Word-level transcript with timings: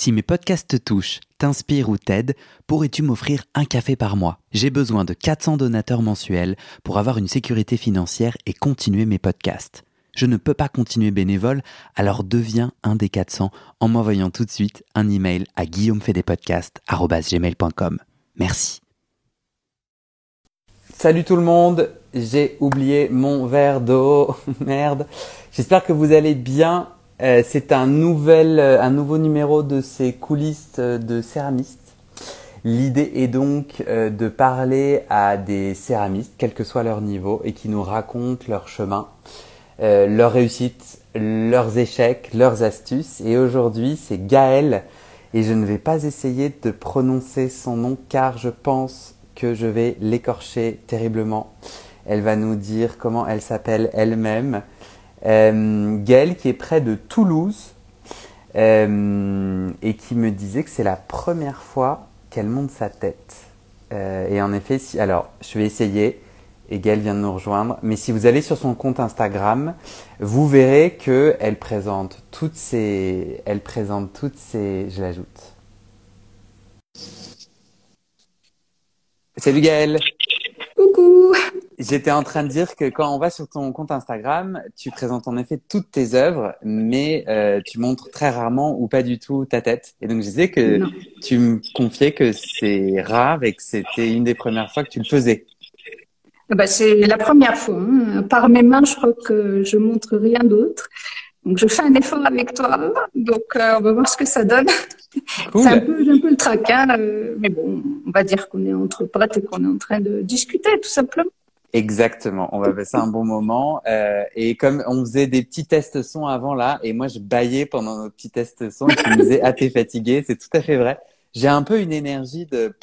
Si 0.00 0.12
mes 0.12 0.22
podcasts 0.22 0.68
te 0.68 0.76
touchent, 0.76 1.18
t'inspirent 1.38 1.88
ou 1.88 1.98
t'aident, 1.98 2.36
pourrais-tu 2.68 3.02
m'offrir 3.02 3.42
un 3.56 3.64
café 3.64 3.96
par 3.96 4.14
mois? 4.14 4.38
J'ai 4.52 4.70
besoin 4.70 5.04
de 5.04 5.12
400 5.12 5.56
donateurs 5.56 6.02
mensuels 6.02 6.54
pour 6.84 6.98
avoir 6.98 7.18
une 7.18 7.26
sécurité 7.26 7.76
financière 7.76 8.36
et 8.46 8.52
continuer 8.52 9.06
mes 9.06 9.18
podcasts. 9.18 9.82
Je 10.14 10.26
ne 10.26 10.36
peux 10.36 10.54
pas 10.54 10.68
continuer 10.68 11.10
bénévole, 11.10 11.62
alors 11.96 12.22
deviens 12.22 12.70
un 12.84 12.94
des 12.94 13.08
400 13.08 13.50
en 13.80 13.88
m'envoyant 13.88 14.30
tout 14.30 14.44
de 14.44 14.52
suite 14.52 14.84
un 14.94 15.10
email 15.10 15.46
à 15.56 15.66
guillaumefedepodcast.com. 15.66 17.98
Merci. 18.36 18.80
Salut 20.94 21.24
tout 21.24 21.34
le 21.34 21.42
monde, 21.42 21.90
j'ai 22.14 22.56
oublié 22.60 23.08
mon 23.08 23.46
verre 23.46 23.80
d'eau. 23.80 24.36
Merde. 24.60 25.08
J'espère 25.50 25.84
que 25.84 25.92
vous 25.92 26.12
allez 26.12 26.36
bien 26.36 26.90
euh, 27.20 27.42
c'est 27.44 27.72
un 27.72 27.86
nouvel, 27.86 28.60
euh, 28.60 28.80
un 28.80 28.90
nouveau 28.90 29.18
numéro 29.18 29.64
de 29.64 29.80
ces 29.80 30.12
coulisses 30.12 30.76
euh, 30.78 30.98
de 30.98 31.20
céramistes. 31.20 31.80
L'idée 32.64 33.12
est 33.14 33.28
donc 33.28 33.84
de 33.86 34.28
parler 34.28 35.04
à 35.08 35.36
des 35.36 35.74
céramistes, 35.74 36.32
quel 36.38 36.52
que 36.52 36.64
soit 36.64 36.82
leur 36.82 37.00
niveau, 37.00 37.40
et 37.44 37.52
qui 37.52 37.68
nous 37.68 37.84
racontent 37.84 38.44
leur 38.48 38.66
chemin, 38.66 39.06
leurs 39.78 40.32
réussites, 40.32 40.98
leurs 41.14 41.78
échecs, 41.78 42.30
leurs 42.34 42.64
astuces. 42.64 43.20
Et 43.20 43.38
aujourd'hui, 43.38 43.96
c'est 43.96 44.26
Gaëlle, 44.26 44.82
et 45.34 45.44
je 45.44 45.52
ne 45.52 45.64
vais 45.64 45.78
pas 45.78 46.02
essayer 46.02 46.52
de 46.62 46.72
prononcer 46.72 47.48
son 47.48 47.76
nom 47.76 47.96
car 48.08 48.38
je 48.38 48.50
pense 48.50 49.14
que 49.36 49.54
je 49.54 49.66
vais 49.66 49.96
l'écorcher 50.00 50.80
terriblement. 50.88 51.52
Elle 52.06 52.22
va 52.22 52.34
nous 52.34 52.56
dire 52.56 52.98
comment 52.98 53.26
elle 53.26 53.40
s'appelle 53.40 53.88
elle-même. 53.92 54.62
Euh, 55.26 55.98
Gaëlle 56.02 56.36
qui 56.36 56.48
est 56.48 56.54
près 56.54 56.80
de 56.80 56.94
Toulouse 56.94 57.74
euh, 58.54 59.70
et 59.82 59.94
qui 59.94 60.14
me 60.14 60.30
disait 60.30 60.62
que 60.62 60.70
c'est 60.70 60.84
la 60.84 60.96
première 60.96 61.62
fois 61.62 62.06
qu'elle 62.30 62.46
monte 62.46 62.70
sa 62.70 62.88
tête. 62.88 63.36
Euh, 63.92 64.28
et 64.28 64.40
en 64.42 64.52
effet, 64.52 64.78
si, 64.78 65.00
alors 65.00 65.30
je 65.40 65.58
vais 65.58 65.64
essayer. 65.64 66.20
Et 66.70 66.80
Gaëlle 66.80 67.00
vient 67.00 67.14
de 67.14 67.20
nous 67.20 67.32
rejoindre. 67.32 67.78
Mais 67.82 67.96
si 67.96 68.12
vous 68.12 68.26
allez 68.26 68.42
sur 68.42 68.58
son 68.58 68.74
compte 68.74 69.00
Instagram, 69.00 69.74
vous 70.20 70.46
verrez 70.46 70.98
que 71.02 71.34
elle 71.40 71.58
présente 71.58 72.22
toutes 72.30 72.56
ces, 72.56 73.40
elle 73.46 73.60
présente 73.60 74.12
toutes 74.12 74.36
ces, 74.36 74.90
je 74.90 75.00
l'ajoute. 75.00 75.54
Salut 79.38 79.60
Gaëlle. 79.60 79.98
Coucou. 80.76 81.32
J'étais 81.78 82.10
en 82.10 82.24
train 82.24 82.42
de 82.42 82.48
dire 82.48 82.74
que 82.74 82.88
quand 82.88 83.14
on 83.14 83.20
va 83.20 83.30
sur 83.30 83.48
ton 83.48 83.70
compte 83.72 83.92
Instagram, 83.92 84.60
tu 84.76 84.90
présentes 84.90 85.28
en 85.28 85.36
effet 85.36 85.60
toutes 85.68 85.92
tes 85.92 86.14
œuvres, 86.14 86.56
mais 86.64 87.24
euh, 87.28 87.60
tu 87.64 87.78
montres 87.78 88.10
très 88.10 88.30
rarement 88.30 88.76
ou 88.80 88.88
pas 88.88 89.04
du 89.04 89.20
tout 89.20 89.44
ta 89.44 89.60
tête. 89.60 89.94
Et 90.00 90.08
donc 90.08 90.18
je 90.18 90.26
disais 90.26 90.50
que 90.50 90.80
tu 91.22 91.38
me 91.38 91.60
confiais 91.74 92.10
que 92.12 92.32
c'est 92.32 93.00
rare 93.00 93.44
et 93.44 93.52
que 93.52 93.62
c'était 93.62 94.12
une 94.12 94.24
des 94.24 94.34
premières 94.34 94.72
fois 94.72 94.82
que 94.82 94.88
tu 94.88 94.98
le 94.98 95.04
faisais. 95.04 95.46
Ah 96.50 96.56
bah, 96.56 96.66
c'est 96.66 96.96
la 96.96 97.16
première 97.16 97.56
fois. 97.56 97.76
Hein. 97.76 98.22
Par 98.24 98.48
mes 98.48 98.64
mains, 98.64 98.84
je 98.84 98.96
crois 98.96 99.12
que 99.12 99.62
je 99.62 99.76
montre 99.76 100.16
rien 100.16 100.42
d'autre. 100.42 100.88
Donc 101.44 101.58
je 101.58 101.68
fais 101.68 101.82
un 101.82 101.94
effort 101.94 102.26
avec 102.26 102.54
toi. 102.54 102.92
Donc 103.14 103.42
euh, 103.54 103.74
on 103.78 103.82
va 103.82 103.92
voir 103.92 104.08
ce 104.08 104.16
que 104.16 104.26
ça 104.26 104.42
donne. 104.42 104.66
C'est 105.54 105.68
un 105.68 105.78
peu, 105.78 106.00
un 106.10 106.18
peu 106.18 106.30
le 106.30 106.36
traquin, 106.36 106.98
euh, 106.98 107.36
mais 107.38 107.50
bon, 107.50 107.82
on 108.04 108.10
va 108.10 108.24
dire 108.24 108.48
qu'on 108.48 108.66
est 108.66 108.74
entre 108.74 109.04
potes 109.04 109.36
et 109.36 109.42
qu'on 109.42 109.62
est 109.62 109.68
en 109.68 109.78
train 109.78 110.00
de 110.00 110.22
discuter 110.22 110.70
tout 110.80 110.88
simplement. 110.88 111.30
Exactement, 111.74 112.48
on 112.52 112.60
va 112.60 112.72
passer 112.72 112.96
un 112.96 113.06
bon 113.06 113.24
moment. 113.24 113.82
Euh, 113.86 114.24
et 114.34 114.56
comme 114.56 114.82
on 114.86 115.00
faisait 115.00 115.26
des 115.26 115.42
petits 115.42 115.66
tests 115.66 116.02
son 116.02 116.26
avant 116.26 116.54
là, 116.54 116.80
et 116.82 116.94
moi 116.94 117.08
je 117.08 117.18
baillais 117.18 117.66
pendant 117.66 118.04
nos 118.04 118.10
petits 118.10 118.30
tests 118.30 118.70
son, 118.70 118.88
et 118.88 118.96
tu 118.96 119.10
me 119.10 119.16
disais 119.16 119.40
ah 119.42 119.52
t'es 119.52 119.68
fatigué, 119.68 120.24
c'est 120.26 120.36
tout 120.36 120.48
à 120.54 120.62
fait 120.62 120.76
vrai. 120.76 120.98
J'ai 121.34 121.48
un 121.48 121.62
peu 121.62 121.80
une 121.80 121.92
énergie 121.92 122.46
de. 122.46 122.74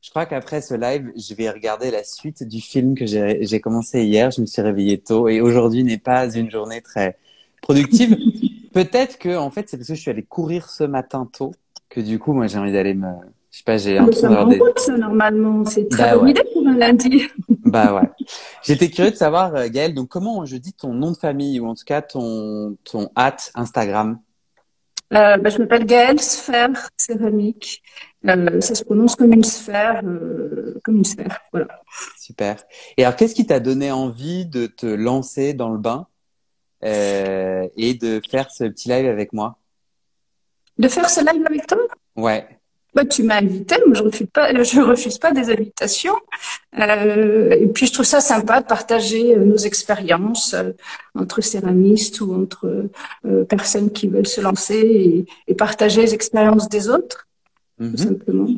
Je 0.00 0.10
crois 0.10 0.24
qu'après 0.24 0.62
ce 0.62 0.72
live, 0.74 1.12
je 1.16 1.34
vais 1.34 1.50
regarder 1.50 1.90
la 1.90 2.04
suite 2.04 2.42
du 2.42 2.60
film 2.60 2.94
que 2.94 3.04
j'ai 3.04 3.60
commencé 3.60 4.04
hier. 4.04 4.30
Je 4.30 4.40
me 4.40 4.46
suis 4.46 4.62
réveillé 4.62 4.98
tôt 4.98 5.28
et 5.28 5.40
aujourd'hui 5.42 5.84
n'est 5.84 5.98
pas 5.98 6.32
une 6.32 6.50
journée 6.50 6.80
très 6.80 7.18
productive. 7.60 8.16
Peut-être 8.72 9.18
que 9.18 9.36
en 9.36 9.50
fait 9.50 9.68
c'est 9.68 9.76
parce 9.76 9.88
que 9.88 9.94
je 9.94 10.00
suis 10.00 10.10
allé 10.10 10.22
courir 10.22 10.70
ce 10.70 10.84
matin 10.84 11.28
tôt 11.30 11.52
que 11.90 12.00
du 12.00 12.18
coup 12.18 12.32
moi 12.32 12.46
j'ai 12.46 12.58
envie 12.58 12.72
d'aller 12.72 12.94
me 12.94 13.08
je 13.56 13.60
sais 13.60 13.64
pas, 13.64 13.78
j'ai 13.78 13.96
un 13.96 14.04
peu 14.04 14.12
ça 14.76 14.98
normalement, 14.98 15.64
c'est 15.64 15.88
très 15.88 16.10
bah 16.10 16.18
bonne 16.18 16.28
idée 16.28 16.44
pour 16.52 16.68
un 16.68 16.76
lundi. 16.76 17.22
bah 17.48 17.94
ouais. 17.94 18.26
J'étais 18.62 18.90
curieux 18.90 19.12
de 19.12 19.16
savoir, 19.16 19.54
euh, 19.56 19.68
Gaëlle, 19.70 19.94
donc 19.94 20.08
comment 20.08 20.44
je 20.44 20.58
dis 20.58 20.74
ton 20.74 20.92
nom 20.92 21.10
de 21.10 21.16
famille 21.16 21.58
ou 21.58 21.66
en 21.66 21.74
tout 21.74 21.86
cas 21.86 22.02
ton 22.02 22.76
ton 22.84 23.08
hâte 23.16 23.50
Instagram? 23.54 24.18
Euh, 25.14 25.38
bah, 25.38 25.48
je 25.48 25.56
m'appelle 25.56 25.86
Gaëlle 25.86 26.20
Sphère 26.20 26.90
Céramique. 26.98 27.82
Euh, 28.26 28.60
ça 28.60 28.74
se 28.74 28.84
prononce 28.84 29.16
comme 29.16 29.32
une 29.32 29.44
sphère, 29.44 30.02
euh, 30.04 30.78
comme 30.84 30.98
une 30.98 31.04
sphère. 31.06 31.40
Voilà. 31.50 31.80
Super. 32.18 32.62
Et 32.98 33.06
alors, 33.06 33.16
qu'est-ce 33.16 33.34
qui 33.34 33.46
t'a 33.46 33.60
donné 33.60 33.90
envie 33.90 34.44
de 34.44 34.66
te 34.66 34.84
lancer 34.84 35.54
dans 35.54 35.70
le 35.70 35.78
bain 35.78 36.08
euh, 36.84 37.66
et 37.74 37.94
de 37.94 38.20
faire 38.30 38.50
ce 38.50 38.64
petit 38.64 38.90
live 38.90 39.06
avec 39.06 39.32
moi? 39.32 39.56
De 40.76 40.88
faire 40.88 41.08
ce 41.08 41.20
live 41.20 41.42
avec 41.46 41.66
toi? 41.66 41.78
Ouais. 42.16 42.55
Bah, 42.96 43.04
tu 43.04 43.24
m'as 43.24 43.42
invité, 43.42 43.76
moi 43.84 43.94
je 43.94 44.02
refuse 44.02 44.26
pas, 44.32 44.54
je 44.54 44.80
refuse 44.80 45.18
pas 45.18 45.30
des 45.30 45.50
invitations. 45.50 46.16
Euh, 46.78 47.50
et 47.50 47.66
puis 47.66 47.86
je 47.86 47.92
trouve 47.92 48.06
ça 48.06 48.22
sympa 48.22 48.62
de 48.62 48.66
partager 48.66 49.36
euh, 49.36 49.44
nos 49.44 49.58
expériences 49.58 50.54
euh, 50.54 50.72
entre 51.14 51.42
céramistes 51.42 52.22
ou 52.22 52.34
entre 52.34 52.88
euh, 53.26 53.44
personnes 53.44 53.90
qui 53.90 54.08
veulent 54.08 54.26
se 54.26 54.40
lancer 54.40 54.78
et, 54.78 55.26
et 55.46 55.54
partager 55.54 56.00
les 56.00 56.14
expériences 56.14 56.70
des 56.70 56.88
autres. 56.88 57.25
Tout 57.78 57.84
mhm. 57.84 57.96
simplement. 57.96 58.48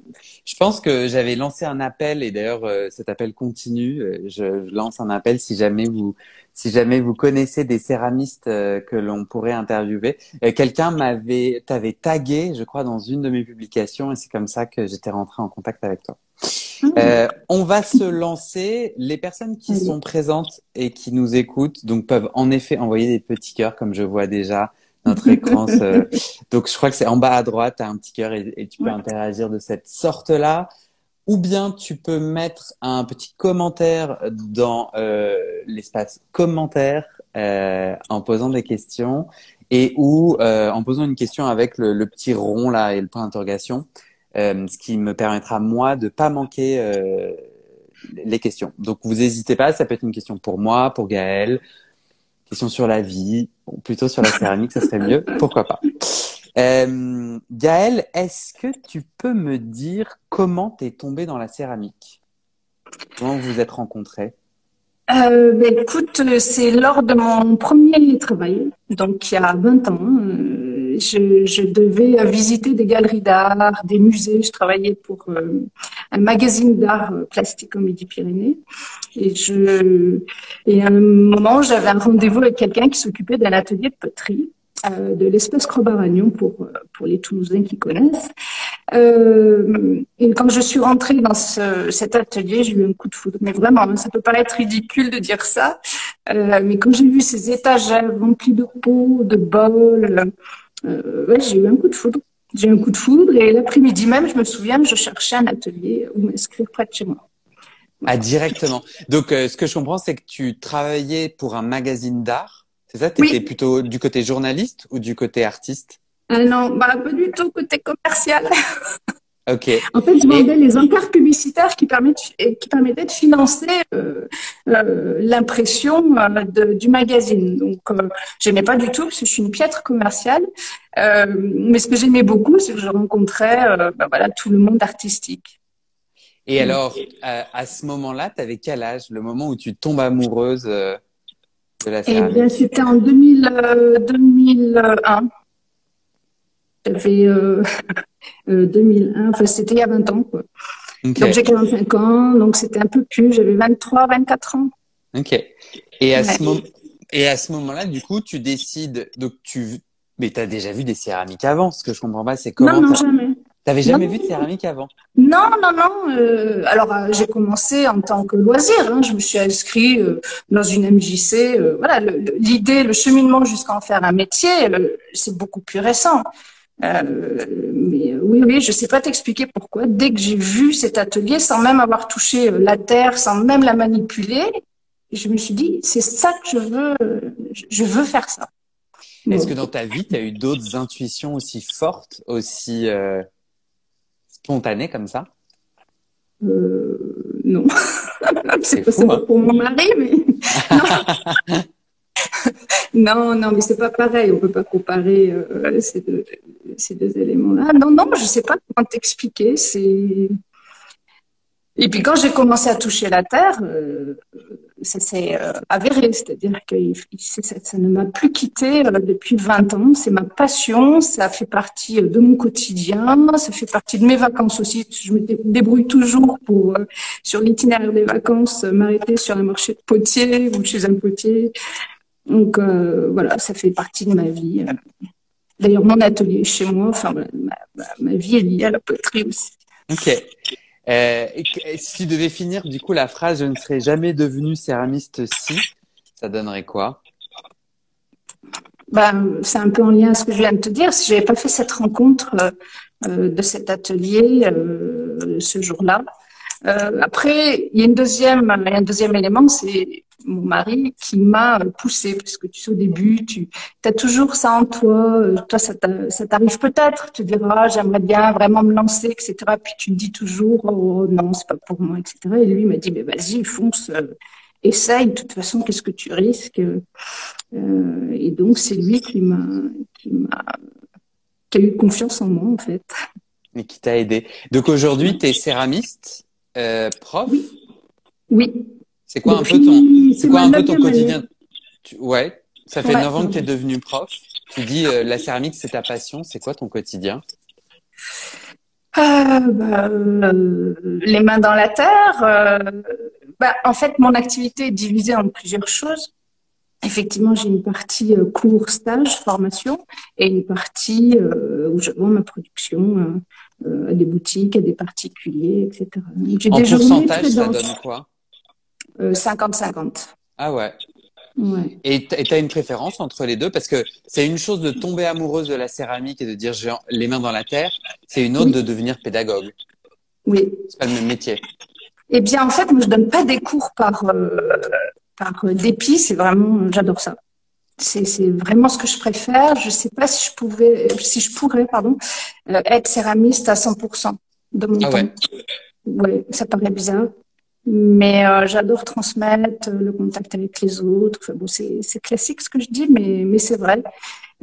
Je 0.44 0.54
pense 0.56 0.80
que 0.80 1.08
j'avais 1.08 1.34
lancé 1.34 1.64
un 1.64 1.80
appel 1.80 2.22
et 2.22 2.30
d'ailleurs 2.30 2.62
cet 2.90 3.08
appel 3.08 3.34
continue. 3.34 4.00
Je, 4.24 4.28
je, 4.28 4.70
lance 4.70 5.00
un 5.00 5.10
appel 5.10 5.40
si 5.40 5.56
jamais 5.56 5.88
vous 5.88 6.14
si 6.58 6.70
jamais 6.70 7.00
vous 7.00 7.14
connaissez 7.14 7.62
des 7.62 7.78
céramistes 7.78 8.48
euh, 8.48 8.80
que 8.80 8.96
l'on 8.96 9.24
pourrait 9.24 9.52
interviewer. 9.52 10.18
Euh, 10.42 10.50
quelqu'un 10.50 10.90
m'avait, 10.90 11.62
t'avait 11.64 11.92
tagué, 11.92 12.52
je 12.52 12.64
crois, 12.64 12.82
dans 12.82 12.98
une 12.98 13.22
de 13.22 13.30
mes 13.30 13.44
publications, 13.44 14.10
et 14.10 14.16
c'est 14.16 14.28
comme 14.28 14.48
ça 14.48 14.66
que 14.66 14.88
j'étais 14.88 15.10
rentré 15.10 15.40
en 15.40 15.48
contact 15.48 15.84
avec 15.84 16.02
toi. 16.02 16.18
Ah. 16.82 16.86
Euh, 16.98 17.28
on 17.48 17.62
va 17.62 17.84
se 17.84 18.02
lancer. 18.02 18.92
Les 18.96 19.18
personnes 19.18 19.56
qui 19.56 19.76
sont 19.76 20.00
présentes 20.00 20.60
et 20.74 20.90
qui 20.90 21.12
nous 21.12 21.36
écoutent, 21.36 21.86
donc 21.86 22.06
peuvent 22.06 22.28
en 22.34 22.50
effet 22.50 22.76
envoyer 22.76 23.06
des 23.06 23.20
petits 23.20 23.54
cœurs, 23.54 23.76
comme 23.76 23.94
je 23.94 24.02
vois 24.02 24.26
déjà 24.26 24.72
notre 25.08 25.28
écran. 25.28 25.66
Donc 26.50 26.68
je 26.68 26.76
crois 26.76 26.90
que 26.90 26.96
c'est 26.96 27.06
en 27.06 27.16
bas 27.16 27.36
à 27.36 27.42
droite, 27.42 27.74
tu 27.78 27.82
as 27.82 27.88
un 27.88 27.96
petit 27.96 28.12
cœur 28.12 28.32
et, 28.32 28.52
et 28.56 28.68
tu 28.68 28.82
peux 28.82 28.90
interagir 28.90 29.50
de 29.50 29.58
cette 29.58 29.86
sorte-là 29.88 30.68
ou 31.26 31.36
bien 31.36 31.70
tu 31.70 31.96
peux 31.96 32.18
mettre 32.18 32.72
un 32.80 33.04
petit 33.04 33.34
commentaire 33.36 34.18
dans 34.32 34.90
euh, 34.94 35.36
l'espace 35.66 36.20
commentaire 36.32 37.04
euh, 37.36 37.94
en 38.08 38.22
posant 38.22 38.48
des 38.48 38.62
questions 38.62 39.26
et 39.70 39.92
ou 39.96 40.36
euh, 40.40 40.70
en 40.70 40.82
posant 40.82 41.04
une 41.04 41.14
question 41.14 41.46
avec 41.46 41.76
le, 41.76 41.92
le, 41.92 42.06
petit 42.06 42.32
rond 42.32 42.70
là 42.70 42.94
et 42.94 43.00
le 43.00 43.06
point 43.06 43.22
d'interrogation, 43.22 43.86
euh, 44.36 44.66
ce 44.66 44.78
qui 44.78 44.96
me 44.96 45.14
permettra 45.14 45.60
moi 45.60 45.96
de 45.96 46.08
pas 46.08 46.30
manquer 46.30 46.80
euh, 46.80 47.32
les 48.24 48.38
questions. 48.38 48.72
Donc 48.78 49.00
vous 49.02 49.14
n'hésitez 49.14 49.56
pas, 49.56 49.72
ça 49.72 49.84
peut 49.84 49.94
être 49.94 50.04
une 50.04 50.12
question 50.12 50.38
pour 50.38 50.58
moi, 50.58 50.94
pour 50.94 51.08
Gaël, 51.08 51.60
question 52.48 52.68
sur 52.68 52.86
la 52.86 53.00
vie, 53.00 53.50
ou 53.66 53.78
plutôt 53.78 54.08
sur 54.08 54.22
la 54.22 54.30
céramique, 54.30 54.72
ça 54.72 54.80
serait 54.80 54.98
mieux, 54.98 55.24
pourquoi 55.38 55.64
pas. 55.64 55.80
Euh, 56.58 57.38
Gaëlle, 57.50 58.06
est-ce 58.14 58.52
que 58.52 58.68
tu 58.88 59.02
peux 59.18 59.32
me 59.32 59.58
dire 59.58 60.18
comment 60.28 60.74
tu 60.76 60.86
es 60.86 60.90
tombée 60.90 61.26
dans 61.26 61.38
la 61.38 61.46
céramique? 61.46 62.20
Comment 63.16 63.36
vous 63.36 63.52
vous 63.52 63.60
êtes 63.60 63.70
rencontrés? 63.70 64.34
Euh, 65.10 65.52
ben, 65.52 65.78
écoute, 65.78 66.20
c'est 66.38 66.70
lors 66.70 67.02
de 67.02 67.14
mon 67.14 67.56
premier 67.56 68.18
travail, 68.18 68.70
donc 68.90 69.30
il 69.30 69.34
y 69.34 69.38
a 69.38 69.54
20 69.54 69.88
ans. 69.88 69.98
Euh, 71.14 71.46
je, 71.46 71.62
devais 71.62 72.24
visiter 72.24 72.74
des 72.74 72.86
galeries 72.86 73.20
d'art, 73.20 73.82
des 73.84 73.98
musées. 73.98 74.42
Je 74.42 74.50
travaillais 74.50 74.94
pour 74.94 75.24
euh, 75.28 75.60
un 76.10 76.18
magazine 76.18 76.78
d'art 76.78 77.12
plastique 77.30 77.76
au 77.76 77.80
Midi-Pyrénées. 77.80 78.58
Et, 79.16 80.82
à 80.82 80.86
un 80.86 80.90
moment, 80.90 81.62
j'avais 81.62 81.88
un 81.88 81.98
rendez-vous 81.98 82.40
avec 82.40 82.56
quelqu'un 82.56 82.88
qui 82.88 82.98
s'occupait 82.98 83.38
d'un 83.38 83.52
atelier 83.52 83.90
de 83.90 83.94
poterie. 83.98 84.50
Euh, 84.86 85.16
de 85.16 85.26
l'espèce 85.26 85.66
Crobaragnon 85.66 86.30
pour, 86.30 86.54
euh, 86.60 86.72
pour 86.92 87.08
les 87.08 87.18
Toulousains 87.18 87.64
qui 87.64 87.76
connaissent. 87.78 88.28
Euh, 88.94 90.00
et 90.18 90.30
quand 90.32 90.48
je 90.48 90.60
suis 90.60 90.78
rentrée 90.78 91.14
dans 91.14 91.34
ce, 91.34 91.90
cet 91.90 92.14
atelier, 92.14 92.62
j'ai 92.62 92.74
eu 92.74 92.84
un 92.84 92.92
coup 92.92 93.08
de 93.08 93.14
foudre. 93.14 93.38
Mais 93.40 93.52
vraiment, 93.52 93.94
ça 93.96 94.08
peut 94.08 94.20
paraître 94.20 94.54
ridicule 94.56 95.10
de 95.10 95.18
dire 95.18 95.42
ça, 95.42 95.80
euh, 96.30 96.60
mais 96.62 96.78
quand 96.78 96.92
j'ai 96.92 97.08
vu 97.08 97.20
ces 97.20 97.50
étagères 97.50 98.10
remplies 98.18 98.52
de 98.52 98.66
pots, 98.80 99.22
de 99.24 99.36
bols, 99.36 100.18
euh, 100.18 100.24
ouais, 100.84 101.40
j'ai 101.40 101.58
eu 101.58 101.66
un 101.66 101.76
coup 101.76 101.88
de 101.88 101.94
foudre. 101.94 102.20
J'ai 102.54 102.68
eu 102.68 102.72
un 102.72 102.78
coup 102.78 102.90
de 102.90 102.96
foudre 102.96 103.34
et 103.34 103.52
l'après-midi 103.52 104.06
même, 104.06 104.28
je 104.28 104.34
me 104.34 104.44
souviens, 104.44 104.82
je 104.82 104.94
cherchais 104.94 105.36
un 105.36 105.46
atelier 105.46 106.08
où 106.14 106.22
m'inscrire 106.22 106.66
près 106.72 106.86
de 106.86 106.92
chez 106.92 107.04
moi. 107.04 107.28
Ah, 108.06 108.16
directement. 108.16 108.82
Donc, 109.08 109.30
ce 109.30 109.56
que 109.56 109.66
je 109.66 109.74
comprends, 109.74 109.98
c'est 109.98 110.14
que 110.14 110.22
tu 110.26 110.58
travaillais 110.58 111.28
pour 111.28 111.56
un 111.56 111.62
magazine 111.62 112.22
d'art 112.22 112.58
c'est 112.88 112.98
ça? 112.98 113.10
Tu 113.10 113.26
étais 113.26 113.40
plutôt 113.40 113.82
du 113.82 113.98
côté 113.98 114.22
journaliste 114.22 114.86
ou 114.90 114.98
du 114.98 115.14
côté 115.14 115.44
artiste? 115.44 116.00
Ah 116.30 116.42
non, 116.42 116.70
bah, 116.70 116.96
pas 116.96 117.12
du 117.12 117.30
tout 117.30 117.50
côté 117.50 117.78
commercial. 117.78 118.48
En 119.94 120.02
fait, 120.02 120.18
je 120.18 120.28
vendais 120.28 120.56
les 120.56 120.76
encarts 120.76 121.10
publicitaires 121.10 121.74
qui, 121.74 121.86
permettaient, 121.86 122.56
qui 122.60 122.68
permettaient 122.68 123.06
de 123.06 123.10
financer 123.10 123.66
euh, 123.94 124.26
euh, 124.68 125.18
l'impression 125.20 126.04
euh, 126.18 126.74
du 126.74 126.88
magazine. 126.88 127.56
Donc, 127.56 127.80
j'aimais 128.38 128.62
pas 128.62 128.76
du 128.76 128.90
tout 128.90 129.04
parce 129.04 129.20
que 129.20 129.26
je 129.26 129.32
suis 129.32 129.42
une 129.42 129.50
piètre 129.50 129.82
commerciale. 129.82 130.42
Mais 130.96 131.78
ce 131.78 131.86
que 131.86 131.96
j'aimais 131.96 132.22
beaucoup, 132.22 132.58
c'est 132.58 132.74
que 132.74 132.80
je 132.80 132.88
rencontrais 132.88 133.92
bah, 133.96 134.08
voilà, 134.10 134.28
tout 134.30 134.50
le 134.50 134.58
monde 134.58 134.82
artistique. 134.82 135.60
Et 136.46 136.60
alors, 136.60 136.94
à, 137.22 137.66
ce 137.66 137.86
moment-là, 137.86 138.30
tu 138.34 138.42
avais 138.42 138.56
quel 138.58 138.82
âge 138.82 139.04
Le 139.10 139.22
moment 139.22 139.48
où 139.48 139.56
tu 139.56 139.74
tombes 139.74 140.00
amoureuse 140.00 140.64
de 140.64 140.98
la 141.86 142.02
céramique 142.02 142.32
Eh 142.32 142.34
bien, 142.34 142.48
c'était 142.48 142.82
en 142.82 142.94
2000, 142.94 144.02
2001. 144.08 145.28
J'avais 146.88 147.26
2001, 148.46 149.26
euh, 149.26 149.28
enfin 149.30 149.46
c'était 149.46 149.74
il 149.74 149.78
y 149.78 149.82
a 149.82 149.86
20 149.86 150.10
ans. 150.10 150.22
Quoi. 150.22 150.42
Donc 151.04 151.32
j'ai 151.32 151.42
45 151.42 151.94
ans, 151.94 152.32
donc 152.32 152.56
c'était 152.56 152.80
un 152.80 152.86
peu 152.86 153.04
plus, 153.04 153.32
j'avais 153.32 153.54
23, 153.54 154.06
24 154.06 154.56
ans. 154.56 154.70
Ok. 155.16 155.32
Et 156.00 156.14
à 156.14 156.24
ce 156.24 156.42
moment 156.42 156.60
et 157.12 157.26
à 157.26 157.36
ce 157.36 157.52
moment-là, 157.52 157.86
du 157.86 158.02
coup, 158.02 158.20
tu 158.20 158.38
décides, 158.38 159.10
donc 159.16 159.32
tu, 159.42 159.78
mais 160.18 160.30
tu 160.30 160.40
as 160.40 160.46
déjà 160.46 160.72
vu 160.72 160.84
des 160.84 160.94
céramiques 160.94 161.44
avant. 161.44 161.70
Ce 161.70 161.82
que 161.82 161.94
je 161.94 162.00
comprends 162.00 162.24
pas, 162.24 162.36
c'est 162.36 162.52
comment. 162.52 162.80
Non, 162.80 162.88
non, 162.88 162.94
jamais. 162.94 163.28
T'avais 163.64 163.82
jamais 163.82 164.06
vu 164.06 164.18
de 164.18 164.24
céramique 164.24 164.64
avant? 164.64 164.88
Non, 165.16 165.50
non, 165.62 165.72
non. 165.72 166.16
Euh, 166.16 166.62
alors 166.66 166.90
euh, 166.90 167.08
j'ai 167.12 167.26
commencé 167.26 167.86
en 167.86 168.00
tant 168.00 168.24
que 168.24 168.36
loisir. 168.36 168.90
Hein. 168.90 169.02
Je 169.02 169.12
me 169.12 169.18
suis 169.18 169.38
inscrit 169.38 170.00
euh, 170.00 170.22
dans 170.48 170.62
une 170.62 170.88
MJC. 170.90 171.58
voilà, 171.78 172.00
l'idée, 172.38 172.82
le, 172.82 172.94
cheminement 172.94 173.44
jusqu'à 173.44 173.74
en 173.76 173.82
faire 173.82 174.04
un 174.04 174.12
métier, 174.12 174.48
c'est 175.12 175.36
beaucoup 175.36 175.60
plus 175.60 175.80
récent. 175.80 176.22
Euh, 176.84 177.46
mais 177.72 178.14
oui, 178.14 178.42
oui, 178.44 178.60
je 178.60 178.70
sais 178.70 178.86
pas 178.86 179.00
t'expliquer 179.00 179.46
pourquoi. 179.46 179.86
Dès 179.86 180.12
que 180.12 180.20
j'ai 180.20 180.36
vu 180.36 180.72
cet 180.72 180.96
atelier, 180.96 181.38
sans 181.40 181.60
même 181.60 181.80
avoir 181.80 182.06
touché 182.06 182.50
euh, 182.50 182.58
la 182.58 182.76
terre, 182.76 183.18
sans 183.18 183.42
même 183.42 183.62
la 183.62 183.74
manipuler, 183.74 184.44
je 185.10 185.28
me 185.28 185.36
suis 185.36 185.54
dit, 185.54 185.80
c'est 185.82 186.00
ça 186.00 186.32
que 186.32 186.50
je 186.50 186.58
veux, 186.58 186.94
je 187.70 187.84
veux 187.84 188.04
faire 188.04 188.28
ça. 188.28 188.48
Est-ce 189.30 189.46
que 189.46 189.54
dans 189.54 189.66
ta 189.66 189.84
vie, 189.84 190.06
tu 190.06 190.14
as 190.16 190.20
eu 190.20 190.32
d'autres 190.32 190.76
intuitions 190.76 191.34
aussi 191.34 191.60
fortes, 191.60 192.22
aussi 192.26 192.88
euh, 192.88 193.22
spontanées 194.28 194.88
comme 194.88 195.06
ça? 195.06 195.26
Euh, 196.44 197.40
Non. 197.44 197.66
c'est 198.62 198.82
pas 198.82 199.14
hein. 199.14 199.24
pour 199.26 199.38
mon 199.38 199.52
mari, 199.52 199.90
mais 199.98 200.10
non. 200.70 201.64
non, 202.94 203.34
non, 203.34 203.52
mais 203.52 203.60
c'est 203.60 203.76
pas 203.76 203.90
pareil. 203.90 204.30
On 204.30 204.38
peut 204.38 204.50
pas 204.50 204.64
comparer 204.64 205.30
euh, 205.30 205.80
ces, 206.78 206.94
deux, 206.94 207.16
éléments-là. 207.16 207.72
Non, 207.74 207.90
non, 207.90 208.08
je 208.14 208.24
sais 208.24 208.42
pas 208.42 208.56
comment 208.74 208.86
t'expliquer. 208.86 209.56
Et 211.80 211.88
puis 211.88 212.02
quand 212.02 212.16
j'ai 212.16 212.30
commencé 212.30 212.68
à 212.68 212.74
toucher 212.74 213.08
la 213.08 213.22
terre, 213.22 213.60
euh, 213.62 214.14
ça 214.82 214.98
s'est 214.98 215.38
euh, 215.40 215.52
avéré, 215.68 216.12
c'est-à-dire 216.12 216.58
que 216.66 216.76
ça, 217.18 217.78
ne 217.78 217.88
m'a 217.88 218.04
plus 218.04 218.32
quitté 218.32 218.82
depuis 218.82 219.36
20 219.36 219.74
ans. 219.74 219.94
C'est 219.94 220.10
ma 220.10 220.24
passion, 220.24 221.00
ça 221.00 221.28
fait 221.28 221.46
partie 221.46 222.02
de 222.02 222.18
mon 222.18 222.34
quotidien, 222.34 223.16
ça 223.36 223.52
fait 223.52 223.70
partie 223.70 224.00
de 224.00 224.06
mes 224.06 224.16
vacances 224.16 224.58
aussi. 224.58 224.86
Je 224.90 225.12
me 225.12 225.20
débrouille 225.20 225.86
toujours 225.86 226.40
pour, 226.44 226.76
sur 227.22 227.40
l'itinéraire 227.40 227.92
des 227.92 228.04
vacances, 228.04 228.64
m'arrêter 228.64 229.16
sur 229.16 229.36
un 229.36 229.44
marché 229.44 229.74
de 229.74 229.80
potier 229.86 230.50
ou 230.56 230.64
chez 230.64 230.84
un 230.84 230.94
potier. 230.94 231.52
Donc 232.26 232.58
euh, 232.58 233.08
voilà, 233.12 233.38
ça 233.38 233.54
fait 233.54 233.70
partie 233.70 234.04
de 234.04 234.14
ma 234.14 234.28
vie. 234.28 234.64
D'ailleurs, 235.60 235.84
mon 235.84 236.00
atelier 236.00 236.44
chez 236.44 236.66
moi, 236.66 236.88
enfin, 236.88 237.14
ma, 237.98 238.14
vie 238.14 238.36
est 238.36 238.40
liée 238.40 238.64
à 238.64 238.70
la 238.70 238.78
poterie 238.78 239.24
aussi. 239.24 239.50
Ok. 239.90 240.10
Euh, 240.88 241.26
si 241.76 241.96
tu 241.96 242.06
devais 242.06 242.28
finir 242.28 242.62
du 242.62 242.80
coup 242.80 242.92
la 242.92 243.08
phrase, 243.08 243.40
je 243.40 243.44
ne 243.44 243.54
serais 243.54 243.80
jamais 243.80 244.14
devenue 244.14 244.56
céramiste 244.56 245.22
si, 245.26 245.58
ça 246.14 246.28
donnerait 246.28 246.64
quoi? 246.64 247.02
Ben, 248.90 249.38
c'est 249.42 249.58
un 249.58 249.68
peu 249.68 249.82
en 249.82 249.90
lien 249.90 250.06
avec 250.06 250.16
ce 250.16 250.24
que 250.24 250.32
je 250.32 250.38
viens 250.38 250.52
de 250.52 250.58
te 250.58 250.70
dire. 250.70 250.92
Si 250.94 251.10
j'avais 251.10 251.24
pas 251.24 251.34
fait 251.34 251.48
cette 251.48 251.72
rencontre 251.72 252.34
euh, 253.06 253.28
de 253.28 253.42
cet 253.42 253.68
atelier 253.68 254.48
ce 255.40 255.60
jour-là, 255.60 256.04
après, 256.64 257.70
il 257.72 257.80
y 257.80 257.82
a 257.82 257.86
une 257.86 257.94
deuxième, 257.94 258.52
il 258.66 258.70
y 258.70 258.74
a 258.74 258.78
un 258.78 258.82
deuxième 258.82 259.14
élément, 259.14 259.46
c'est 259.48 260.04
mon 260.24 260.42
mari 260.42 260.94
qui 261.00 261.18
m'a 261.18 261.60
poussé 261.78 262.14
parce 262.14 262.36
que 262.36 262.46
tu 262.46 262.60
sais 262.60 262.70
au 262.70 262.74
début 262.74 263.24
tu 263.24 263.48
as 263.84 263.92
toujours 263.92 264.34
ça 264.34 264.52
en 264.52 264.64
toi 264.64 265.20
euh, 265.20 265.36
toi 265.48 265.58
ça 265.58 265.74
t'arrive 265.74 266.58
peut-être 266.58 267.12
tu 267.12 267.24
diras 267.24 267.68
j'aimerais 267.68 268.00
bien 268.00 268.32
vraiment 268.32 268.62
me 268.62 268.72
lancer 268.74 269.08
etc 269.08 269.36
puis 269.62 269.72
tu 269.78 269.90
te 269.92 269.96
dis 269.96 270.12
toujours 270.12 270.64
oh 270.64 271.06
non 271.08 271.32
c'est 271.32 271.46
pas 271.46 271.56
pour 271.56 271.80
moi 271.80 271.98
etc 271.98 272.36
et 272.42 272.46
lui 272.46 272.64
m'a 272.64 272.76
dit 272.76 272.90
mais 272.90 273.02
vas-y 273.02 273.44
fonce 273.44 273.90
euh, 273.90 274.16
essaye 274.62 275.06
de 275.06 275.12
toute 275.12 275.32
façon 275.32 275.62
qu'est-ce 275.62 275.82
que 275.82 275.92
tu 275.92 276.12
risques 276.12 276.60
euh, 276.60 278.10
et 278.12 278.30
donc 278.32 278.58
c'est 278.58 278.74
lui 278.74 279.00
qui 279.00 279.20
m'a 279.20 279.46
qui 279.98 280.10
m'a 280.10 280.44
qui 281.50 281.58
a 281.58 281.60
eu 281.60 281.76
confiance 281.76 282.20
en 282.20 282.26
moi 282.26 282.52
en 282.52 282.58
fait. 282.58 282.82
Et 283.54 283.64
qui 283.64 283.80
t'a 283.80 283.96
aidé. 283.96 284.26
Donc 284.52 284.68
aujourd'hui 284.68 285.16
tu 285.16 285.26
es 285.26 285.32
céramiste 285.32 286.27
prof? 287.00 287.30
Oui 287.30 287.50
oui 288.30 288.66
c'est 289.08 289.22
quoi 289.22 289.38
un 289.38 289.42
peu 289.42 289.58
ton, 289.58 290.12
c'est 290.16 290.28
quoi 290.28 290.42
un 290.42 290.50
peu 290.50 290.62
ton 290.62 290.76
quotidien? 290.76 291.24
Ouais, 291.98 292.42
ça 292.66 292.82
fait 292.82 292.92
9 292.92 293.16
ans 293.16 293.26
que 293.26 293.32
tu 293.32 293.38
es 293.38 293.42
devenu 293.42 293.80
prof. 293.80 294.10
Tu 294.50 294.64
dis 294.64 294.86
euh, 294.86 295.02
la 295.02 295.18
céramique 295.18 295.54
c'est 295.54 295.70
ta 295.70 295.80
passion. 295.80 296.22
C'est 296.22 296.38
quoi 296.38 296.54
ton 296.54 296.68
quotidien? 296.68 297.22
Euh, 298.98 299.00
bah, 299.00 299.88
euh, 299.88 300.74
Les 301.02 301.20
mains 301.20 301.38
dans 301.38 301.54
la 301.54 301.68
terre. 301.70 302.62
Bah, 303.40 303.54
en 303.64 303.72
fait, 303.72 303.98
mon 303.98 304.14
activité 304.14 304.66
est 304.66 304.72
divisée 304.72 305.14
en 305.14 305.28
plusieurs 305.28 305.68
choses. 305.68 306.14
Effectivement, 306.84 307.34
j'ai 307.34 307.48
une 307.48 307.62
partie 307.62 308.14
cours, 308.34 308.68
stage, 308.68 309.16
formation, 309.20 309.86
et 310.16 310.26
une 310.26 310.44
partie 310.44 311.16
où 311.18 311.78
je 311.80 311.92
vends 311.92 312.08
ma 312.08 312.22
production 312.22 313.22
à 313.64 313.94
des 313.94 314.04
boutiques, 314.04 314.56
à 314.56 314.60
des 314.60 314.72
particuliers, 314.72 315.68
etc. 315.70 316.04
en 316.50 316.60
pourcentage, 316.60 317.26
ça 317.26 317.48
donne 317.48 317.62
quoi? 317.82 318.06
50-50. 319.00 319.78
Euh, 319.78 319.90
ah 320.38 320.52
ouais. 320.52 320.72
Ouais. 321.36 321.78
Et 321.84 322.06
tu 322.06 322.34
as 322.34 322.38
une 322.38 322.48
préférence 322.48 322.98
entre 323.00 323.24
les 323.24 323.36
deux? 323.36 323.50
Parce 323.50 323.68
que 323.68 323.84
c'est 324.06 324.26
une 324.26 324.38
chose 324.38 324.60
de 324.60 324.72
tomber 324.72 325.06
amoureuse 325.06 325.48
de 325.48 325.54
la 325.54 325.68
céramique 325.68 326.20
et 326.20 326.26
de 326.26 326.34
dire 326.34 326.52
j'ai 326.52 326.72
les 326.90 327.06
mains 327.06 327.20
dans 327.20 327.30
la 327.30 327.44
terre, 327.44 327.70
c'est 328.06 328.26
une 328.26 328.36
autre 328.36 328.50
de 328.50 328.60
devenir 328.60 328.98
pédagogue. 329.02 329.52
Oui. 330.26 330.52
C'est 330.68 330.78
pas 330.78 330.86
le 330.86 330.92
même 330.92 331.06
métier. 331.06 331.40
Eh 332.10 332.20
bien, 332.20 332.46
en 332.46 332.50
fait, 332.50 332.70
moi, 332.72 332.80
je 332.82 332.88
donne 332.88 333.08
pas 333.08 333.24
des 333.24 333.38
cours 333.38 333.70
par, 333.76 334.04
euh, 334.04 334.28
par 335.16 335.44
dépit, 335.44 335.98
c'est 335.98 336.14
vraiment, 336.14 336.70
j'adore 336.72 337.00
ça. 337.00 337.16
C'est, 337.78 338.30
vraiment 338.30 338.68
ce 338.68 338.78
que 338.78 338.86
je 338.86 338.98
préfère. 338.98 339.56
Je 339.56 339.70
sais 339.70 339.90
pas 339.90 340.06
si 340.06 340.30
je 340.30 340.34
pouvais, 340.34 340.88
si 340.98 341.20
je 341.20 341.34
pourrais, 341.34 341.66
pardon, 341.66 341.96
euh, 342.50 342.60
être 342.64 342.88
céramiste 342.88 343.48
à 343.48 343.54
100% 343.54 344.16
de 344.52 344.66
mon 344.66 344.78
ah 344.82 344.90
temps. 344.90 344.96
Ouais. 344.96 345.12
ouais, 345.86 346.26
ça 346.30 346.44
paraît 346.46 346.70
bizarre. 346.70 347.06
Mais 347.66 348.26
euh, 348.26 348.46
j'adore 348.46 348.84
transmettre 348.84 349.70
le 349.70 349.92
contact 349.92 350.34
avec 350.34 350.60
les 350.60 350.80
autres. 350.80 351.32
bon, 351.34 351.46
c'est, 351.46 351.80
classique 352.02 352.40
ce 352.40 352.48
que 352.48 352.60
je 352.60 352.68
dis, 352.70 352.86
mais, 352.88 353.24
mais 353.24 353.38
c'est 353.38 353.56
vrai. 353.56 353.82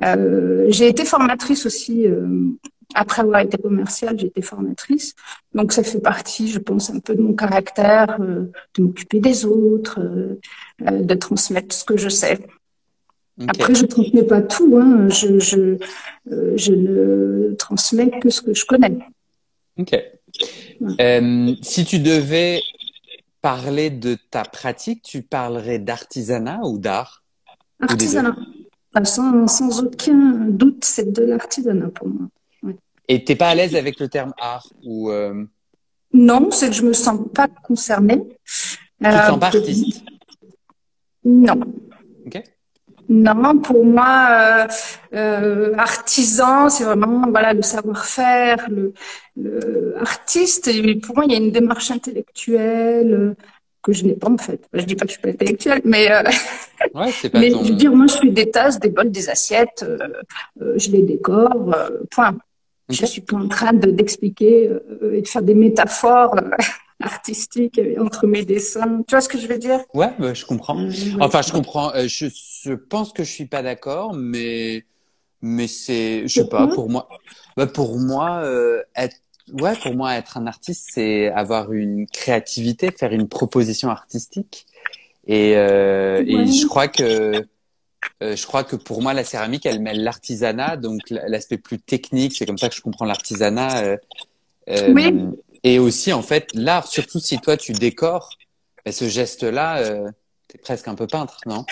Euh, 0.03 0.65
j'ai 0.69 0.87
été 0.87 1.05
formatrice 1.05 1.65
aussi. 1.65 2.07
Euh, 2.07 2.51
après 2.93 3.21
avoir 3.21 3.41
été 3.41 3.57
commerciale, 3.57 4.19
j'ai 4.19 4.27
été 4.27 4.41
formatrice. 4.41 5.15
Donc 5.53 5.73
ça 5.73 5.83
fait 5.83 5.99
partie, 5.99 6.47
je 6.49 6.59
pense, 6.59 6.89
un 6.89 6.99
peu 6.99 7.15
de 7.15 7.21
mon 7.21 7.33
caractère, 7.33 8.17
euh, 8.19 8.51
de 8.75 8.83
m'occuper 8.83 9.19
des 9.19 9.45
autres, 9.45 9.99
euh, 9.99 10.39
de 10.81 11.15
transmettre 11.15 11.75
ce 11.75 11.83
que 11.83 11.97
je 11.97 12.09
sais. 12.09 12.39
Après, 13.47 13.75
je 13.75 13.85
transmets 13.85 14.23
pas 14.23 14.41
tout. 14.41 14.77
Hein. 14.77 15.09
Je, 15.09 15.39
je, 15.39 15.77
je 16.25 16.71
ne 16.71 17.53
transmets 17.55 18.09
que 18.19 18.29
ce 18.29 18.41
que 18.41 18.53
je 18.53 18.65
connais. 18.65 18.97
Ok. 19.77 19.93
si 21.61 21.85
tu 21.85 21.99
devais 21.99 22.61
parler 23.41 23.89
de 23.89 24.17
ta 24.31 24.43
pratique, 24.43 25.03
tu 25.03 25.21
parlerais 25.21 25.79
d'artisanat 25.79 26.61
ou 26.63 26.77
d'art? 26.77 27.23
Artisanat. 27.79 28.35
Sans, 29.03 29.47
sans, 29.47 29.83
aucun 29.83 30.47
doute, 30.47 30.85
c'est 30.85 31.11
de 31.11 31.23
l'artisanat 31.23 31.89
pour 31.89 32.07
moi. 32.07 32.27
Ouais. 32.63 32.75
Et 33.09 33.25
t'es 33.25 33.35
pas 33.35 33.49
à 33.49 33.55
l'aise 33.55 33.75
avec 33.75 33.99
le 33.99 34.07
terme 34.07 34.33
art 34.39 34.67
ou 34.85 35.11
euh... 35.11 35.43
Non, 36.13 36.49
c'est 36.49 36.69
que 36.69 36.75
je 36.75 36.83
me 36.83 36.93
sens 36.93 37.19
pas 37.33 37.49
concernée. 37.49 38.23
Tu 39.03 39.03
te 39.03 39.11
sens 39.11 39.39
pas 39.39 39.51
euh, 39.53 39.59
artiste? 39.59 40.03
Non. 41.25 41.59
Ok. 42.25 42.41
Non, 43.09 43.59
pour 43.59 43.85
moi, 43.85 44.27
euh, 44.31 44.67
euh, 45.13 45.73
artisan, 45.77 46.69
c'est 46.69 46.83
vraiment 46.83 47.29
voilà 47.29 47.53
le 47.53 47.61
savoir-faire, 47.61 48.67
le, 48.69 48.93
le, 49.37 49.95
artiste. 49.99 50.67
Et 50.67 50.95
pour 50.95 51.15
moi, 51.15 51.25
il 51.25 51.31
y 51.31 51.35
a 51.35 51.37
une 51.37 51.51
démarche 51.51 51.91
intellectuelle, 51.91 53.35
que 53.85 53.93
je 53.93 54.03
n'ai 54.03 54.15
pas 54.15 54.29
en 54.29 54.37
fait. 54.37 54.67
Je 54.73 54.83
dis 54.83 54.95
pas 54.95 55.05
que 55.05 55.11
je 55.11 55.13
suis 55.13 55.21
pas 55.21 55.29
intellectuelle, 55.29 55.81
mais 55.85 56.11
euh, 56.11 56.23
ouais, 56.95 57.11
c'est 57.11 57.29
pas 57.29 57.39
mais 57.41 57.51
ton... 57.51 57.63
je 57.63 57.69
veux 57.69 57.75
dire, 57.75 57.95
moi, 57.95 58.07
je 58.07 58.15
fais 58.15 58.29
des 58.29 58.49
tasses, 58.49 58.79
des 58.79 58.89
bols, 58.89 59.11
des 59.11 59.29
assiettes, 59.29 59.85
euh, 59.87 59.97
euh, 60.61 60.73
je 60.77 60.89
les 60.89 61.03
décore, 61.03 61.71
euh, 61.73 61.89
point. 62.09 62.35
Ok. 62.89 62.95
Je 62.99 63.05
suis 63.05 63.21
pas 63.21 63.37
en 63.37 63.47
train 63.47 63.73
de 63.73 63.91
d'expliquer 63.91 64.69
euh, 64.69 65.15
et 65.15 65.21
de 65.21 65.27
faire 65.27 65.43
des 65.43 65.55
métaphores 65.55 66.35
euh, 67.01 67.05
artistiques 67.05 67.79
euh, 67.79 68.03
entre 68.03 68.27
mes 68.27 68.45
dessins. 68.45 69.01
Tu 69.07 69.15
vois 69.15 69.21
ce 69.21 69.29
que 69.29 69.37
je 69.37 69.47
veux 69.47 69.57
dire? 69.57 69.79
Ouais, 69.93 70.11
bah, 70.19 70.33
je 70.33 70.45
comprends. 70.45 70.77
Euh, 70.79 70.91
Enfin, 71.19 71.41
je 71.41 71.51
comprends. 71.51 71.93
euh, 71.95 72.07
Je, 72.07 72.27
je 72.63 72.73
pense 72.73 73.13
que 73.13 73.23
je 73.23 73.31
suis 73.31 73.45
pas 73.45 73.61
d'accord, 73.61 74.13
mais 74.13 74.85
mais 75.41 75.67
c'est, 75.67 76.27
je 76.27 76.41
sais 76.41 76.47
pas. 76.47 76.67
Pour 76.67 76.89
moi, 76.89 77.07
bah, 77.57 77.67
pour 77.67 77.99
moi, 77.99 78.41
euh, 78.43 78.81
être 78.95 79.17
ouais, 79.53 79.75
pour 79.75 79.93
moi, 79.95 80.15
être 80.15 80.37
un 80.37 80.47
artiste, 80.47 80.89
c'est 80.93 81.27
avoir 81.29 81.71
une 81.71 82.07
créativité, 82.07 82.91
faire 82.91 83.11
une 83.13 83.27
proposition 83.27 83.89
artistique. 83.89 84.65
Et 85.27 85.55
euh, 85.57 86.23
et 86.27 86.47
je 86.47 86.65
crois 86.67 86.87
que 86.87 87.45
euh, 88.23 88.35
je 88.35 88.45
crois 88.47 88.63
que 88.63 88.75
pour 88.75 89.01
moi, 89.01 89.13
la 89.13 89.23
céramique, 89.23 89.65
elle 89.65 89.79
mêle 89.81 90.03
l'artisanat, 90.03 90.77
donc 90.77 91.01
l'aspect 91.09 91.57
plus 91.57 91.79
technique. 91.79 92.35
C'est 92.37 92.45
comme 92.45 92.57
ça 92.57 92.69
que 92.69 92.75
je 92.75 92.81
comprends 92.81 93.05
l'artisanat. 93.05 93.83
euh, 93.83 93.97
euh, 94.69 94.93
Oui. 94.93 95.13
Et 95.65 95.79
aussi, 95.79 96.13
en 96.13 96.21
fait, 96.21 96.47
l'art, 96.53 96.87
surtout 96.87 97.19
si 97.19 97.39
toi 97.39 97.57
tu 97.57 97.71
décores, 97.73 98.29
bah, 98.85 98.91
ce 98.91 99.09
geste-là, 99.09 99.79
euh, 99.79 100.07
t'es 100.47 100.59
presque 100.59 100.87
un 100.87 100.93
peu 100.93 101.07
peintre, 101.07 101.39
non? 101.47 101.65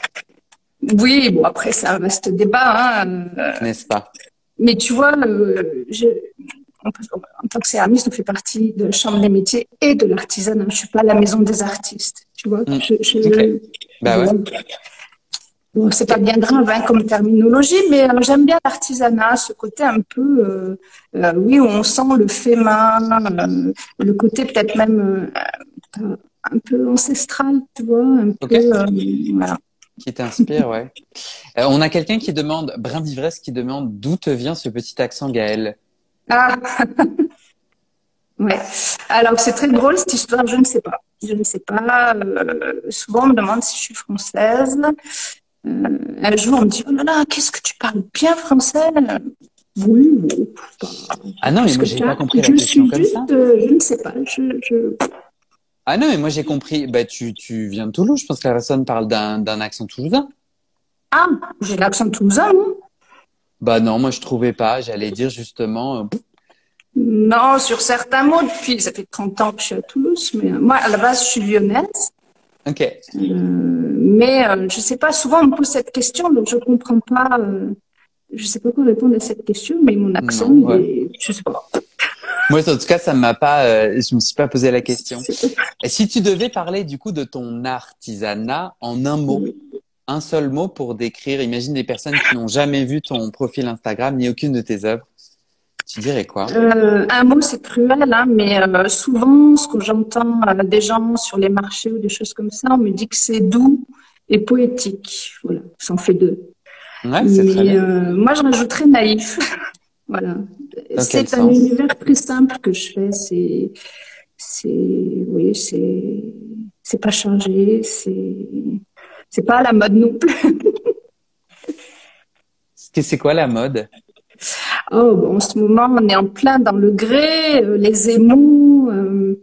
Oui, 1.00 1.30
bon 1.30 1.44
après 1.46 1.72
c'est 1.72 1.86
un 1.88 2.00
vaste 2.00 2.28
débat, 2.28 3.04
hein, 3.04 3.28
euh, 3.38 3.54
N'est-ce 3.62 3.86
pas? 3.86 4.12
mais 4.58 4.76
tu 4.76 4.94
vois, 4.94 5.16
euh, 5.26 5.86
je, 5.90 6.08
en, 6.84 6.90
tant 7.48 7.60
que 7.60 7.68
céramiste, 7.68 8.08
on 8.08 8.12
fait 8.12 8.24
partie 8.24 8.74
de 8.74 8.86
la 8.86 8.92
chambre 8.92 9.22
des 9.22 9.30
métiers 9.30 9.68
et 9.80 9.94
de 9.94 10.08
l'artisanat. 10.08 10.66
Je 10.70 10.76
suis 10.76 10.88
pas 10.88 11.02
à 11.02 11.04
la 11.04 11.14
maison 11.14 11.40
des 11.40 11.62
artistes, 11.62 12.26
tu 12.36 12.50
vois. 12.50 12.62
Mm. 12.62 12.80
Je, 12.82 12.96
je- 13.00 13.28
Ok. 13.28 13.62
Bah 14.02 14.20
ouais. 14.20 14.26
C'est 15.90 16.08
pas 16.08 16.18
bien 16.18 16.38
grave 16.38 16.70
hein, 16.70 16.82
comme 16.82 17.04
terminologie, 17.04 17.82
mais 17.90 18.08
euh, 18.08 18.22
j'aime 18.22 18.46
bien 18.46 18.60
l'artisanat, 18.64 19.36
ce 19.38 19.54
côté 19.54 19.84
un 19.84 20.02
peu, 20.02 20.22
euh, 20.22 20.80
euh, 21.16 21.34
oui, 21.36 21.60
où 21.60 21.66
on 21.66 21.82
sent 21.82 22.16
le 22.16 22.28
fait 22.28 22.56
main, 22.56 23.00
le 23.98 24.14
côté 24.14 24.46
peut-être 24.46 24.76
même 24.76 25.32
un 26.00 26.58
peu 26.60 26.88
ancestral, 26.88 27.62
tu 27.74 27.84
vois, 27.86 28.06
un 28.06 28.32
peu, 28.34 28.70
voilà. 29.34 29.58
Qui 30.00 30.14
t'inspire, 30.14 30.70
ouais. 30.70 30.92
On 31.58 31.82
a 31.82 31.90
quelqu'un 31.90 32.20
qui 32.20 32.34
demande, 32.34 32.74
Brin 32.78 33.02
d'ivresse, 33.02 33.40
qui 33.40 33.52
demande 33.52 34.00
d'où 34.00 34.16
te 34.16 34.30
vient 34.30 34.56
ce 34.56 34.70
petit 34.70 35.02
accent 35.02 35.30
Gaël 35.32 35.78
Ah, 36.30 36.56
ouais. 38.40 38.60
Alors 39.10 39.40
c'est 39.40 39.54
très 39.54 39.68
drôle 39.68 39.98
cette 39.98 40.14
histoire, 40.14 40.46
je 40.46 40.56
ne 40.56 40.66
sais 40.66 40.82
pas, 40.82 41.02
je 41.22 41.34
ne 41.34 41.44
sais 41.44 41.60
pas. 41.60 42.14
Euh, 42.16 42.82
souvent 42.90 43.24
on 43.24 43.28
me 43.28 43.34
demande 43.34 43.64
si 43.64 43.76
je 43.78 43.82
suis 43.82 43.96
française. 43.96 44.80
Euh, 45.66 45.98
un 46.22 46.36
jour 46.36 46.58
on 46.60 46.62
me 46.64 46.68
dit 46.70 46.84
oh 46.88 46.92
là 46.92 47.04
là, 47.04 47.26
qu'est-ce 47.30 47.52
que 47.52 47.62
tu 47.64 47.74
parles 47.78 48.04
bien 48.14 48.36
français? 48.36 48.80
Oui, 49.88 50.10
pas- 50.80 50.88
Ah 51.42 51.52
non, 51.52 51.64
mais 51.64 51.74
moi 51.74 51.78
que 51.78 51.86
j'ai 51.86 52.00
pas 52.00 52.16
compris 52.16 52.40
la 52.42 52.48
je 52.50 52.52
question 52.54 52.84
suis 52.84 52.92
comme 52.92 53.00
juste, 53.02 53.14
ça. 53.14 53.26
euh, 53.32 53.66
je 53.68 53.74
ne 53.74 53.80
sais 53.80 53.98
pas. 53.98 54.14
Je, 54.26 54.60
je... 54.68 54.96
Ah 55.86 55.98
non, 55.98 56.08
mais 56.10 56.18
moi 56.18 56.30
j'ai 56.30 56.44
compris. 56.44 56.86
Bah 56.88 57.06
tu 57.06 57.34
tu 57.34 57.68
viens 57.68 57.88
de 57.88 57.92
Toulouse. 57.92 58.20
Je 58.22 58.26
pense 58.26 58.40
que 58.40 58.48
la 58.48 58.54
personne 58.56 58.86
parle 58.86 59.08
d'un 59.08 59.40
d'un 59.40 59.62
accent 59.62 59.86
toulousain. 59.88 60.28
Ah, 61.12 61.28
j'ai 61.62 61.76
l'accent 61.78 62.10
toulousain, 62.10 62.52
non? 62.54 62.78
Bah 63.62 63.80
non, 63.80 64.00
moi 64.00 64.12
je 64.12 64.20
trouvais 64.20 64.54
pas. 64.54 64.82
J'allais 64.82 65.12
dire 65.12 65.30
justement. 65.30 66.02
euh, 66.02 66.04
Non, 66.96 67.58
sur 67.58 67.82
certains 67.82 68.24
mots, 68.24 68.42
depuis, 68.44 68.80
ça 68.80 68.92
fait 68.92 69.06
30 69.10 69.42
ans 69.42 69.52
que 69.54 69.62
je 69.62 69.66
suis 69.66 69.76
à 69.76 69.82
Toulouse, 69.82 70.32
mais 70.36 70.52
moi, 70.52 70.76
à 70.76 70.88
la 70.90 70.98
base, 70.98 71.22
je 71.24 71.26
suis 71.32 71.42
lyonnaise. 71.42 72.12
Ok. 72.66 72.82
Euh, 72.82 73.20
mais 73.20 74.48
euh, 74.48 74.68
je 74.70 74.80
sais 74.80 74.98
pas, 74.98 75.12
souvent 75.12 75.42
on 75.42 75.48
me 75.48 75.56
pose 75.56 75.68
cette 75.68 75.92
question, 75.92 76.32
donc 76.32 76.48
je 76.50 76.58
comprends 76.58 77.00
pas, 77.00 77.38
euh, 77.40 77.72
je 78.34 78.46
sais 78.46 78.60
pas 78.60 78.72
quoi 78.72 78.86
répondre 78.86 79.16
à 79.16 79.20
cette 79.20 79.44
question, 79.46 79.78
mais 79.84 79.96
mon 79.96 80.14
accent, 80.16 80.50
Non, 80.50 80.56
il 80.58 80.66
ouais. 80.66 80.82
est- 80.84 81.12
je 81.20 81.32
sais 81.32 81.44
pas. 81.44 81.68
Moi 82.50 82.60
en 82.70 82.78
tout 82.78 82.86
cas, 82.86 82.98
ça 83.00 83.14
m'a 83.14 83.34
pas. 83.34 83.66
euh, 83.66 84.02
je 84.02 84.16
me 84.16 84.20
suis 84.20 84.36
pas 84.36 84.48
posé 84.48 84.70
la 84.72 84.82
question. 84.82 85.20
Et 85.84 85.90
si 85.90 86.08
tu 86.08 86.22
devais 86.22 86.50
parler 86.50 86.84
du 86.84 86.98
coup 86.98 87.12
de 87.12 87.24
ton 87.24 87.64
artisanat 87.66 88.76
en 88.82 89.06
un 89.06 89.18
mot, 89.18 89.44
un 90.08 90.20
seul 90.20 90.50
mot 90.50 90.68
pour 90.68 90.96
décrire, 90.96 91.42
imagine 91.42 91.74
des 91.74 91.86
personnes 91.86 92.16
qui 92.30 92.36
n'ont 92.36 92.48
jamais 92.50 92.84
vu 92.86 93.02
ton 93.02 93.32
profil 93.32 93.68
Instagram 93.68 94.18
ni 94.18 94.28
aucune 94.30 94.52
de 94.52 94.62
tes 94.62 94.84
œuvres, 94.84 95.06
tu 95.86 96.00
dirais 96.00 96.26
quoi? 96.26 96.48
Euh, 96.52 97.06
un 97.10 97.24
mot, 97.24 97.42
c'est 97.42 97.62
cruel, 97.62 98.12
hein, 98.12 98.26
mais 98.28 98.62
euh, 98.62 98.88
souvent, 98.90 99.56
ce 99.56 99.68
que 99.68 99.80
j'entends 99.80 100.42
euh, 100.48 100.64
des 100.64 100.82
gens 100.82 101.16
sur 101.18 101.38
les 101.38 101.50
marchés 101.50 101.92
ou 101.92 102.00
des 102.00 102.10
choses 102.10 102.34
comme 102.34 102.50
ça, 102.50 102.70
on 102.72 102.78
me 102.78 102.92
dit 102.92 103.08
que 103.08 103.16
c'est 103.16 103.42
doux 103.42 103.86
et 104.30 104.40
poétique. 104.40 105.34
Voilà, 105.44 105.62
ça 105.78 105.94
en 105.94 105.98
fait 105.98 106.14
deux. 106.14 106.52
Ouais, 107.04 107.28
c'est 107.28 107.46
très 107.46 107.64
bien. 107.64 108.14
moi, 108.14 108.34
je 108.34 108.44
rajouterais 108.44 108.86
naïf. 108.86 109.38
voilà. 110.08 110.38
C'est 111.00 111.34
un 111.34 111.50
univers 111.50 111.98
très 111.98 112.16
simple 112.16 112.58
que 112.60 112.72
je 112.72 112.94
fais. 112.94 113.12
C'est, 113.12 113.72
c'est, 114.38 114.70
oui, 114.70 115.54
c'est, 115.54 116.24
c'est 116.82 117.00
pas 117.00 117.12
chargé. 117.12 117.82
C'est, 117.84 118.48
c'est 119.30 119.44
pas 119.44 119.58
à 119.58 119.64
la 119.64 119.74
mode 119.74 119.94
non 119.94 120.14
plus. 120.14 120.34
C'est 123.02 123.18
quoi 123.18 123.34
la 123.34 123.48
mode? 123.48 123.90
Oh, 124.94 125.26
en 125.36 125.40
ce 125.40 125.58
moment, 125.58 125.88
on 125.90 126.08
est 126.08 126.16
en 126.16 126.26
plein 126.28 126.60
dans 126.60 126.74
le 126.86 126.92
grès, 126.92 127.64
euh, 127.64 127.78
les 127.78 128.12
émaux, 128.12 128.92
euh, 128.92 129.42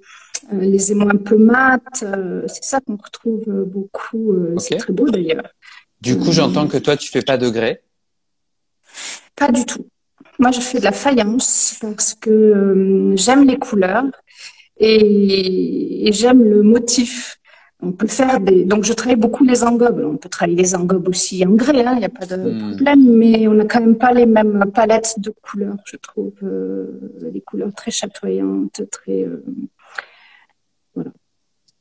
euh, 0.52 0.60
les 0.60 0.92
un 0.92 1.16
peu 1.16 1.36
mat. 1.36 1.82
euh, 2.04 2.42
c'est 2.46 2.62
ça 2.64 2.80
qu'on 2.80 2.96
retrouve 2.96 3.44
beaucoup. 3.66 4.32
euh, 4.32 4.54
C'est 4.58 4.76
très 4.76 4.92
beau 4.92 5.08
d'ailleurs. 5.10 5.48
Du 6.00 6.16
coup, 6.18 6.30
j'entends 6.30 6.68
que 6.68 6.76
toi, 6.78 6.96
tu 6.96 7.10
fais 7.10 7.22
pas 7.22 7.36
de 7.36 7.48
grès. 7.50 7.82
Pas 9.34 9.50
du 9.50 9.64
tout. 9.66 9.86
Moi, 10.38 10.52
je 10.52 10.60
fais 10.60 10.78
de 10.78 10.84
la 10.84 10.92
faïence 10.92 11.76
parce 11.80 12.14
que 12.14 13.12
j'aime 13.16 13.44
les 13.46 13.58
couleurs 13.58 14.04
et, 14.78 16.08
et 16.08 16.12
j'aime 16.12 16.42
le 16.44 16.62
motif. 16.62 17.39
On 17.82 17.92
peut 17.92 18.06
faire 18.06 18.40
des. 18.40 18.64
Donc, 18.64 18.84
je 18.84 18.92
travaille 18.92 19.16
beaucoup 19.16 19.44
les 19.44 19.62
engobes. 19.64 20.02
On 20.04 20.16
peut 20.16 20.28
travailler 20.28 20.56
les 20.58 20.74
engobes 20.74 21.08
aussi 21.08 21.44
en 21.46 21.50
grès, 21.52 21.84
hein, 21.84 21.94
il 21.94 21.98
n'y 22.00 22.04
a 22.04 22.08
pas 22.10 22.26
de 22.26 22.36
Hmm. 22.36 22.58
problème, 22.72 23.16
mais 23.16 23.48
on 23.48 23.54
n'a 23.54 23.64
quand 23.64 23.80
même 23.80 23.96
pas 23.96 24.12
les 24.12 24.26
mêmes 24.26 24.70
palettes 24.74 25.14
de 25.18 25.32
couleurs, 25.42 25.76
je 25.86 25.96
trouve. 25.96 26.32
euh, 26.42 26.86
des 27.32 27.40
couleurs 27.40 27.72
très 27.74 27.90
chatoyantes, 27.90 28.82
très. 28.90 29.24
euh, 29.24 29.44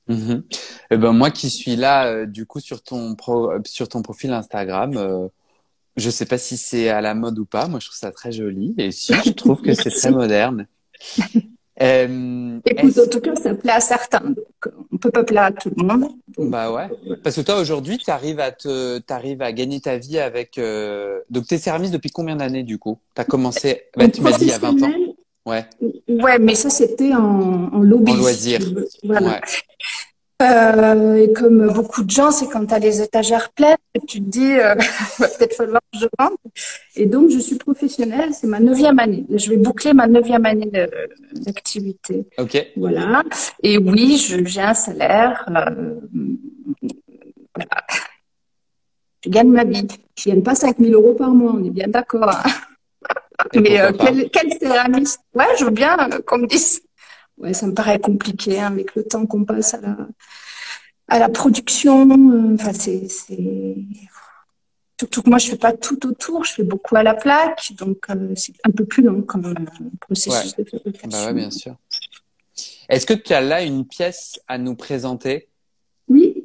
Mhm. 0.07 0.43
Eh 0.89 0.97
ben 0.97 1.13
moi 1.13 1.29
qui 1.29 1.51
suis 1.51 1.75
là, 1.75 2.07
euh, 2.07 2.25
du 2.25 2.47
coup, 2.47 2.59
sur 2.59 2.81
ton 2.81 3.13
pro, 3.13 3.51
sur 3.65 3.87
ton 3.87 4.01
profil 4.01 4.31
Instagram, 4.33 4.93
euh, 4.97 5.27
je 5.97 6.09
sais 6.09 6.25
pas 6.25 6.39
si 6.39 6.57
c'est 6.57 6.89
à 6.89 6.99
la 7.01 7.13
mode 7.13 7.37
ou 7.37 7.45
pas. 7.45 7.67
Moi, 7.67 7.79
je 7.79 7.85
trouve 7.87 7.97
ça 7.99 8.11
très 8.11 8.31
joli. 8.31 8.73
Et 8.79 8.91
si, 8.91 9.13
je 9.23 9.31
trouve 9.31 9.61
que 9.61 9.73
c'est 9.75 9.89
très 9.91 10.09
moderne. 10.11 10.65
Euh, 11.81 12.59
Écoute, 12.65 12.97
en 12.97 13.09
tout 13.09 13.21
cas, 13.21 13.35
ça 13.35 13.53
plaît 13.55 13.71
à 13.71 13.79
certains. 13.79 14.19
Donc, 14.19 14.73
on 14.91 14.97
peut 14.97 15.11
pas 15.11 15.23
plaire 15.23 15.43
à 15.43 15.51
tout 15.51 15.71
le 15.75 15.83
monde. 15.83 16.09
Donc, 16.37 16.49
Bah 16.49 16.71
ouais. 16.71 16.89
Parce 17.23 17.37
que 17.37 17.41
toi, 17.41 17.59
aujourd'hui, 17.59 17.97
tu 17.97 18.09
arrives 18.11 18.39
à 18.39 18.51
te, 18.51 18.97
t'arrives 18.99 19.41
à 19.41 19.51
gagner 19.53 19.79
ta 19.79 19.97
vie 19.97 20.19
avec. 20.19 20.57
Euh... 20.57 21.19
Donc, 21.29 21.47
t'es 21.47 21.57
service 21.57 21.91
depuis 21.91 22.09
combien 22.09 22.35
d'années, 22.35 22.63
du 22.63 22.77
coup? 22.77 22.97
T'as 23.15 23.23
commencé. 23.23 23.83
Bah, 23.95 24.07
tu 24.09 24.21
m'as 24.21 24.31
dit 24.31 24.45
il 24.45 24.49
y 24.49 24.51
a 24.51 24.57
20 24.59 24.83
ans. 24.83 24.91
Ouais. 25.45 25.65
Ouais, 26.09 26.37
mais 26.37 26.55
ça, 26.55 26.69
c'était 26.69 27.13
en, 27.13 27.69
en 27.73 27.79
lobby. 27.79 28.11
En 28.11 28.15
si 28.15 28.19
loisir. 28.21 28.59
tu. 28.59 28.75
Voilà. 29.07 29.27
Ouais. 29.27 29.41
Euh, 30.41 31.15
et 31.15 31.33
comme 31.33 31.67
beaucoup 31.73 32.03
de 32.03 32.09
gens, 32.09 32.31
c'est 32.31 32.47
quand 32.47 32.65
tu 32.65 32.73
as 32.73 32.79
les 32.79 33.01
étagères 33.01 33.49
pleines 33.51 33.75
tu 34.07 34.21
te 34.21 34.29
dis, 34.29 34.53
euh, 34.53 34.73
va 35.19 35.27
peut-être 35.27 35.53
falloir 35.55 35.81
que 35.91 35.99
je 35.99 36.05
vende. 36.17 36.37
Et 36.95 37.05
donc, 37.05 37.29
je 37.29 37.39
suis 37.39 37.55
professionnelle, 37.57 38.33
c'est 38.33 38.47
ma 38.47 38.59
neuvième 38.61 38.99
année. 38.99 39.25
Je 39.29 39.49
vais 39.49 39.57
boucler 39.57 39.93
ma 39.93 40.07
neuvième 40.07 40.45
année 40.45 40.71
d'activité. 41.33 42.25
Ok. 42.37 42.67
Voilà. 42.77 43.23
Et 43.61 43.77
oui, 43.77 44.17
j'ai 44.17 44.61
un 44.61 44.73
salaire. 44.73 45.45
euh, 45.49 45.95
voilà. 47.55 47.69
Je 49.25 49.29
gagne 49.29 49.49
ma 49.49 49.65
vie. 49.65 49.87
Je 50.17 50.29
gagne 50.29 50.41
pas 50.43 50.55
5000 50.55 50.93
euros 50.93 51.13
par 51.13 51.31
mois, 51.31 51.53
on 51.55 51.63
est 51.63 51.69
bien 51.69 51.87
d'accord. 51.87 52.29
hein. 52.29 52.43
Mais 53.55 53.79
euh, 53.79 53.91
quel, 53.97 54.29
quel 54.29 54.53
céramiste 54.59 55.19
Ouais, 55.33 55.45
je 55.57 55.65
veux 55.65 55.71
bien 55.71 55.97
euh, 56.11 56.19
qu'on 56.25 56.39
me 56.39 56.47
dise. 56.47 56.81
Ouais, 57.39 57.53
ça 57.53 57.65
me 57.67 57.73
paraît 57.73 57.99
compliqué 57.99 58.59
hein, 58.59 58.67
avec 58.67 58.95
le 58.95 59.03
temps 59.03 59.25
qu'on 59.25 59.45
passe 59.45 59.73
à 59.73 59.81
la, 59.81 59.97
à 61.07 61.19
la 61.19 61.29
production. 61.29 62.09
euh, 62.09 62.53
Enfin, 62.55 62.73
c'est, 62.73 63.07
c'est... 63.07 63.75
Surtout 64.99 65.21
que 65.23 65.29
moi, 65.29 65.37
je 65.39 65.49
fais 65.51 65.57
pas 65.57 65.71
tout 65.71 66.05
autour, 66.05 66.43
je 66.43 66.53
fais 66.55 66.63
beaucoup 66.63 66.97
à 66.97 67.03
la 67.03 67.13
plaque, 67.13 67.71
donc 67.77 68.09
euh, 68.09 68.33
c'est 68.35 68.53
un 68.65 68.71
peu 68.71 68.83
plus 68.83 69.01
long 69.01 69.21
comme 69.21 69.53
processus 70.01 70.55
de 70.57 70.65
fabrication. 70.65 71.09
Bah 71.09 71.27
ouais, 71.27 71.33
bien 71.33 71.49
sûr. 71.49 71.75
Est-ce 72.89 73.05
que 73.05 73.13
tu 73.13 73.31
as 73.33 73.39
là 73.39 73.63
une 73.63 73.85
pièce 73.85 74.41
à 74.49 74.57
nous 74.57 74.75
présenter? 74.75 75.47
Oui. 76.09 76.43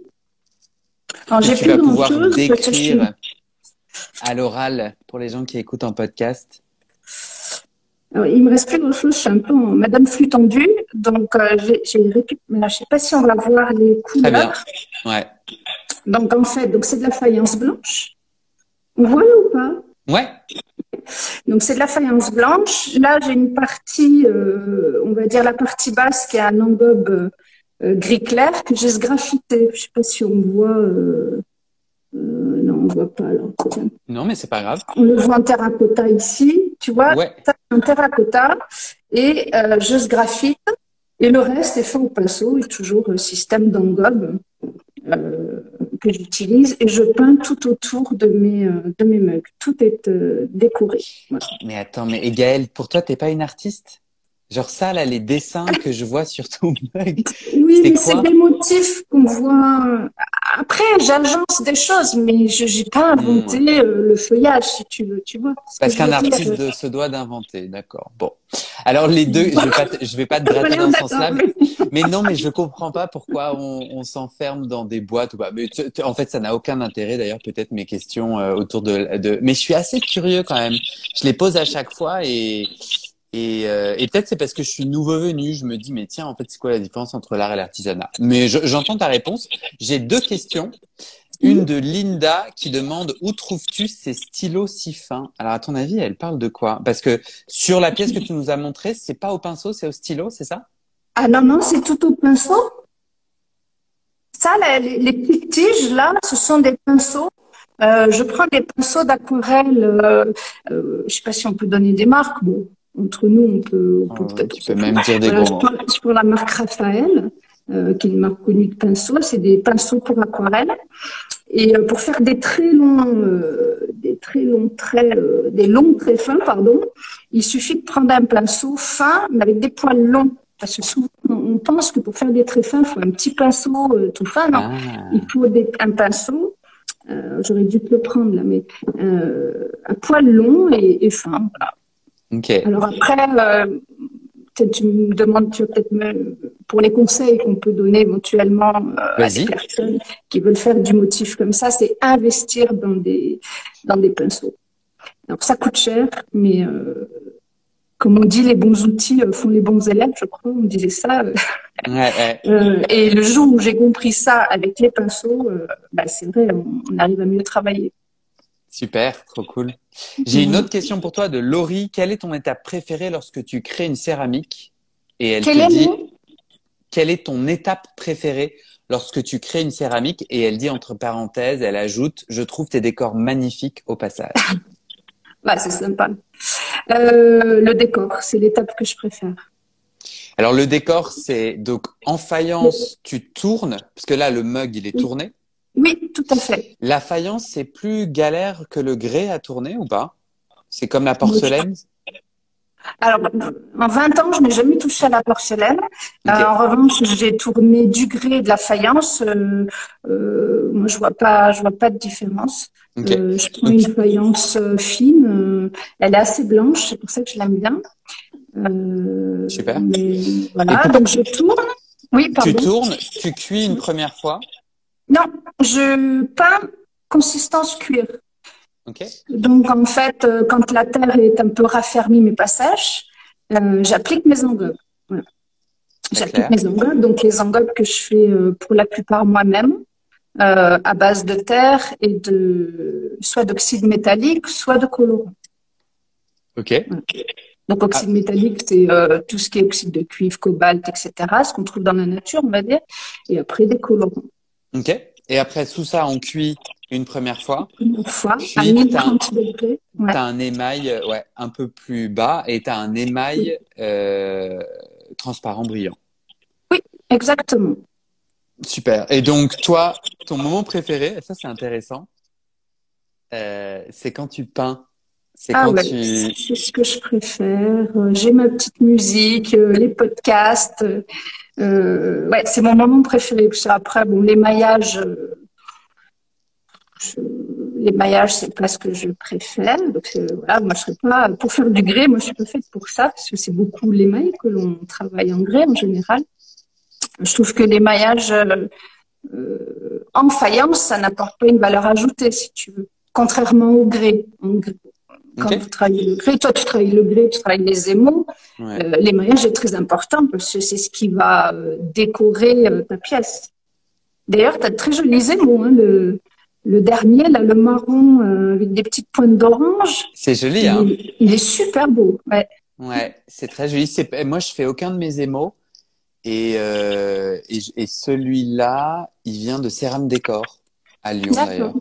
Alors, 1.27 1.41
j'ai 1.43 1.55
tu 1.57 1.65
plus 1.65 1.73
vas 1.73 1.79
pouvoir 1.79 2.09
suis- 2.13 2.49
décrire 2.49 3.15
à 4.21 4.35
l'oral 4.35 4.95
pour 5.09 5.19
les 5.19 5.29
gens 5.31 5.45
qui 5.45 5.59
écoutent 5.59 5.85
en 5.85 5.93
podcast 5.93 6.63
il 8.15 8.45
me 8.45 8.51
reste 8.51 8.69
plus 8.69 8.79
grand 8.79 8.93
chose. 8.93 9.15
Je 9.15 9.21
suis 9.21 9.29
un 9.29 9.39
peu 9.39 9.53
en 9.53 9.75
Madame 9.75 10.07
Flux 10.07 10.29
tendue. 10.29 10.69
Donc, 10.93 11.35
euh, 11.35 11.57
j'ai 11.85 12.03
récupéré. 12.11 12.69
Je 12.69 12.75
sais 12.75 12.85
pas 12.89 12.99
si 12.99 13.15
on 13.15 13.23
va 13.23 13.35
voir 13.35 13.73
les 13.73 14.01
couleurs. 14.03 14.23
Très 14.23 14.31
bien. 14.31 14.53
Ouais. 15.05 15.27
Donc, 16.07 16.33
en 16.35 16.45
fait, 16.45 16.69
donc 16.69 16.85
c'est 16.85 16.99
de 16.99 17.03
la 17.03 17.11
faïence 17.11 17.57
blanche. 17.59 18.13
On 18.97 19.05
voit 19.05 19.23
ou 19.23 19.51
pas? 19.51 19.73
Ouais. 20.09 20.29
Donc, 21.47 21.63
c'est 21.63 21.75
de 21.75 21.81
la 21.81 21.87
faïence 21.89 22.31
blanche. 22.31 22.97
Là, 22.99 23.19
j'ai 23.21 23.33
une 23.33 23.53
partie, 23.53 24.27
euh, 24.27 25.03
on 25.05 25.13
va 25.13 25.27
dire 25.27 25.43
la 25.43 25.53
partie 25.53 25.91
basse 25.91 26.27
qui 26.27 26.37
est 26.37 26.41
un 26.41 26.61
engobe 26.61 27.31
euh, 27.83 27.95
gris 27.97 28.23
clair 28.23 28.63
que 28.65 28.75
j'ai 28.77 28.91
sgraffité. 28.91 29.71
Je 29.75 29.81
sais 29.83 29.89
pas 29.93 30.03
si 30.03 30.25
on 30.25 30.41
voit. 30.41 30.69
Euh, 30.69 31.43
non, 32.13 32.75
on 32.85 32.87
voit 32.87 33.13
pas 33.13 33.27
alors. 33.27 33.51
Non, 34.09 34.25
mais 34.25 34.37
c'est 34.37 34.49
pas 34.49 34.63
grave. 34.63 34.83
On 34.97 35.03
le 35.03 35.17
voit 35.17 35.37
en 35.37 35.43
terracotta 35.43 36.09
ici. 36.09 36.64
Tu 36.85 36.93
vois, 36.93 37.15
ouais. 37.15 37.33
en 37.71 37.81
terracotta 37.81 38.59
et 39.11 39.51
je 39.81 39.97
sgraffite. 39.97 40.59
Et 41.19 41.31
le 41.31 41.41
reste 41.41 41.79
est 41.79 41.83
fait 41.83 41.97
au 41.97 42.11
pinceau 42.11 42.59
et 42.59 42.69
toujours 42.69 43.11
le 43.11 43.17
système 43.17 43.71
d'engobe 43.71 44.39
que 46.03 46.13
j'utilise 46.13 46.77
et 46.81 46.89
je 46.89 47.05
peins 47.05 47.37
tout 47.37 47.67
autour 47.69 48.15
de 48.15 48.27
mes, 48.27 48.67
de 48.99 49.05
mes 49.05 49.19
mugs. 49.19 49.49
Tout 49.59 49.83
est 49.83 50.11
décoré. 50.51 51.03
Mais 51.65 51.79
attends, 51.79 52.05
mais 52.05 52.31
Gaëlle, 52.31 52.69
pour 52.69 52.91
toi, 52.91 53.01
t'es 53.01 53.17
pas 53.17 53.31
une 53.31 53.41
artiste? 53.41 54.03
Genre 54.55 54.71
ça, 54.71 54.93
là, 54.93 55.05
les 55.05 55.19
dessins 55.19 55.65
que 55.65 55.91
je 55.91 56.05
vois 56.05 56.25
sur 56.25 56.49
ton. 56.49 56.75
Oui, 56.95 57.81
mais 57.83 57.97
c'est 57.97 58.23
des 58.23 58.33
motifs 58.33 59.03
qu'on 59.11 59.25
voit. 59.25 60.09
Après, 60.57 60.85
j'agence 61.01 61.61
des 61.65 61.75
choses, 61.75 62.15
mais 62.15 62.47
je 62.47 62.65
n'ai 62.65 62.85
pas 62.85 63.15
inventé 63.15 63.59
hmm. 63.59 63.69
euh, 63.69 64.09
le 64.09 64.17
feuillage, 64.17 64.63
si 64.63 64.85
tu 64.85 65.07
veux, 65.07 65.21
tu 65.27 65.39
vois. 65.39 65.55
Parce 65.81 65.97
qu'un 65.97 66.13
artiste 66.13 66.71
se 66.71 66.87
doit 66.87 67.09
d'inventer, 67.09 67.67
d'accord. 67.67 68.13
Bon. 68.17 68.31
Alors 68.85 69.09
les 69.09 69.27
deux, 69.27 69.51
je 69.51 69.59
vais 69.59 70.07
je 70.07 70.17
vais 70.17 70.27
pas 70.27 70.41
te 70.41 70.45
gratter 70.53 70.77
dans 70.77 70.93
ce 70.93 70.99
sens-là, 70.99 71.33
mais... 71.91 72.03
non, 72.03 72.23
mais 72.23 72.37
je 72.37 72.49
comprends 72.49 72.93
pas 72.93 73.09
pourquoi 73.09 73.57
on, 73.59 73.89
on 73.91 74.05
s'enferme 74.05 74.69
dans 74.69 74.85
des 74.85 75.01
boîtes 75.01 75.35
ou 75.35 75.39
pas. 75.39 75.51
Mais 75.51 75.69
en 76.05 76.15
fait, 76.15 76.31
ça 76.31 76.39
n'a 76.39 76.55
aucun 76.55 76.81
intérêt. 76.81 77.19
D'ailleurs, 77.19 77.41
peut-être 77.45 77.73
mes 77.73 77.87
questions 77.87 78.39
euh, 78.39 78.55
autour 78.55 78.83
de, 78.83 79.17
de, 79.17 79.41
mais 79.43 79.55
je 79.55 79.59
suis 79.61 79.75
assez 79.75 79.99
curieux 79.99 80.45
quand 80.45 80.55
même. 80.55 80.75
Je 81.17 81.25
les 81.25 81.33
pose 81.33 81.57
à 81.57 81.65
chaque 81.65 81.93
fois 81.93 82.21
et 82.23 82.69
et, 83.35 83.69
euh, 83.69 83.97
et 83.99 84.07
peut-être 84.07 84.29
c'est 84.29 84.37
parce 84.37 84.55
que 84.55 84.63
je 84.63 84.71
suis 84.71 84.87
nouveau 84.87 85.19
venu, 85.19 85.55
je 85.55 85.65
me 85.65 85.77
dis 85.77 85.93
mais 85.93 86.07
tiens 86.07 86.27
en 86.27 86.37
fait 86.37 86.45
c'est 86.49 86.59
quoi 86.59 86.71
la 86.71 86.79
différence 86.79 87.15
entre 87.15 87.37
l'art 87.37 87.53
et 87.53 87.57
l'artisanat? 87.57 88.09
Mais 88.21 88.47
j'entends 88.47 88.97
ta 88.97 89.09
réponse. 89.09 89.49
J'ai 89.81 89.99
deux 89.99 90.21
questions. 90.21 90.71
Une 91.41 91.65
de 91.65 91.75
Linda 91.75 92.47
qui 92.55 92.71
demande 92.71 93.17
où 93.21 93.33
trouves-tu 93.33 93.89
ces 93.89 94.15
stylos 94.15 94.69
si 94.69 94.95
fins? 94.95 95.33
Alors 95.37 95.53
à 95.53 95.59
ton 95.59 95.75
avis, 95.75 95.99
elle 95.99 96.15
parle 96.15 96.39
de 96.39 96.47
quoi? 96.47 96.81
Parce 96.85 97.01
que 97.01 97.21
sur 97.49 97.81
la 97.81 97.91
pièce 97.91 98.13
que 98.13 98.21
tu 98.21 98.33
nous 98.33 98.51
as 98.51 98.57
montrée, 98.57 98.95
c'est 98.95 99.15
pas 99.15 99.33
au 99.33 99.41
pinceau, 99.41 99.73
c'est 99.73 99.89
au 99.89 99.93
stylo, 99.93 100.31
c'est 100.31 100.45
ça? 100.45 100.69
Ah 101.17 101.27
non 101.27 101.43
non, 101.43 101.61
c'est 101.61 101.81
tout 101.81 102.07
au 102.07 102.15
pinceau. 102.15 102.71
Ça, 104.39 104.51
les, 104.79 104.99
les, 104.99 105.13
petites 105.13 105.51
tiges 105.51 105.91
là, 105.91 106.13
ce 106.25 106.37
sont 106.37 106.61
des 106.61 106.77
pinceaux. 106.85 107.31
Euh, 107.83 108.13
je 108.13 108.23
prends 108.23 108.47
des 108.53 108.61
pinceaux 108.61 109.03
d'aquarelle. 109.03 109.83
Euh, 109.83 110.33
euh, 110.71 111.03
je 111.09 111.15
sais 111.17 111.23
pas 111.23 111.33
si 111.33 111.49
on 111.49 111.55
peut 111.55 111.67
donner 111.67 111.95
des 111.95 112.07
marques. 112.07 112.39
Entre 112.99 113.27
nous, 113.29 113.43
on 113.43 113.61
peut, 113.61 114.07
on 114.09 114.15
peut 114.15 114.25
ah, 114.29 114.35
peut-être. 114.35 114.55
Tu 114.55 114.73
peux 114.73 114.81
même 114.81 115.01
dire 115.05 115.19
des 115.19 115.29
voilà, 115.29 115.45
gros 115.45 115.61
je 115.93 116.01
pour 116.01 116.13
la 116.13 116.23
marque 116.23 116.51
Raphaël, 116.51 117.31
euh, 117.71 117.95
qui 117.95 118.07
est 118.07 118.11
une 118.11 118.21
marque 118.21 118.43
connue 118.45 118.67
de 118.67 118.75
pinceaux. 118.75 119.21
C'est 119.21 119.39
des 119.39 119.59
pinceaux 119.59 120.01
pour 120.01 120.21
aquarelle. 120.21 120.73
Et 121.51 121.77
euh, 121.77 121.87
pour 121.87 122.01
faire 122.01 122.21
des 122.21 122.39
très 122.39 122.73
longs, 122.73 123.17
euh, 123.17 123.79
des 123.93 124.17
très 124.17 124.43
longs 124.45 124.69
traits, 124.69 125.17
euh, 125.17 125.51
des 125.51 125.67
longs 125.67 125.95
traits 125.95 126.21
fins, 126.21 126.39
pardon, 126.45 126.81
il 127.33 127.43
suffit 127.43 127.77
de 127.77 127.83
prendre 127.83 128.13
un 128.13 128.25
pinceau 128.25 128.77
fin, 128.77 129.29
mais 129.31 129.43
avec 129.43 129.61
des 129.61 129.69
poils 129.69 130.05
longs. 130.05 130.31
Parce 130.59 130.77
que 130.77 130.83
souvent, 130.83 131.09
on 131.29 131.59
pense 131.59 131.93
que 131.93 132.01
pour 132.01 132.17
faire 132.17 132.31
des 132.31 132.45
traits 132.45 132.65
fins, 132.65 132.81
il 132.81 132.87
faut 132.87 133.01
un 133.01 133.11
petit 133.11 133.35
pinceau 133.35 133.93
euh, 133.93 134.11
tout 134.11 134.25
fin. 134.25 134.49
Non, 134.49 134.61
ah. 134.63 134.71
il 135.13 135.23
faut 135.31 135.47
des, 135.49 135.71
un 135.81 135.91
pinceau. 135.91 136.55
J'aurais 137.41 137.65
dû 137.65 137.81
te 137.81 137.91
le 137.93 138.01
prendre 138.01 138.35
là, 138.35 138.43
mais 138.43 138.65
un 138.99 139.95
poil 140.01 140.25
long 140.25 140.71
et, 140.73 141.05
et 141.05 141.11
fin. 141.11 141.51
Voilà. 141.59 141.75
Alors 142.65 142.85
après, 142.85 143.17
euh, 143.39 143.79
tu 144.73 144.87
me 144.87 145.15
demandes 145.15 145.53
tu 145.53 145.67
peut-être 145.67 145.91
pour 146.69 146.81
les 146.81 146.93
conseils 146.93 147.39
qu'on 147.39 147.57
peut 147.57 147.73
donner 147.73 148.01
éventuellement 148.03 148.75
euh, 148.75 149.23
à 149.25 149.29
des 149.29 149.45
personnes 149.45 149.99
qui 150.29 150.41
veulent 150.41 150.57
faire 150.57 150.79
du 150.81 150.95
motif 150.95 151.37
comme 151.37 151.53
ça, 151.53 151.71
c'est 151.71 151.97
investir 152.01 152.73
dans 152.73 152.97
des 152.97 153.41
dans 153.85 153.97
des 153.97 154.11
pinceaux. 154.11 154.55
Alors 155.29 155.43
ça 155.43 155.57
coûte 155.57 155.77
cher, 155.77 156.09
mais 156.33 156.65
euh, 156.65 157.09
comme 157.99 158.19
on 158.19 158.25
dit, 158.25 158.43
les 158.43 158.55
bons 158.55 158.85
outils 158.85 159.23
font 159.33 159.49
les 159.49 159.61
bons 159.61 159.89
élèves, 159.89 160.13
je 160.19 160.27
crois, 160.27 160.51
on 160.51 160.65
disait 160.65 160.91
ça. 160.91 161.25
et 161.87 163.11
le 163.11 163.23
jour 163.23 163.53
où 163.53 163.59
j'ai 163.59 163.77
compris 163.77 164.13
ça 164.13 164.43
avec 164.43 164.79
les 164.79 164.91
pinceaux, 164.91 165.51
bah, 165.93 166.07
c'est 166.07 166.27
vrai, 166.27 166.49
on 166.53 166.99
arrive 166.99 167.21
à 167.21 167.27
mieux 167.27 167.43
travailler. 167.43 167.93
Super, 168.75 169.25
trop 169.27 169.45
cool. 169.45 169.73
J'ai 170.27 170.43
une 170.43 170.57
autre 170.57 170.69
question 170.71 171.01
pour 171.01 171.13
toi 171.13 171.29
de 171.29 171.39
Laurie. 171.39 171.91
Quelle 171.91 172.13
est 172.13 172.19
ton 172.19 172.33
étape 172.35 172.63
préférée 172.63 173.11
lorsque 173.11 173.45
tu 173.45 173.63
crées 173.63 173.87
une 173.87 173.97
céramique 173.97 174.73
Et 175.21 175.31
elle 175.31 175.45
te 175.45 175.69
dit 175.69 175.89
quelle 176.95 177.11
est 177.11 177.27
ton 177.27 177.49
étape 177.49 177.89
préférée 177.97 178.55
lorsque 178.89 179.21
tu 179.25 179.41
crées 179.41 179.63
une 179.63 179.73
céramique 179.73 180.25
Et 180.31 180.43
elle 180.43 180.59
dit 180.59 180.71
entre 180.71 180.95
parenthèses, 180.95 181.61
elle 181.61 181.75
ajoute 181.75 182.25
Je 182.29 182.41
trouve 182.43 182.69
tes 182.69 182.81
décors 182.81 183.17
magnifiques 183.17 183.83
au 183.87 183.97
passage. 183.97 184.31
bah, 185.43 185.57
c'est 185.59 185.71
sympa. 185.71 186.11
Euh, 186.93 187.61
le 187.61 187.75
décor, 187.75 188.23
c'est 188.23 188.39
l'étape 188.39 188.77
que 188.79 188.85
je 188.85 188.95
préfère. 188.95 189.35
Alors 190.37 190.53
le 190.53 190.69
décor, 190.69 191.11
c'est 191.11 191.55
donc 191.55 191.87
en 192.07 192.17
faïence, 192.17 193.01
tu 193.03 193.29
tournes, 193.29 193.77
parce 193.95 194.07
que 194.07 194.15
là 194.15 194.31
le 194.31 194.45
mug 194.45 194.77
il 194.77 194.87
est 194.87 194.97
tourné. 194.97 195.33
Oui, 195.75 196.04
tout 196.27 196.35
à 196.35 196.37
fait. 196.37 196.77
La 196.81 197.01
faïence, 197.01 197.49
c'est 197.53 197.65
plus 197.65 198.07
galère 198.07 198.65
que 198.71 198.81
le 198.81 198.97
grès 198.97 199.31
à 199.31 199.39
tourner 199.39 199.77
ou 199.77 199.85
pas? 199.85 200.15
C'est 200.71 200.89
comme 200.89 201.05
la 201.05 201.15
porcelaine? 201.15 201.75
Alors, 203.01 203.21
en 203.79 203.89
20 203.89 204.19
ans, 204.21 204.33
je 204.33 204.43
n'ai 204.43 204.51
jamais 204.51 204.77
touché 204.77 205.07
à 205.07 205.09
la 205.09 205.23
porcelaine. 205.23 205.81
Euh, 206.29 206.31
en 206.31 206.59
revanche, 206.59 207.03
j'ai 207.03 207.37
tourné 207.37 207.87
du 207.87 208.07
grès 208.07 208.39
et 208.39 208.43
de 208.43 208.49
la 208.49 208.57
faïence. 208.57 209.23
Euh, 209.23 209.67
euh, 210.09 210.71
moi, 210.73 210.87
je 210.87 210.99
vois 210.99 211.11
pas, 211.11 211.53
je 211.53 211.63
vois 211.63 211.71
pas 211.71 211.91
de 211.91 211.99
différence. 211.99 212.69
je 212.97 213.51
prends 213.51 213.71
une 213.71 213.95
faïence 213.95 214.59
fine. 214.79 215.71
elle 215.99 216.15
est 216.15 216.19
assez 216.19 216.45
blanche, 216.45 216.89
c'est 216.91 216.97
pour 216.97 217.11
ça 217.11 217.23
que 217.23 217.31
je 217.31 217.39
l'aime 217.39 217.57
bien. 217.57 217.81
Super. 219.49 219.81
voilà, 220.55 220.89
donc 220.89 221.09
je 221.09 221.21
tourne. 221.21 221.65
Oui, 222.13 222.31
pardon. 222.31 222.51
Tu 222.51 222.57
tournes, 222.57 222.97
tu 222.97 223.33
cuis 223.33 223.65
une 223.65 223.77
première 223.77 224.15
fois. 224.17 224.41
Non, 225.09 225.27
je 225.61 226.23
peins 226.25 226.69
consistance 227.09 227.77
cuir. 227.77 228.07
Donc 229.29 229.71
en 229.71 229.85
fait, 229.85 230.25
euh, 230.25 230.45
quand 230.49 230.71
la 230.71 230.85
terre 230.85 231.17
est 231.19 231.41
un 231.41 231.49
peu 231.49 231.65
raffermie 231.65 232.21
mais 232.21 232.33
pas 232.33 232.47
sèche, 232.47 233.05
euh, 233.53 233.83
j'applique 233.83 234.27
mes 234.27 234.45
engobes. 234.45 234.77
J'applique 236.13 236.51
mes 236.51 236.67
engobes, 236.67 237.01
donc 237.01 237.23
les 237.23 237.41
engobes 237.41 237.73
que 237.75 237.85
je 237.85 237.99
fais 238.07 238.29
euh, 238.29 238.53
pour 238.61 238.75
la 238.75 238.85
plupart 238.85 239.25
moi-même, 239.25 239.79
à 240.39 240.95
base 240.95 241.25
de 241.25 241.35
terre 241.35 241.95
et 242.01 242.15
de 242.15 243.17
soit 243.21 243.45
d'oxyde 243.45 243.87
métallique, 243.87 244.49
soit 244.49 244.79
de 244.79 244.87
colorant. 244.87 245.33
Ok. 246.91 247.25
Donc 247.69 247.83
oxyde 247.83 248.11
métallique, 248.11 248.63
c'est 248.69 248.87
tout 249.29 249.39
ce 249.39 249.49
qui 249.49 249.61
est 249.61 249.63
oxyde 249.63 249.93
de 249.93 250.03
cuivre, 250.03 250.39
cobalt, 250.39 250.87
etc., 250.89 251.13
ce 251.45 251.53
qu'on 251.55 251.63
trouve 251.65 251.85
dans 251.85 251.93
la 251.93 252.05
nature, 252.05 252.43
on 252.45 252.51
va 252.51 252.63
dire, 252.63 252.81
et 253.29 253.39
après 253.39 253.67
des 253.67 253.79
colorants. 253.79 254.25
Ok. 254.75 254.91
Et 255.29 255.39
après, 255.39 255.65
sous 255.65 255.85
ça, 255.85 256.07
on 256.07 256.19
cuit 256.19 256.57
une 256.91 257.05
première 257.05 257.43
fois. 257.43 257.69
Une 257.81 258.05
fois, 258.05 258.37
à 258.57 258.65
1030 258.65 259.35
degrés. 259.35 259.81
Tu 259.97 260.05
as 260.05 260.23
un 260.23 260.39
émail 260.39 260.91
euh, 260.91 261.07
ouais, 261.09 261.25
un 261.37 261.49
peu 261.49 261.69
plus 261.69 262.09
bas 262.09 262.45
et 262.47 262.63
tu 262.63 262.71
as 262.71 262.79
un 262.79 262.95
émail 262.95 263.59
euh, 263.79 264.63
transparent 265.17 265.63
brillant. 265.63 265.97
Oui, 266.71 266.81
exactement. 267.11 267.77
Super. 268.65 269.11
Et 269.11 269.23
donc, 269.23 269.57
toi, 269.63 269.95
ton 270.27 270.37
moment 270.37 270.63
préféré, 270.63 271.17
ça 271.23 271.35
c'est 271.35 271.49
intéressant, 271.49 272.07
euh, 273.33 273.85
c'est 273.91 274.13
quand 274.13 274.29
tu 274.29 274.45
peins. 274.45 274.87
C'est 275.37 275.53
ah 275.53 275.65
quand 275.65 275.75
tu... 275.83 276.33
C'est 276.33 276.55
ce 276.55 276.71
que 276.71 276.85
je 276.85 277.01
préfère. 277.01 277.89
J'ai 278.13 278.31
ma 278.31 278.49
petite 278.49 278.81
musique, 278.81 279.51
les 279.51 279.89
podcasts. 279.89 280.85
Euh, 281.61 282.29
ouais, 282.29 282.43
c'est 282.47 282.63
mon 282.63 282.75
moment 282.75 283.03
préféré. 283.03 283.49
Parce 283.49 283.67
après, 283.67 284.05
bon, 284.05 284.23
les 284.23 284.37
maillages, 284.37 284.99
euh, 284.99 285.35
les 287.77 287.93
maillages, 287.93 288.35
c'est 288.35 288.55
pas 288.55 288.69
ce 288.69 288.79
que 288.79 288.93
je 288.93 289.11
préfère. 289.11 289.77
Donc 289.93 290.11
euh, 290.17 290.27
voilà, 290.39 290.61
moi 290.61 290.75
je 290.75 290.81
serais 290.81 290.97
pas 291.01 291.29
pour 291.31 291.53
faire 291.53 291.71
du 291.71 291.83
grès. 291.83 292.09
Moi, 292.09 292.19
je 292.19 292.25
suis 292.25 292.35
pas 292.35 292.47
faite 292.47 292.65
pour 292.71 292.89
ça 292.89 293.05
parce 293.05 293.31
que 293.31 293.37
c'est 293.37 293.53
beaucoup 293.53 293.91
l'émail 293.91 294.33
que 294.43 294.49
l'on 294.49 294.75
travaille 294.87 295.33
en 295.33 295.41
grès 295.41 295.67
en 295.69 295.75
général. 295.75 296.23
Je 297.21 297.33
trouve 297.33 297.55
que 297.55 297.63
les 297.63 297.81
maillages 297.81 298.33
euh, 299.33 300.05
en 300.13 300.29
faïence, 300.29 300.81
ça 300.81 300.99
n'apporte 300.99 301.39
pas 301.39 301.47
une 301.47 301.59
valeur 301.59 301.87
ajoutée, 301.87 302.31
si 302.31 302.53
tu 302.53 302.71
veux. 302.73 302.89
Contrairement 303.13 303.71
au 303.71 303.87
grès. 303.87 304.27
Quand 305.39 305.57
vous 305.57 305.69
travaillez 305.69 306.05
le 306.07 306.17
grès, 306.17 306.39
toi 306.39 306.53
tu 306.53 306.65
travailles 306.65 306.91
le 306.91 307.03
grès, 307.03 307.29
tu 307.29 307.41
travailles 307.41 307.65
les 307.65 307.91
émaux, 307.91 308.27
euh, 308.61 308.79
l'émaillage 309.01 309.45
est 309.45 309.53
très 309.53 309.75
important 309.75 310.27
parce 310.27 310.53
que 310.53 310.61
c'est 310.61 310.77
ce 310.77 310.91
qui 310.91 311.09
va 311.09 311.53
euh, 311.53 311.77
décorer 311.81 312.67
euh, 312.67 312.83
ta 312.83 312.97
pièce. 312.97 313.51
D'ailleurs, 314.29 314.59
tu 314.59 314.67
as 314.67 314.71
de 314.71 314.77
très 314.77 314.93
jolis 314.93 315.33
émaux. 315.33 315.65
Hein, 315.65 315.71
le, 315.71 316.21
le 316.65 316.81
dernier, 316.81 317.29
là, 317.29 317.41
le 317.41 317.55
marron 317.55 318.21
avec 318.55 318.73
des 318.73 318.83
petites 318.83 319.09
pointes 319.13 319.37
d'orange. 319.37 320.05
C'est 320.15 320.35
joli, 320.35 320.67
hein 320.67 320.87
il, 321.21 321.35
est 321.35 321.39
super 321.39 321.89
beau. 321.89 322.21
Ouais, 322.31 322.49
ouais 322.79 323.15
c'est 323.27 323.49
très 323.49 323.69
joli. 323.69 323.93
Moi, 324.25 324.39
je 324.39 324.53
fais 324.53 324.65
aucun 324.65 324.91
de 324.91 324.97
mes 324.97 325.21
émaux. 325.21 325.55
Et, 326.27 326.53
et, 326.53 327.61
et 327.77 327.87
celui-là, 327.87 329.11
il 329.27 329.33
vient 329.35 329.59
de 329.59 329.69
Céram 329.69 330.09
Décor 330.09 330.61
à 331.03 331.13
Lyon 331.13 331.33
d'ailleurs. 331.35 331.75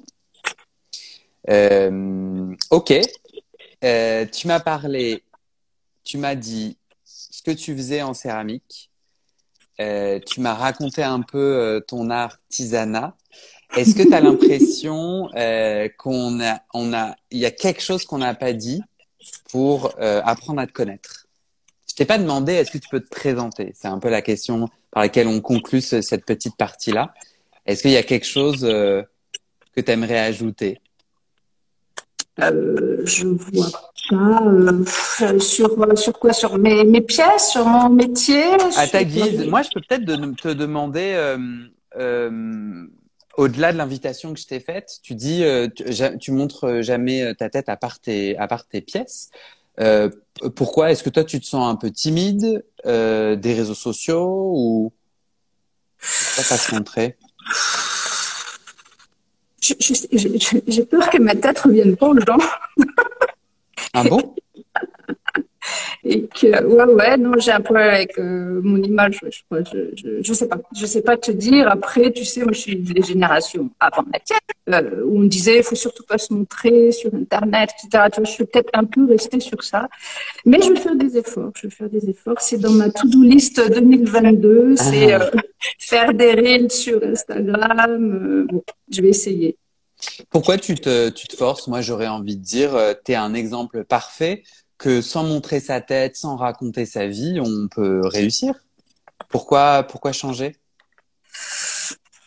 Euh, 1.49 2.55
ok. 2.69 2.93
Euh, 3.83 4.25
tu 4.25 4.47
m'as 4.47 4.59
parlé, 4.59 5.23
tu 6.03 6.17
m'as 6.17 6.35
dit 6.35 6.77
ce 7.03 7.41
que 7.41 7.51
tu 7.51 7.75
faisais 7.75 8.01
en 8.01 8.13
céramique. 8.13 8.89
Euh, 9.79 10.19
tu 10.19 10.39
m'as 10.39 10.53
raconté 10.53 11.03
un 11.03 11.21
peu 11.21 11.37
euh, 11.37 11.79
ton 11.79 12.09
artisanat. 12.09 13.15
Est-ce 13.75 13.95
que 13.95 14.03
tu 14.03 14.13
as 14.13 14.21
l'impression 14.21 15.29
euh, 15.35 15.89
qu'on 15.97 16.39
a, 16.41 16.61
on 16.73 16.93
a, 16.93 17.15
il 17.31 17.39
y 17.39 17.45
a 17.45 17.51
quelque 17.51 17.81
chose 17.81 18.05
qu'on 18.05 18.19
n'a 18.19 18.35
pas 18.35 18.53
dit 18.53 18.81
pour 19.51 19.93
apprendre 19.99 20.61
à 20.61 20.67
te 20.67 20.71
connaître? 20.71 21.27
Je 21.87 21.95
t'ai 21.95 22.05
pas 22.05 22.17
demandé, 22.17 22.53
est-ce 22.53 22.71
que 22.71 22.77
tu 22.77 22.89
peux 22.89 22.99
te 22.99 23.09
présenter? 23.09 23.73
C'est 23.75 23.87
un 23.87 23.99
peu 23.99 24.09
la 24.09 24.21
question 24.21 24.69
par 24.91 25.03
laquelle 25.03 25.27
on 25.27 25.41
conclut 25.41 25.81
cette 25.81 26.25
petite 26.25 26.55
partie-là. 26.55 27.13
Est-ce 27.65 27.83
qu'il 27.83 27.91
y 27.91 27.97
a 27.97 28.03
quelque 28.03 28.25
chose 28.25 28.61
que 28.61 29.81
tu 29.81 29.91
aimerais 29.91 30.19
ajouter? 30.19 30.79
Euh, 32.41 33.01
je 33.05 33.27
vois 33.27 33.69
pas 34.09 34.41
euh, 34.41 35.39
sur 35.39 35.97
sur 35.97 36.19
quoi 36.19 36.33
sur 36.33 36.57
mes, 36.57 36.83
mes 36.83 37.01
pièces 37.01 37.51
sur 37.51 37.65
mon 37.65 37.89
métier 37.89 38.43
à 38.75 38.87
ta 38.87 39.03
guise. 39.03 39.45
moi 39.47 39.61
je 39.61 39.69
peux 39.73 39.81
peut-être 39.87 40.05
te 40.41 40.47
demander 40.47 41.13
euh, 41.15 41.37
euh, 41.95 42.87
au-delà 43.37 43.71
de 43.71 43.77
l'invitation 43.77 44.33
que 44.33 44.39
je 44.39 44.47
t'ai 44.47 44.59
faite 44.59 44.99
tu 45.03 45.13
dis 45.13 45.43
euh, 45.43 45.67
tu, 45.67 45.85
tu, 46.19 46.31
montres 46.31 46.81
jamais 46.81 47.35
ta 47.35 47.49
tête 47.49 47.69
à 47.69 47.77
part 47.77 47.99
tes 47.99 48.35
à 48.37 48.47
part 48.47 48.67
tes 48.67 48.81
pièces. 48.81 49.29
Pourquoi 50.55 50.91
est-ce 50.91 51.03
que 51.03 51.09
toi 51.09 51.23
tu 51.23 51.39
te 51.39 51.45
sens 51.45 51.71
un 51.71 51.75
peu 51.75 51.91
timide 51.91 52.65
des 52.83 53.53
réseaux 53.53 53.75
sociaux 53.75 54.51
ou 54.55 54.91
pas 55.99 56.57
se 56.57 56.73
montrer? 56.73 57.17
J'ai 59.63 60.85
peur 60.85 61.09
que 61.09 61.17
ma 61.19 61.35
tête 61.35 61.59
revienne 61.59 61.95
pas 61.95 62.07
aux 62.09 62.19
gens. 62.19 62.37
Ah 63.93 64.03
bon? 64.03 64.35
Et 66.03 66.27
que, 66.27 66.65
ouais, 66.65 66.93
ouais, 66.93 67.17
non, 67.17 67.31
j'ai 67.37 67.51
un 67.51 67.61
problème 67.61 67.93
avec 67.93 68.19
euh, 68.19 68.59
mon 68.61 68.81
image, 68.83 69.21
je, 69.23 69.39
je, 69.95 70.21
je, 70.21 70.33
sais 70.33 70.49
pas. 70.49 70.57
Je 70.75 70.85
sais 70.85 71.01
pas 71.01 71.15
te 71.15 71.31
dire. 71.31 71.69
Après, 71.69 72.11
tu 72.11 72.25
sais, 72.25 72.43
moi, 72.43 72.51
je 72.51 72.59
suis 72.59 72.75
des 72.75 73.01
générations 73.01 73.69
avant 73.79 74.03
la 74.11 74.19
tienne, 74.19 74.39
euh, 74.69 75.03
où 75.03 75.19
on 75.19 75.23
disait, 75.23 75.57
il 75.57 75.63
faut 75.63 75.75
surtout 75.75 76.03
pas 76.03 76.17
se 76.17 76.33
montrer 76.33 76.91
sur 76.91 77.13
Internet, 77.13 77.71
etc. 77.71 78.05
Tu 78.13 78.21
vois, 78.21 78.25
je 78.25 78.31
suis 78.31 78.45
peut-être 78.45 78.69
un 78.73 78.85
peu 78.85 79.05
restée 79.05 79.39
sur 79.39 79.63
ça. 79.63 79.89
Mais 80.45 80.61
je 80.61 80.71
vais 80.71 80.79
faire 80.79 80.95
des 80.95 81.17
efforts. 81.17 81.51
Je 81.55 81.67
vais 81.67 81.73
faire 81.73 81.89
des 81.89 82.09
efforts. 82.09 82.39
C'est 82.39 82.57
dans 82.57 82.71
ma 82.71 82.89
to-do 82.89 83.21
list 83.21 83.59
2022. 83.59 84.75
C'est 84.77 85.13
ah. 85.13 85.23
euh, 85.23 85.31
faire 85.79 86.13
des 86.13 86.33
reels 86.33 86.71
sur 86.71 87.03
Instagram. 87.03 88.47
bon, 88.49 88.63
je 88.89 89.01
vais 89.01 89.09
essayer. 89.09 89.57
Pourquoi 90.29 90.57
tu 90.57 90.75
te, 90.75 91.09
tu 91.09 91.27
te 91.27 91.35
forces? 91.35 91.67
Moi, 91.67 91.81
j'aurais 91.81 92.07
envie 92.07 92.37
de 92.37 92.43
dire, 92.43 92.77
tu 93.05 93.13
es 93.13 93.15
un 93.15 93.33
exemple 93.33 93.83
parfait 93.83 94.43
que 94.77 95.01
sans 95.01 95.23
montrer 95.23 95.59
sa 95.59 95.81
tête, 95.81 96.17
sans 96.17 96.35
raconter 96.35 96.85
sa 96.85 97.07
vie, 97.07 97.39
on 97.39 97.67
peut 97.67 98.01
réussir. 98.05 98.53
Pourquoi, 99.29 99.83
pourquoi 99.83 100.11
changer? 100.11 100.55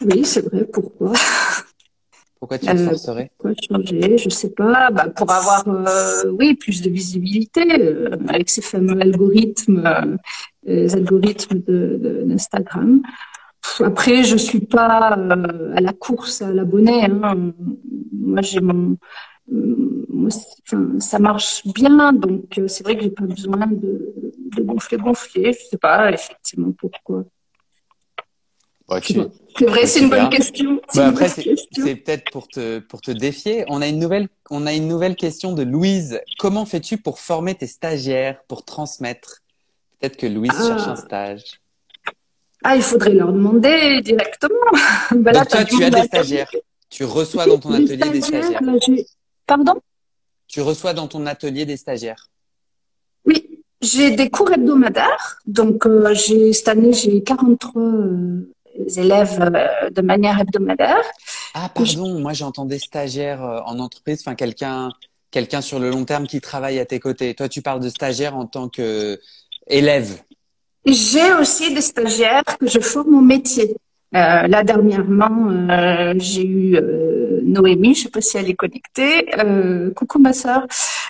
Oui, 0.01 0.25
c'est 0.25 0.43
vrai. 0.43 0.65
Pourquoi? 0.65 1.13
Pourquoi 2.39 2.59
tu 2.59 2.69
euh, 2.69 2.77
forcerais? 2.77 3.31
Pourquoi 3.39 3.55
changer 3.69 4.19
Je 4.19 4.29
sais 4.29 4.51
pas. 4.51 4.91
Bah, 4.91 5.09
pour 5.09 5.31
avoir, 5.31 5.65
euh, 5.67 6.31
oui, 6.39 6.55
plus 6.55 6.83
de 6.83 6.91
visibilité 6.91 7.65
euh, 7.81 8.17
avec 8.29 8.51
ces 8.51 8.63
fameux 8.63 9.01
algorithmes, 9.01 10.19
les 10.65 10.95
algorithmes 10.95 11.61
d'Instagram. 11.61 13.03
Après, 13.81 14.23
je 14.23 14.37
suis 14.37 14.61
pas 14.61 15.17
à 15.17 15.81
la 15.81 15.93
course 15.93 16.43
à 16.43 16.53
l'abonné. 16.53 17.05
Hein. 17.05 17.53
Moi, 18.13 18.43
j'ai 18.43 18.61
mon 18.61 18.97
ça 20.99 21.19
marche 21.19 21.63
bien, 21.67 22.13
donc 22.13 22.59
euh, 22.59 22.69
c'est 22.69 22.85
vrai 22.85 22.97
que 22.97 23.03
j'ai 23.03 23.11
pas 23.11 23.25
besoin 23.25 23.67
de, 23.67 24.15
gonfler, 24.61 24.99
gonfler. 24.99 25.53
Je 25.53 25.67
sais 25.71 25.79
pas 25.79 26.13
effectivement 26.13 26.73
pourquoi. 26.73 27.25
C'est 28.89 29.65
vrai, 29.67 29.87
c'est 29.87 30.01
une 30.01 30.11
bonne 30.11 30.29
question. 30.29 30.81
Bah, 30.95 31.09
après, 31.09 31.29
c'est 31.29 31.45
peut-être 31.97 32.31
pour 32.31 32.47
te, 32.47 32.79
pour 32.79 33.01
te 33.01 33.11
défier. 33.11 33.65
On 33.69 33.83
a, 33.83 33.89
une 33.89 33.99
nouvelle, 33.99 34.29
on 34.51 34.67
a 34.67 34.73
une 34.73 34.87
nouvelle 34.87 35.17
question 35.17 35.53
de 35.53 35.63
Louise. 35.63 36.21
Comment 36.39 36.67
fais-tu 36.67 36.99
pour 36.99 37.19
former 37.19 37.55
tes 37.55 37.67
stagiaires, 37.67 38.41
pour 38.49 38.65
transmettre? 38.65 39.43
Peut-être 39.99 40.17
que 40.17 40.27
Louise 40.27 40.53
ah. 40.55 40.67
cherche 40.69 40.89
un 40.89 40.97
stage. 40.97 41.43
Ah, 42.63 42.77
il 42.77 42.83
faudrait 42.83 43.15
leur 43.15 43.33
demander 43.33 44.01
directement. 44.03 44.55
bah, 45.17 45.33
là, 45.33 45.45
toi, 45.45 45.65
tu 45.65 45.83
as 45.83 45.91
des 45.91 46.03
stagiaires. 46.03 46.51
Tu 46.89 47.05
reçois 47.05 47.47
dans 47.47 47.59
ton 47.59 47.73
atelier 47.73 48.11
des 48.11 48.21
stagiaires. 48.21 48.61
Pardon? 49.47 49.75
Tu 50.47 50.61
reçois 50.61 50.95
dans 50.95 51.09
ton 51.09 51.27
atelier 51.27 51.65
des 51.67 51.77
stagiaires 51.77 52.29
Oui, 53.25 53.61
j'ai 53.81 54.13
des 54.13 54.31
cours 54.31 54.53
hebdomadaires. 54.53 55.39
Donc, 55.47 55.87
euh, 55.87 56.15
j'ai 56.15 56.53
cette 56.53 56.69
année, 56.69 56.93
j'ai 56.93 57.23
43 57.23 57.83
euh, 57.83 58.53
élèves 58.97 59.41
euh, 59.41 59.91
de 59.91 60.03
manière 60.03 60.41
hebdomadaire. 60.41 61.03
Ah, 61.55 61.71
pardon, 61.75 62.19
moi 62.21 62.33
j'entendais 62.33 62.79
stagiaire 62.79 63.43
en 63.67 63.79
entreprise, 63.79 64.21
enfin 64.21 64.35
quelqu'un 64.35 64.91
quelqu'un 65.31 65.61
sur 65.61 65.79
le 65.79 65.91
long 65.91 66.05
terme 66.05 66.27
qui 66.27 66.41
travaille 66.41 66.79
à 66.79 66.87
tes 66.87 66.99
côtés. 66.99 67.35
Toi, 67.35 67.49
tu 67.49 67.61
parles 67.61 67.81
de 67.81 67.91
stagiaire 67.91 68.37
en 68.37 68.47
tant 68.47 68.71
que 68.71 69.21
élève. 69.67 70.23
J'ai 70.87 71.35
aussi 71.35 71.75
des 71.75 71.81
stagiaires 71.83 72.43
que 72.59 72.67
je 72.67 72.81
forme 72.81 73.15
au 73.17 73.21
métier. 73.21 73.77
Euh, 74.15 74.47
là 74.47 74.63
dernièrement, 74.63 75.51
euh, 75.51 76.15
j'ai 76.17 76.47
eu 76.47 76.77
euh, 76.77 77.41
Noémie, 77.43 77.95
je 77.95 78.05
sais 78.05 78.09
pas 78.09 78.21
si 78.21 78.39
elle 78.39 78.49
est 78.49 78.55
connectée. 78.55 79.27
Euh, 79.39 79.91
coucou 79.91 80.19
ma 80.19 80.33
sœur. 80.33 80.67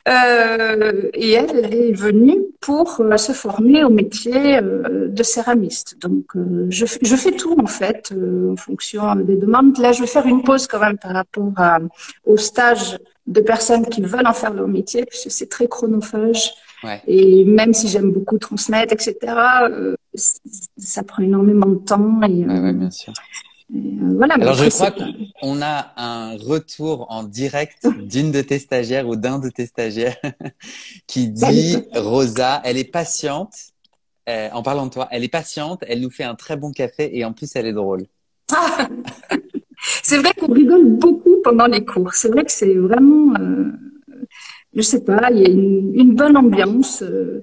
Euh, 0.09 1.11
et 1.15 1.33
elle, 1.33 1.75
est 1.75 1.93
venue 1.93 2.39
pour 2.61 3.03
se 3.17 3.33
former 3.33 3.85
au 3.85 3.91
métier 3.91 4.61
de 4.63 5.23
céramiste. 5.23 5.99
Donc 6.01 6.25
je, 6.69 6.87
je, 7.03 7.17
fais 7.17 7.33
tout 7.33 7.57
en 7.61 7.67
fait 7.67 8.13
en 8.13 8.57
fonction 8.57 9.17
des 9.17 9.37
demandes. 9.37 9.77
Là, 9.79 9.93
je 9.93 10.01
vais 10.01 10.07
faire 10.07 10.27
une 10.27 10.43
pause 10.43 10.67
quand 10.67 10.79
même 10.79 10.99
par 10.99 11.13
rapport 11.13 11.53
à, 11.57 11.79
au 12.25 12.37
stage 12.37 12.99
de 13.27 13.41
personnes 13.41 13.87
qui 13.87 14.01
veulent 14.03 14.27
en 14.27 14.33
faire 14.33 14.55
leur 14.55 14.69
métier, 14.69 15.05
puisque 15.05 15.31
c'est 15.31 15.49
très 15.49 15.67
chronophage. 15.67 16.53
Et 17.07 17.45
même 17.45 17.73
si 17.73 17.89
j'aime 17.89 18.13
beaucoup 18.13 18.39
transmettre, 18.39 18.93
etc., 18.93 19.17
euh, 19.71 19.97
ça 20.79 21.03
prend 21.03 21.23
énormément 21.23 21.67
de 21.67 21.77
temps. 21.77 22.21
Et, 22.23 22.45
euh, 22.45 22.73
bien 22.73 22.91
sûr. 22.91 23.13
Euh, 23.75 23.79
voilà, 24.17 24.35
Alors 24.35 24.55
je 24.55 24.69
crois 24.69 24.93
qu'on 24.93 25.61
a 25.61 25.93
un 25.97 26.37
retour 26.37 27.07
en 27.11 27.25
direct 27.25 27.87
d'une 28.03 28.31
de 28.31 28.41
tes 28.41 28.59
stagiaires 28.59 29.09
ou 29.09 29.17
d'un 29.17 29.39
de 29.39 29.49
tes 29.49 29.67
stagiaires 29.67 30.17
qui 31.07 31.29
dit 31.29 31.79
Rosa, 31.95 32.61
elle 32.65 32.79
est 32.79 32.91
patiente. 32.91 33.55
en 34.29 34.63
parlant 34.63 34.87
de 34.87 34.91
toi, 34.91 35.09
elle 35.11 35.25
est 35.25 35.29
patiente, 35.29 35.85
elle 35.89 36.01
nous 36.01 36.11
fait 36.11 36.25
un 36.25 36.35
très 36.35 36.57
bon 36.57 36.71
café 36.73 37.17
et 37.17 37.25
en 37.25 37.33
plus 37.33 37.51
elle 37.57 37.67
est 37.67 37.73
drôle. 37.73 38.05
c'est 40.03 40.19
vrai 40.19 40.33
qu'on 40.39 40.53
rigole 40.53 40.85
beaucoup 40.85 41.37
pendant 41.43 41.67
les 41.67 41.85
cours. 41.85 42.15
C'est 42.15 42.29
vrai 42.29 42.45
que 42.45 42.53
c'est 42.53 42.75
vraiment 42.75 43.35
je 44.77 44.83
sais 44.83 45.03
pas, 45.03 45.31
il 45.33 45.39
y 45.39 45.47
a 45.47 45.49
une, 45.49 46.15
bonne 46.15 46.37
ambiance. 46.37 47.03
Euh, 47.03 47.41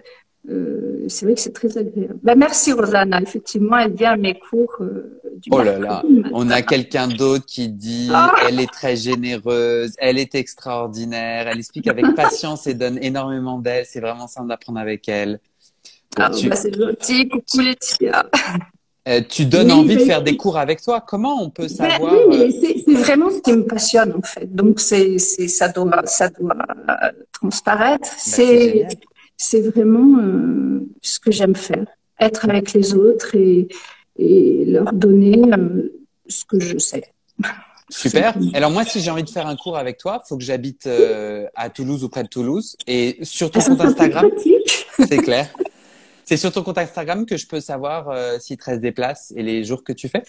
euh, 0.49 1.03
c'est 1.07 1.25
vrai 1.25 1.33
que 1.33 1.41
c'est 1.41 1.53
très 1.53 1.77
agréable. 1.77 2.19
Bah, 2.21 2.35
merci 2.35 2.71
Rosanna, 2.73 3.21
effectivement, 3.21 3.77
elle 3.77 3.93
vient 3.93 4.11
à 4.11 4.17
mes 4.17 4.37
cours. 4.37 4.75
Euh, 4.81 5.19
du 5.37 5.49
oh 5.51 5.63
là 5.63 5.79
là, 5.79 6.03
on 6.31 6.49
a 6.51 6.61
quelqu'un 6.61 7.07
d'autre 7.07 7.45
qui 7.45 7.69
dit 7.69 8.09
ah 8.13 8.31
elle 8.47 8.59
est 8.59 8.71
très 8.71 8.95
généreuse, 8.95 9.93
elle 9.97 10.19
est 10.19 10.35
extraordinaire, 10.35 11.47
elle 11.47 11.57
explique 11.57 11.87
avec 11.87 12.05
patience 12.15 12.67
et 12.67 12.75
donne 12.75 12.99
énormément 13.01 13.57
d'aide. 13.57 13.85
C'est 13.89 13.99
vraiment 13.99 14.27
simple 14.27 14.49
d'apprendre 14.49 14.79
avec 14.79 15.09
elle. 15.09 15.39
Ah, 16.17 16.29
bah, 16.29 16.55
c'est 16.55 16.77
gentil, 16.77 17.27
coucou 17.27 17.61
Laetitia. 17.61 18.29
Euh, 19.07 19.21
tu 19.27 19.45
donnes 19.45 19.71
envie 19.71 19.97
de 19.97 20.05
faire 20.05 20.23
des 20.23 20.37
cours 20.37 20.57
avec 20.57 20.81
toi. 20.81 21.03
Comment 21.05 21.41
on 21.41 21.49
peut 21.49 21.63
ben 21.63 21.89
savoir 21.89 22.13
Oui, 22.27 22.37
euh, 22.39 22.81
c'est 22.85 22.93
vraiment 22.93 23.29
ce 23.29 23.39
qui 23.39 23.51
me 23.51 23.65
passionne 23.65 24.13
en 24.17 24.21
fait. 24.21 24.53
Donc 24.53 24.79
c'est 24.79 25.17
ça 25.17 25.67
doit 25.67 26.05
ça 26.05 26.29
doit 26.29 26.55
transparaître. 27.33 28.07
Ben, 28.07 28.17
c'est 28.17 28.87
c'est 29.35 29.61
vraiment 29.61 30.19
euh, 30.21 30.87
ce 31.01 31.19
que 31.19 31.31
j'aime 31.31 31.55
faire, 31.55 31.85
être 32.19 32.45
avec 32.49 32.71
les 32.73 32.93
autres 32.93 33.35
et 33.35 33.67
et 34.17 34.63
leur 34.65 34.93
donner 34.93 35.41
ce 36.27 36.45
que 36.45 36.59
je 36.59 36.77
sais. 36.77 37.03
Super. 37.89 38.33
Alors 38.53 38.71
moi, 38.71 38.85
si 38.85 39.01
j'ai 39.01 39.11
envie 39.11 39.23
de 39.23 39.29
faire 39.29 39.47
un 39.47 39.55
cours 39.55 39.77
avec 39.77 39.97
toi, 39.97 40.23
faut 40.27 40.37
que 40.37 40.43
j'habite 40.43 40.87
euh, 40.87 41.45
à 41.55 41.69
Toulouse 41.69 42.03
ou 42.03 42.09
près 42.09 42.23
de 42.23 42.27
Toulouse. 42.27 42.75
Et 42.87 43.19
sur 43.21 43.51
ton 43.51 43.59
compte 43.59 43.81
Instagram, 43.81 44.29
c'est 44.97 45.17
clair. 45.17 45.49
C'est 46.25 46.37
sur 46.37 46.51
ton 46.51 46.63
compte 46.63 46.77
Instagram 46.77 47.25
que 47.25 47.37
je 47.37 47.47
peux 47.47 47.59
savoir 47.59 48.09
euh, 48.09 48.37
si 48.39 48.57
te 48.57 48.65
reste 48.65 48.81
des 48.81 48.91
places 48.91 49.33
et 49.35 49.43
les 49.43 49.63
jours 49.63 49.83
que 49.83 49.93
tu 49.93 50.07
fais? 50.07 50.23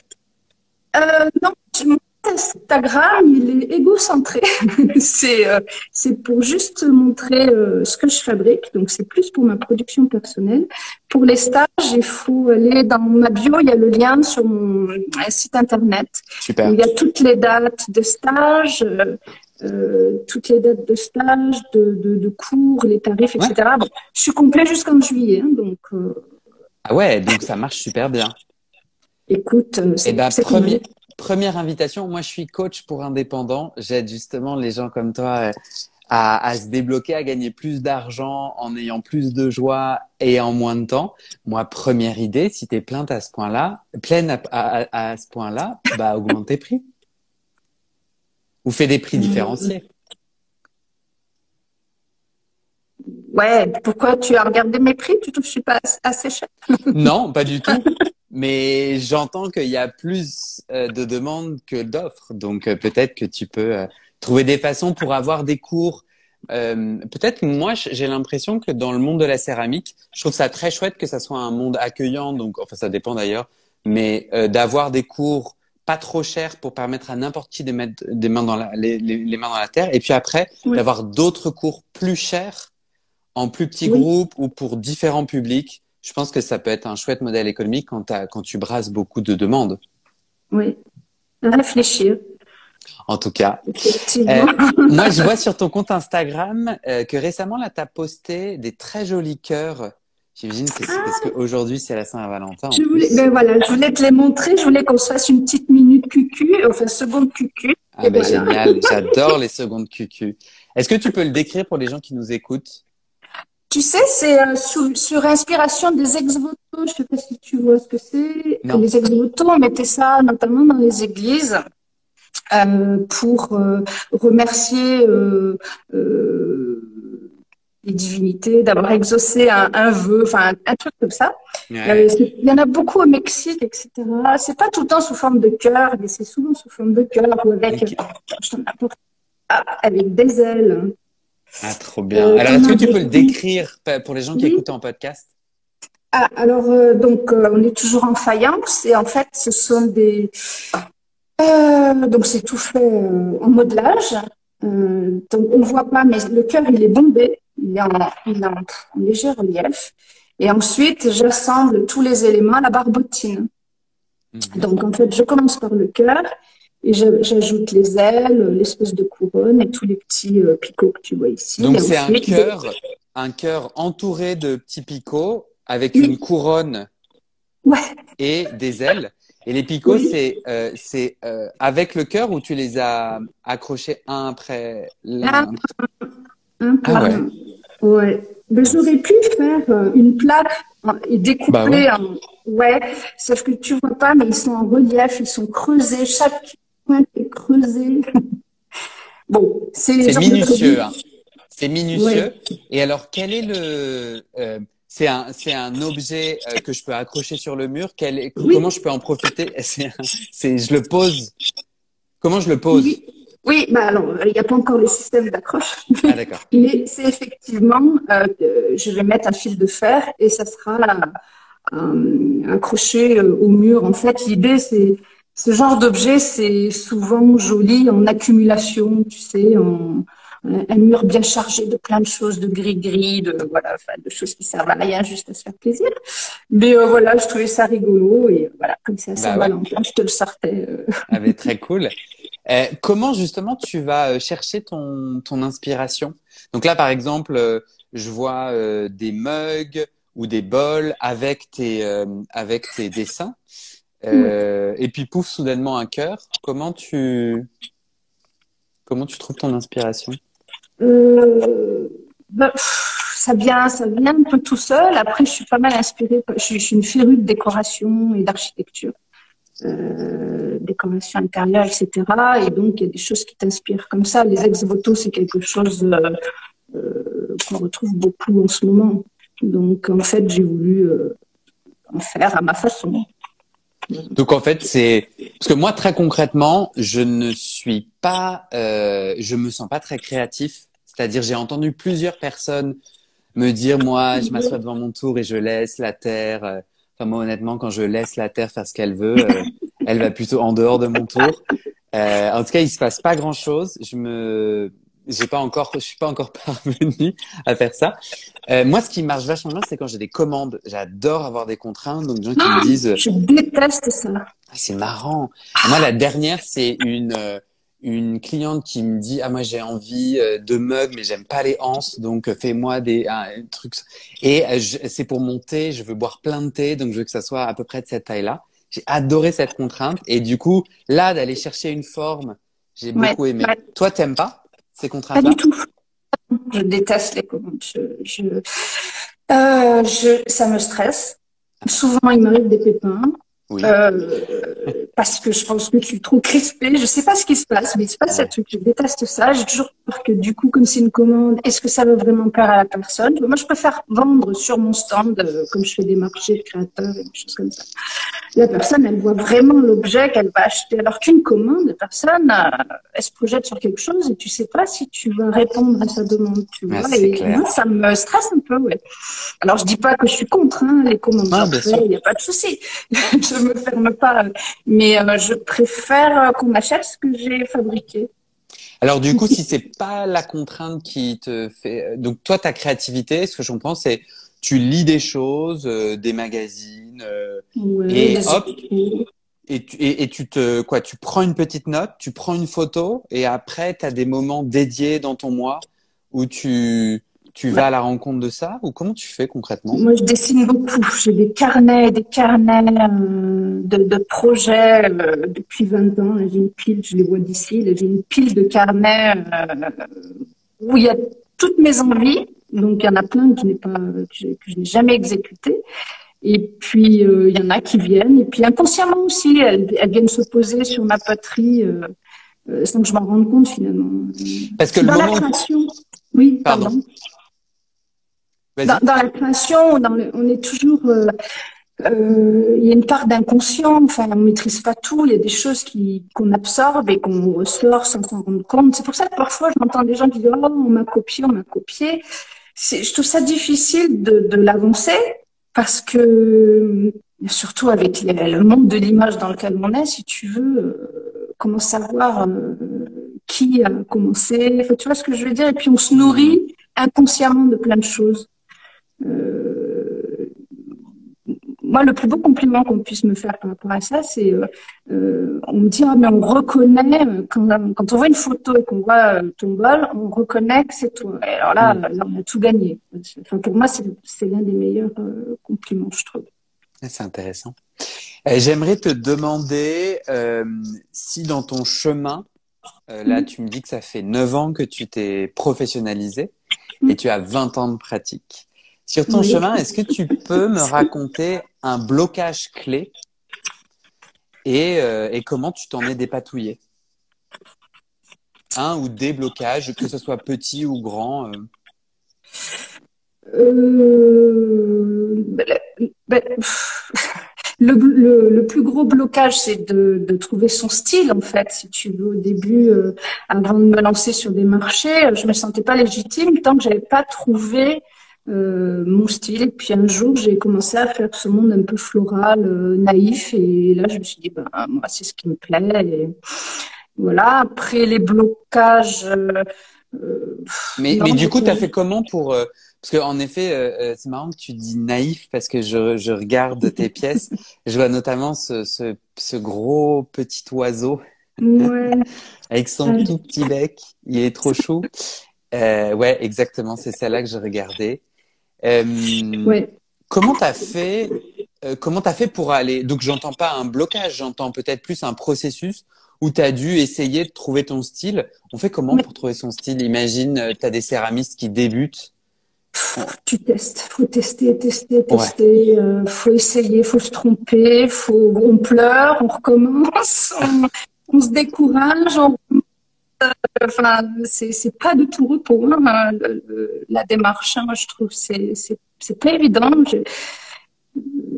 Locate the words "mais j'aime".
320.97-321.25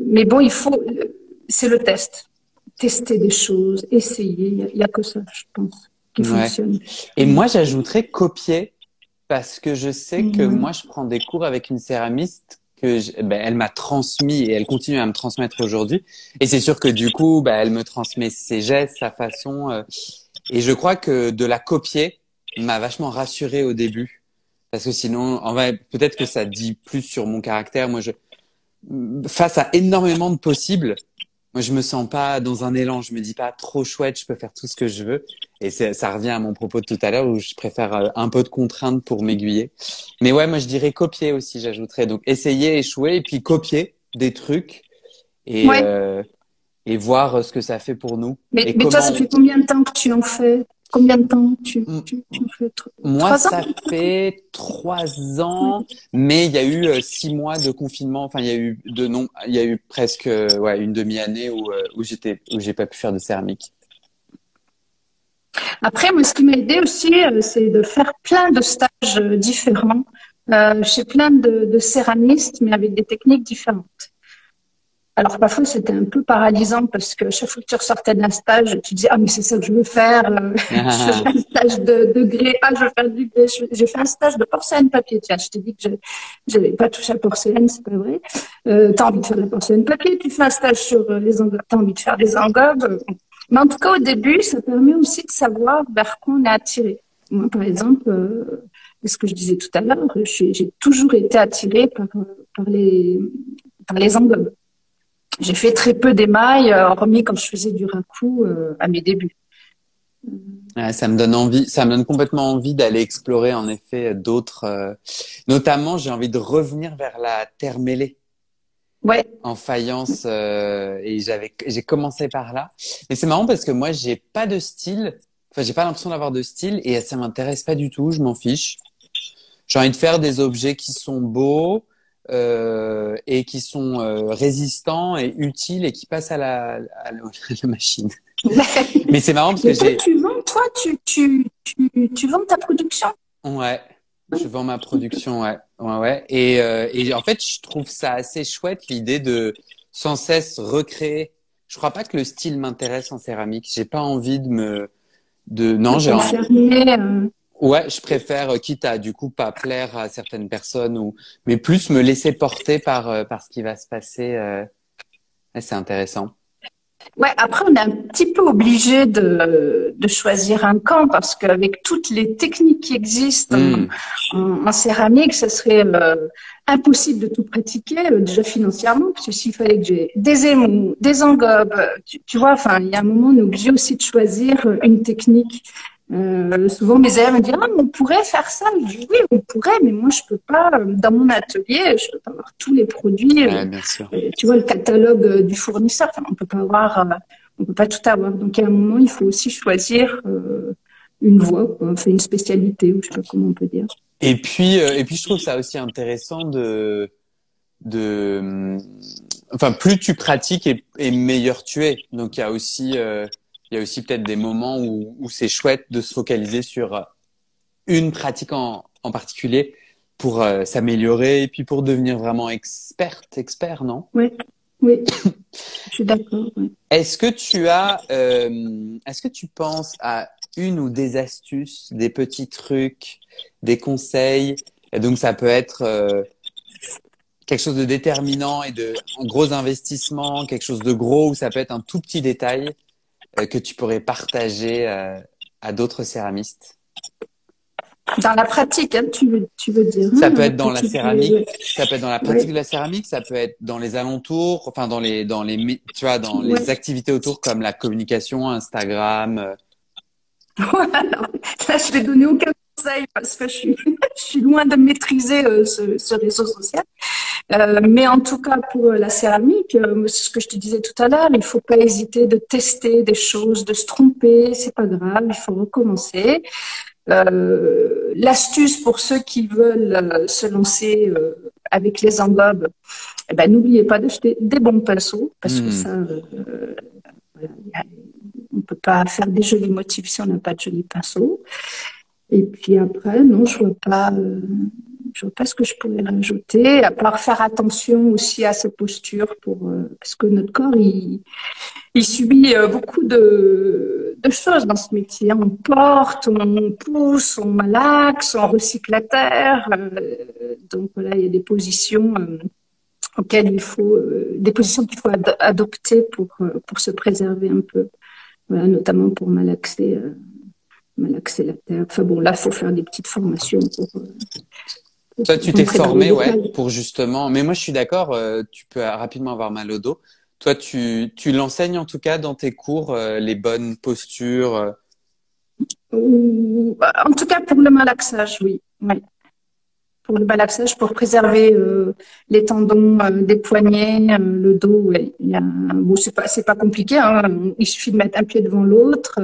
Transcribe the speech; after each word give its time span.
Mais 0.07 0.25
bon, 0.25 0.39
il 0.39 0.51
faut. 0.51 0.81
C'est 1.49 1.69
le 1.69 1.79
test. 1.79 2.29
tester 2.77 3.17
des 3.17 3.29
choses, 3.29 3.85
essayer. 3.91 4.69
Il 4.73 4.77
n'y 4.77 4.83
a, 4.83 4.87
que 4.87 5.01
ça, 5.01 5.21
je 5.33 5.43
pense, 5.53 5.89
qui 6.13 6.23
fonctionne. 6.23 6.79
Et 7.15 7.25
moi, 7.25 7.47
j'ajouterais 7.47 8.07
copier 8.07 8.73
parce 9.27 9.59
que 9.59 9.75
je 9.75 9.91
sais 9.91 10.23
que 10.31 10.43
mhm. 10.43 10.59
moi, 10.59 10.71
je 10.71 10.87
prends 10.87 11.05
des 11.05 11.19
cours 11.19 11.43
avec 11.43 11.69
une 11.69 11.79
céramiste 11.79 12.61
que 12.81 13.21
ben, 13.23 13.41
elle 13.43 13.55
m'a 13.55 13.69
transmis 13.69 14.43
et 14.43 14.51
elle 14.51 14.65
continue 14.65 14.99
à 14.99 15.05
me 15.05 15.11
transmettre 15.11 15.61
aujourd'hui. 15.61 16.05
Et 16.39 16.45
c'est 16.45 16.59
sûr 16.59 16.79
que 16.79 16.87
du 16.87 17.11
coup, 17.11 17.41
ben, 17.41 17.55
elle 17.55 17.71
me 17.71 17.83
transmet 17.83 18.29
ses 18.29 18.61
gestes, 18.61 18.97
sa 18.99 19.11
façon. 19.11 19.69
Euh, 19.69 19.83
et 20.49 20.61
je 20.61 20.71
crois 20.71 20.95
que 20.95 21.29
de 21.29 21.45
la 21.45 21.59
copier 21.59 22.19
m'a 22.57 22.79
vachement 22.79 23.09
rassuré 23.09 23.63
au 23.63 23.73
début. 23.73 24.23
Parce 24.71 24.83
que 24.83 24.91
sinon, 24.91 25.37
en 25.43 25.53
vrai, 25.53 25.79
peut-être 25.91 26.15
que 26.15 26.25
ça 26.25 26.45
dit 26.45 26.73
plus 26.73 27.01
sur 27.01 27.25
mon 27.25 27.41
caractère. 27.41 27.87
Moi, 27.87 28.01
je, 28.01 28.11
face 29.27 29.57
à 29.57 29.69
énormément 29.73 30.29
de 30.29 30.37
possibles, 30.37 30.95
moi, 31.53 31.61
je 31.61 31.71
me 31.71 31.81
sens 31.81 32.09
pas 32.09 32.39
dans 32.39 32.63
un 32.65 32.73
élan. 32.75 33.01
Je 33.01 33.13
me 33.13 33.21
dis 33.21 33.33
pas 33.33 33.51
trop 33.51 33.83
chouette, 33.83 34.19
je 34.19 34.25
peux 34.25 34.35
faire 34.35 34.53
tout 34.53 34.67
ce 34.67 34.75
que 34.75 34.87
je 34.87 35.03
veux. 35.03 35.25
Et 35.61 35.69
ça 35.71 36.13
revient 36.13 36.29
à 36.29 36.39
mon 36.39 36.53
propos 36.53 36.81
de 36.81 36.85
tout 36.85 36.99
à 37.01 37.11
l'heure 37.11 37.27
où 37.27 37.39
je 37.39 37.55
préfère 37.55 37.93
euh, 37.93 38.09
un 38.15 38.29
peu 38.29 38.43
de 38.43 38.49
contraintes 38.49 39.03
pour 39.03 39.23
m'aiguiller. 39.23 39.71
Mais 40.21 40.31
ouais, 40.31 40.47
moi, 40.47 40.59
je 40.59 40.67
dirais 40.67 40.91
copier 40.91 41.31
aussi, 41.31 41.59
j'ajouterais. 41.59 42.05
Donc, 42.05 42.21
essayer, 42.25 42.77
échouer 42.77 43.15
et 43.15 43.21
puis 43.21 43.41
copier 43.41 43.95
des 44.15 44.33
trucs 44.33 44.83
et, 45.47 45.65
euh, 45.69 46.23
et 46.87 46.97
voir 46.97 47.43
ce 47.43 47.51
que 47.51 47.61
ça 47.61 47.77
fait 47.79 47.95
pour 47.95 48.17
nous. 48.17 48.37
Mais, 48.51 48.73
mais 48.77 48.85
toi, 48.85 49.01
ça 49.01 49.13
fait 49.13 49.29
combien 49.29 49.57
de 49.57 49.65
temps 49.65 49.83
que 49.83 49.91
tu 49.91 50.11
en 50.11 50.21
fais? 50.21 50.65
Combien 50.89 51.17
de 51.17 51.27
temps 51.27 51.53
tu, 51.65 51.85
tu, 52.05 52.23
tu 52.31 52.41
fais? 52.57 52.71
Moi, 53.03 53.37
ça 53.37 53.61
fait 53.89 54.45
trois 54.53 55.41
ans, 55.41 55.85
mais 56.13 56.45
il 56.45 56.53
y 56.53 56.57
a 56.57 56.63
eu 56.63 56.85
euh, 56.87 57.01
six 57.01 57.35
mois 57.35 57.57
de 57.57 57.71
confinement. 57.71 58.23
Enfin, 58.23 58.39
il 58.39 58.45
y 58.45 58.51
a 58.51 58.55
eu 58.55 58.79
de 58.85 59.05
non, 59.05 59.27
il 59.47 59.53
y 59.53 59.59
a 59.59 59.65
eu 59.65 59.77
presque 59.89 60.27
euh, 60.27 60.57
ouais, 60.57 60.79
une 60.79 60.93
demi-année 60.93 61.49
où, 61.49 61.59
euh, 61.73 61.83
où 61.97 62.03
j'étais 62.03 62.39
où 62.53 62.61
j'ai 62.61 62.71
pas 62.71 62.85
pu 62.85 62.97
faire 62.97 63.11
de 63.11 63.17
céramique. 63.17 63.73
Après, 65.81 66.13
moi, 66.13 66.23
ce 66.23 66.33
qui 66.33 66.45
m'a 66.45 66.53
aidé 66.53 66.79
aussi, 66.79 67.13
c'est 67.41 67.69
de 67.69 67.83
faire 67.83 68.13
plein 68.23 68.51
de 68.51 68.61
stages 68.61 69.21
différents 69.49 70.05
euh, 70.53 70.81
chez 70.83 71.03
plein 71.03 71.31
de, 71.31 71.65
de 71.65 71.79
céramistes, 71.79 72.61
mais 72.61 72.71
avec 72.71 72.93
des 72.93 73.03
techniques 73.03 73.43
différentes. 73.43 73.85
Alors 75.17 75.39
parfois 75.39 75.65
c'était 75.65 75.93
un 75.93 76.03
peu 76.03 76.21
paralysant 76.21 76.85
parce 76.85 77.15
que 77.15 77.31
chaque 77.31 77.49
fois 77.49 77.63
que 77.63 77.67
tu 77.67 77.75
ressortais 77.75 78.13
d'un 78.13 78.29
stage, 78.29 78.79
tu 78.83 78.93
disais 78.93 79.07
ah 79.09 79.17
mais 79.17 79.25
c'est 79.25 79.41
ça 79.41 79.57
que 79.57 79.65
je 79.65 79.73
veux 79.73 79.83
faire. 79.83 80.23
je 80.69 81.11
fais 81.11 81.27
un 81.27 81.39
stage 81.39 81.79
de, 81.79 82.13
de 82.13 82.23
grès, 82.23 82.55
ah 82.61 82.69
je 82.75 82.83
veux 82.83 82.91
faire 82.95 83.09
du 83.09 83.25
grès. 83.25 83.47
J'ai 83.71 83.87
fait 83.87 83.97
un 83.97 84.05
stage 84.05 84.37
de 84.37 84.45
porcelaine 84.45 84.91
papier. 84.91 85.19
Tiens, 85.19 85.37
je 85.39 85.49
t'ai 85.49 85.57
dit 85.57 85.75
que 85.75 85.89
je 86.47 86.57
n'avais 86.57 86.73
pas 86.73 86.87
touché 86.89 87.13
à 87.13 87.17
porcelaine, 87.17 87.67
c'est 87.67 87.83
pas 87.83 87.97
vrai. 87.97 88.21
Euh, 88.67 88.93
t'as 88.95 89.07
envie 89.07 89.21
de 89.21 89.25
faire 89.25 89.37
de 89.37 89.41
la 89.41 89.47
porcelaine 89.47 89.85
papier, 89.85 90.19
tu 90.19 90.29
fais 90.29 90.43
un 90.43 90.51
stage 90.51 90.77
sur 90.77 91.09
euh, 91.09 91.17
les 91.17 91.41
engobes, 91.41 91.61
t'as 91.67 91.77
envie 91.77 91.93
de 91.93 91.99
faire 91.99 92.17
des 92.17 92.37
engobes. 92.37 92.99
Mais 93.49 93.59
en 93.59 93.65
tout 93.65 93.79
cas 93.79 93.93
au 93.95 93.99
début, 93.99 94.43
ça 94.43 94.61
permet 94.61 94.93
aussi 94.93 95.23
de 95.23 95.31
savoir 95.31 95.81
vers 95.95 96.19
quoi 96.19 96.35
on 96.35 96.43
est 96.43 96.49
attiré. 96.49 97.01
Moi 97.31 97.49
par 97.49 97.63
exemple, 97.63 98.07
euh, 98.07 98.69
ce 99.03 99.17
que 99.17 99.25
je 99.25 99.33
disais 99.33 99.57
tout 99.57 99.69
à 99.73 99.81
l'heure, 99.81 100.15
j'ai 100.25 100.71
toujours 100.79 101.15
été 101.15 101.39
attirée 101.39 101.87
par, 101.87 102.05
par 102.55 102.69
les 102.69 103.19
par 103.87 103.97
les 103.97 104.15
engobes. 104.15 104.51
J'ai 105.39 105.53
fait 105.53 105.73
très 105.73 105.93
peu 105.93 106.13
d'émail, 106.13 106.71
euh, 106.71 106.89
hormis 106.89 107.23
quand 107.23 107.35
je 107.35 107.47
faisais 107.47 107.71
du 107.71 107.85
raku 107.85 108.43
euh, 108.43 108.75
à 108.79 108.87
mes 108.87 109.01
débuts. 109.01 109.35
ça 110.91 111.07
me 111.07 111.17
donne 111.17 111.35
envie, 111.35 111.67
ça 111.67 111.85
me 111.85 111.91
donne 111.91 112.05
complètement 112.05 112.51
envie 112.51 112.73
d'aller 112.73 113.01
explorer 113.01 113.53
en 113.53 113.67
effet 113.67 114.15
d'autres. 114.15 114.63
Euh, 114.63 114.93
notamment, 115.47 115.97
j'ai 115.97 116.09
envie 116.09 116.29
de 116.29 116.39
revenir 116.39 116.95
vers 116.95 117.19
la 117.19 117.45
terre 117.57 117.79
mêlée. 117.79 118.17
Ouais. 119.03 119.25
En 119.43 119.55
faïence 119.55 120.25
et 120.25 121.19
j'avais, 121.19 121.53
j'ai 121.65 121.83
commencé 121.83 122.27
par 122.27 122.51
là. 122.51 122.69
Mais 123.09 123.15
c'est 123.15 123.27
marrant 123.27 123.45
parce 123.45 123.63
que 123.63 123.71
moi, 123.71 123.91
j'ai 123.91 124.15
pas 124.15 124.47
de 124.47 124.59
style. 124.59 125.17
Enfin, 125.51 125.61
j'ai 125.61 125.73
pas 125.73 125.85
l'impression 125.85 126.09
d'avoir 126.09 126.31
de 126.31 126.41
style 126.41 126.81
et 126.83 126.99
ça 126.99 127.15
m'intéresse 127.15 127.63
pas 127.63 127.75
du 127.75 127.89
tout. 127.89 128.11
Je 128.11 128.21
m'en 128.21 128.35
fiche. 128.35 128.79
J'ai 129.67 129.79
envie 129.79 129.91
de 129.91 129.95
faire 129.95 130.19
des 130.19 130.39
objets 130.39 130.75
qui 130.75 130.93
sont 130.93 131.21
beaux, 131.21 131.85
euh, 132.29 133.15
et 133.25 133.43
qui 133.45 133.61
sont 133.61 133.99
euh, 133.99 134.25
résistants 134.25 135.17
et 135.17 135.33
utiles 135.37 135.85
et 135.85 135.91
qui 135.91 136.05
passent 136.05 136.31
à 136.31 136.37
la, 136.37 136.79
à 137.03 137.11
la, 137.11 137.21
machine. 137.67 138.09
Mais 139.09 139.19
c'est 139.19 139.33
marrant 139.33 139.51
parce 139.51 139.63
que 139.63 139.73
j'ai. 139.73 139.97
Tu 139.97 140.19
vends, 140.19 140.41
toi, 140.45 140.63
tu, 140.81 140.97
tu, 141.05 141.45
tu, 141.63 142.09
tu 142.13 142.27
vends 142.27 142.45
ta 142.47 142.57
production? 142.57 143.07
Ouais. 143.43 143.81
Je 144.33 144.47
vends 144.47 144.65
ma 144.65 144.77
production, 144.77 145.41
ouais, 145.41 145.57
ouais, 145.79 145.97
ouais. 145.97 146.25
Et, 146.27 146.59
euh, 146.59 146.89
et 146.91 147.13
en 147.13 147.21
fait, 147.21 147.41
je 147.41 147.61
trouve 147.61 147.87
ça 147.87 148.13
assez 148.13 148.43
chouette 148.43 148.87
l'idée 148.89 149.19
de 149.19 149.53
sans 149.93 150.17
cesse 150.17 150.59
recréer. 150.59 151.31
Je 151.67 151.77
crois 151.77 151.91
pas 151.91 152.03
que 152.03 152.17
le 152.17 152.25
style 152.25 152.59
m'intéresse 152.59 153.11
en 153.11 153.17
céramique. 153.17 153.69
J'ai 153.73 153.85
pas 153.85 154.01
envie 154.01 154.39
de 154.39 154.49
me, 154.49 154.91
de 155.47 155.77
non, 155.77 155.99
j'ai 155.99 156.11
envie. 156.11 156.35
Euh, 157.61 157.67
Ouais, 157.67 157.89
je 157.89 158.01
préfère, 158.01 158.51
euh, 158.51 158.57
quitte 158.57 158.85
à 158.85 158.97
du 158.97 159.13
coup 159.13 159.29
pas 159.29 159.51
plaire 159.51 159.97
à 159.97 160.09
certaines 160.09 160.49
personnes, 160.49 160.97
ou 160.97 161.15
mais 161.45 161.57
plus 161.57 161.89
me 161.89 162.01
laisser 162.01 162.33
porter 162.33 162.79
par 162.79 163.09
euh, 163.09 163.23
par 163.23 163.41
ce 163.41 163.49
qui 163.49 163.61
va 163.61 163.75
se 163.75 163.87
passer. 163.87 164.35
Euh... 164.35 164.65
C'est 165.59 165.75
intéressant. 165.75 166.33
Ouais, 167.15 167.29
après 167.37 167.63
on 167.67 167.73
est 167.73 167.79
un 167.79 167.89
petit 167.89 168.31
peu 168.31 168.41
obligé 168.41 169.05
de, 169.07 169.95
de 169.97 170.07
choisir 170.07 170.65
un 170.65 170.77
camp 170.77 171.07
parce 171.07 171.35
qu'avec 171.35 171.81
toutes 171.81 172.09
les 172.09 172.35
techniques 172.35 172.81
qui 172.81 172.95
existent 172.95 173.57
en, 173.57 173.87
hmm. 174.37 174.71
céramique, 174.71 175.33
ça 175.33 175.49
serait 175.49 175.83
euh, 175.85 176.27
impossible 176.67 177.19
de 177.21 177.27
tout 177.27 177.43
pratiquer 177.43 177.95
déjà 178.19 178.43
financièrement 178.43 179.13
parce 179.13 179.25
que 179.25 179.31
s'il 179.31 179.53
fallait 179.53 179.79
que 179.79 179.85
j'ai 179.85 180.11
des 180.15 180.45
émaux, 180.47 180.95
des 180.99 181.23
engobes, 181.23 181.73
tu, 182.05 182.19
tu 182.19 182.37
vois, 182.37 182.51
enfin 182.51 182.79
il 182.81 182.89
y 182.89 182.95
a 182.95 182.99
un 182.99 183.03
moment 183.03 183.29
on 183.29 183.37
est 183.37 183.41
obligé 183.41 183.71
aussi 183.71 183.95
de 183.95 184.01
choisir 184.01 184.67
une 184.83 185.01
technique. 185.01 185.63
Euh, 186.13 186.69
souvent, 186.69 186.97
mes 186.99 187.13
élèves 187.17 187.33
me 187.33 187.41
disent 187.41 187.53
ah, 187.61 187.67
on 187.77 187.87
pourrait 187.87 188.23
faire 188.23 188.49
ça. 188.49 188.65
Je 188.81 188.97
dis 188.97 189.07
oui, 189.09 189.17
on 189.29 189.39
pourrait, 189.39 189.77
mais 189.83 189.91
moi, 189.91 190.09
je 190.09 190.21
peux 190.27 190.37
pas. 190.37 190.71
Euh, 190.73 190.85
dans 190.87 191.11
mon 191.11 191.29
atelier, 191.29 191.97
je 191.97 192.11
peux 192.11 192.19
pas 192.19 192.31
avoir 192.31 192.53
tous 192.57 192.73
les 192.73 192.85
produits. 192.85 193.45
Euh, 193.45 193.65
bien 193.65 193.81
sûr. 193.81 194.09
tu 194.37 194.45
vois 194.45 194.55
le 194.55 194.63
catalogue 194.63 195.45
du 195.45 195.55
fournisseur. 195.55 196.09
Enfin, 196.11 196.25
on 196.29 196.33
peut 196.33 196.45
pas 196.45 196.59
avoir, 196.59 197.05
on 197.59 197.65
peut 197.65 197.73
pas 197.73 197.87
tout 197.87 197.99
avoir. 198.05 198.31
Donc, 198.31 198.57
à 198.57 198.65
un 198.65 198.69
moment, 198.69 198.99
il 198.99 199.09
faut 199.09 199.25
aussi 199.25 199.49
choisir 199.49 200.21
une 201.21 201.39
voie, 201.39 201.67
quoi. 201.67 201.91
Enfin, 201.91 202.09
une 202.09 202.19
spécialité, 202.19 202.93
ou 202.93 203.01
je 203.03 203.09
sais 203.09 203.21
pas 203.21 203.27
comment 203.29 203.47
on 203.47 203.53
peut 203.53 203.67
dire. 203.67 203.87
Et 204.21 204.37
puis, 204.37 204.75
et 204.75 205.03
puis, 205.03 205.17
je 205.17 205.23
trouve 205.23 205.39
ça 205.39 205.57
aussi 205.57 205.77
intéressant 205.77 206.43
de, 206.43 207.11
de, 207.83 208.77
enfin, 209.51 209.73
plus 209.73 209.99
tu 209.99 210.13
pratiques 210.13 210.67
et, 210.67 210.85
et 210.99 211.11
meilleur 211.11 211.65
tu 211.65 211.83
es. 211.83 211.97
Donc, 212.13 212.37
il 212.37 212.39
y 212.39 212.43
a 212.43 212.51
aussi 212.51 212.97
il 213.71 213.75
y 213.75 213.77
a 213.77 213.81
aussi 213.81 214.01
peut-être 214.01 214.23
des 214.23 214.35
moments 214.35 214.79
où, 214.79 215.15
où 215.19 215.29
c'est 215.29 215.49
chouette 215.49 215.85
de 215.89 216.01
se 216.01 216.13
focaliser 216.13 216.61
sur 216.61 217.07
une 217.87 218.11
pratique 218.11 218.53
en, 218.53 218.85
en 219.03 219.11
particulier 219.11 219.75
pour 220.17 220.41
euh, 220.41 220.65
s'améliorer 220.65 221.43
et 221.43 221.47
puis 221.47 221.63
pour 221.63 221.83
devenir 221.83 222.17
vraiment 222.17 222.49
experte, 222.49 223.37
expert, 223.37 223.83
non? 223.83 224.05
Oui, 224.13 224.31
oui, 224.81 225.03
je 225.89 225.93
suis 225.93 226.05
d'accord. 226.05 226.49
Est-ce 226.89 227.17
que 227.17 227.27
tu 227.27 227.67
as, 227.67 228.01
euh, 228.11 228.97
est-ce 229.05 229.21
que 229.21 229.27
tu 229.27 229.47
penses 229.47 229.93
à 229.99 230.29
une 230.55 230.79
ou 230.79 230.89
des 230.89 231.17
astuces, 231.17 231.91
des 231.91 232.09
petits 232.09 232.47
trucs, 232.47 233.19
des 233.63 233.77
conseils? 233.77 234.55
Et 234.91 234.99
donc 234.99 235.17
ça 235.17 235.33
peut 235.33 235.47
être 235.47 235.83
euh, 235.83 236.23
quelque 237.45 237.61
chose 237.61 237.75
de 237.75 237.85
déterminant 237.85 238.63
et 238.63 238.71
de 238.71 238.93
un 239.19 239.25
gros 239.25 239.53
investissement, 239.53 240.45
quelque 240.45 240.63
chose 240.63 240.79
de 240.79 240.93
gros 240.93 241.29
ou 241.29 241.35
ça 241.35 241.49
peut 241.49 241.59
être 241.59 241.71
un 241.71 241.81
tout 241.81 241.99
petit 241.99 242.21
détail 242.21 242.69
euh, 242.69 242.71
que 243.45 243.57
tu 243.57 243.75
pourrais 243.75 243.99
partager 243.99 244.87
euh, 244.87 245.19
à 245.61 245.71
d'autres 245.71 246.03
céramistes 246.03 246.77
dans 248.19 248.33
la 248.33 248.45
pratique, 248.45 248.95
hein, 248.95 249.03
tu, 249.11 249.29
veux, 249.29 249.49
tu 249.57 249.71
veux 249.71 249.83
dire. 249.83 250.09
Ça 250.17 250.31
peut 250.31 250.41
être 250.41 250.55
dans 250.55 250.69
la 250.69 250.81
céramique, 250.81 251.47
ça 251.59 251.85
peut 251.85 251.95
être 251.95 252.01
dans 252.01 252.09
la 252.09 252.19
pratique 252.19 252.49
de 252.49 252.55
la 252.55 252.63
céramique, 252.63 253.05
ça 253.05 253.21
peut 253.21 253.35
être 253.35 253.57
dans 253.59 253.77
les 253.77 253.95
alentours, 253.95 254.67
enfin 254.67 254.87
dans 254.87 254.99
les 254.99 255.25
dans 255.25 255.43
les 255.43 255.81
tu 255.93 256.05
vois 256.05 256.17
dans 256.17 256.41
les 256.41 256.69
activités 256.69 257.11
autour 257.11 257.41
comme 257.41 257.61
la 257.61 257.73
communication, 257.73 258.49
Instagram. 258.49 259.37
Euh. 259.39 259.55
Voilà. 260.71 261.03
Là, 261.03 261.77
je 261.77 261.91
vais 261.91 262.01
donner 262.01 262.25
aucun 262.25 262.51
conseil 262.75 263.05
parce 263.13 263.35
que 263.35 263.47
je 263.47 263.53
suis 263.53 263.75
je 264.17 264.23
suis 264.23 264.41
loin 264.41 264.65
de 264.65 264.75
maîtriser 264.75 265.43
ce, 265.65 265.97
ce 265.97 266.15
réseau 266.15 266.47
social. 266.47 266.83
Euh, 267.53 267.79
mais 267.87 268.07
en 268.07 268.19
tout 268.19 268.41
cas, 268.41 268.59
pour 268.71 268.91
la 268.91 269.09
céramique, 269.09 269.75
euh, 269.75 270.05
c'est 270.07 270.25
ce 270.25 270.29
que 270.29 270.41
je 270.41 270.49
te 270.49 270.57
disais 270.57 270.81
tout 270.81 271.01
à 271.01 271.07
l'heure, 271.07 271.29
il 271.33 271.43
faut 271.43 271.61
pas 271.61 271.77
hésiter 271.77 272.27
de 272.27 272.37
tester 272.37 273.03
des 273.03 273.13
choses, 273.13 273.63
de 273.63 273.73
se 273.73 273.85
tromper, 273.85 274.53
c'est 274.53 274.75
pas 274.75 274.85
grave, 274.85 275.25
il 275.29 275.35
faut 275.35 275.53
recommencer. 275.53 276.43
Euh, 277.09 278.11
L'astuce 278.15 278.81
pour 278.81 278.99
ceux 278.99 279.19
qui 279.19 279.47
veulent 279.47 279.95
euh, 279.95 280.27
se 280.27 280.47
lancer 280.47 281.13
avec 281.71 282.01
les 282.01 282.19
engobes, 282.19 282.67
eh 283.29 283.33
ben, 283.33 283.49
n'oubliez 283.49 283.85
pas 283.85 283.99
d'acheter 283.99 284.35
des 284.41 284.59
bons 284.59 284.81
pinceaux, 284.81 285.33
parce 285.39 285.61
que 285.61 285.67
hmm. 285.67 285.71
ça, 285.71 285.97
on 288.53 288.61
peut 288.61 288.75
pas 288.75 289.05
faire 289.05 289.27
des 289.27 289.41
jolis 289.41 289.69
motifs 289.69 290.07
si 290.07 290.21
on 290.21 290.25
n'a 290.25 290.37
pas 290.37 290.53
de 290.53 290.59
jolis 290.59 290.83
pinceaux. 290.83 291.41
Et 292.29 292.43
puis 292.43 292.77
après, 292.77 293.23
non, 293.23 293.45
je 293.45 293.57
vois 293.57 293.75
pas 293.81 294.11
je 295.17 295.25
vois 295.25 295.33
pas 295.33 295.45
ce 295.45 295.55
que 295.55 295.63
je 295.63 295.73
pourrais 295.79 296.03
rajouter, 296.03 296.83
à 296.83 296.91
part 296.91 297.19
faire 297.19 297.41
attention 297.41 298.11
aussi 298.11 298.45
à 298.45 298.53
sa 298.53 298.69
posture, 298.69 299.35
pour, 299.41 299.71
parce 299.99 300.13
que 300.13 300.27
notre 300.27 300.51
corps, 300.51 300.75
il, 300.75 301.23
subit 302.03 302.53
beaucoup 302.71 303.03
de, 303.03 304.15
choses 304.29 304.67
dans 304.67 304.75
ce 304.75 304.93
métier. 304.93 305.33
On 305.33 305.49
porte, 305.49 306.27
on 306.27 306.71
pousse, 306.73 307.39
on 307.39 307.47
malaxe, 307.47 308.35
on 308.35 308.47
recycle 308.47 308.91
la 308.91 309.01
terre. 309.01 309.67
donc 310.69 310.91
voilà, 310.93 311.15
il 311.15 311.23
y 311.23 311.25
a 311.25 311.29
des 311.29 311.39
positions 311.39 312.13
auxquelles 313.17 313.51
il 313.51 313.61
faut, 313.61 313.97
des 314.35 314.51
positions 314.51 314.85
qu'il 314.85 314.99
faut 314.99 315.09
adopter 315.39 316.03
pour, 316.03 316.27
pour 316.67 316.79
se 316.79 316.91
préserver 316.91 317.49
un 317.49 317.61
peu. 317.61 317.89
Notamment 318.49 319.09
pour 319.09 319.27
malaxer 319.27 319.99
malaxer 320.97 321.43
la 321.43 321.53
terre. 321.53 321.85
Enfin 321.89 322.03
bon, 322.03 322.19
là, 322.19 322.31
il 322.31 322.37
faut 322.37 322.51
faire 322.51 322.71
des 322.71 322.83
petites 322.83 323.07
formations 323.07 323.59
pour. 323.75 323.87
Euh, 325.19 325.23
Toi, 325.23 325.37
tu 325.37 325.53
t'es 325.53 325.65
formé, 325.65 326.11
ouais, 326.11 326.51
pour 326.53 326.69
justement. 326.69 327.29
Mais 327.29 327.43
moi, 327.43 327.53
je 327.53 327.61
suis 327.61 327.71
d'accord. 327.71 328.13
Euh, 328.13 328.43
tu 328.51 328.65
peux 328.67 328.81
rapidement 328.81 329.31
avoir 329.31 329.51
mal 329.51 329.71
au 329.71 329.79
dos. 329.79 329.99
Toi, 330.39 330.53
tu, 330.53 331.11
tu 331.15 331.31
l'enseignes 331.31 331.79
en 331.79 331.85
tout 331.85 331.99
cas 331.99 332.17
dans 332.17 332.35
tes 332.35 332.51
cours 332.51 332.93
euh, 332.93 333.19
les 333.19 333.35
bonnes 333.35 333.77
postures. 333.77 334.75
En 335.91 337.11
tout 337.17 337.25
cas, 337.25 337.41
pour 337.41 337.59
le 337.59 337.69
malaxage, 337.71 338.37
oui. 338.41 338.61
oui 338.81 339.01
pour 340.07 340.17
le 340.17 340.25
malaxage, 340.25 340.77
pour 340.77 340.93
préserver 340.93 341.53
euh, 341.53 341.93
les 342.29 342.45
tendons 342.45 342.97
euh, 343.01 343.11
des 343.11 343.35
poignets, 343.35 344.07
euh, 344.09 344.17
le 344.17 344.53
dos. 344.53 344.89
Ouais. 344.89 345.11
Bon, 345.19 345.95
c'est 345.97 346.15
pas 346.15 346.25
pas 346.45 346.55
compliqué. 346.55 346.97
Hein. 346.97 347.23
Il 347.59 347.67
suffit 347.67 347.91
de 347.91 347.97
mettre 347.97 348.17
un 348.17 348.23
pied 348.23 348.41
devant 348.41 348.63
l'autre, 348.63 349.19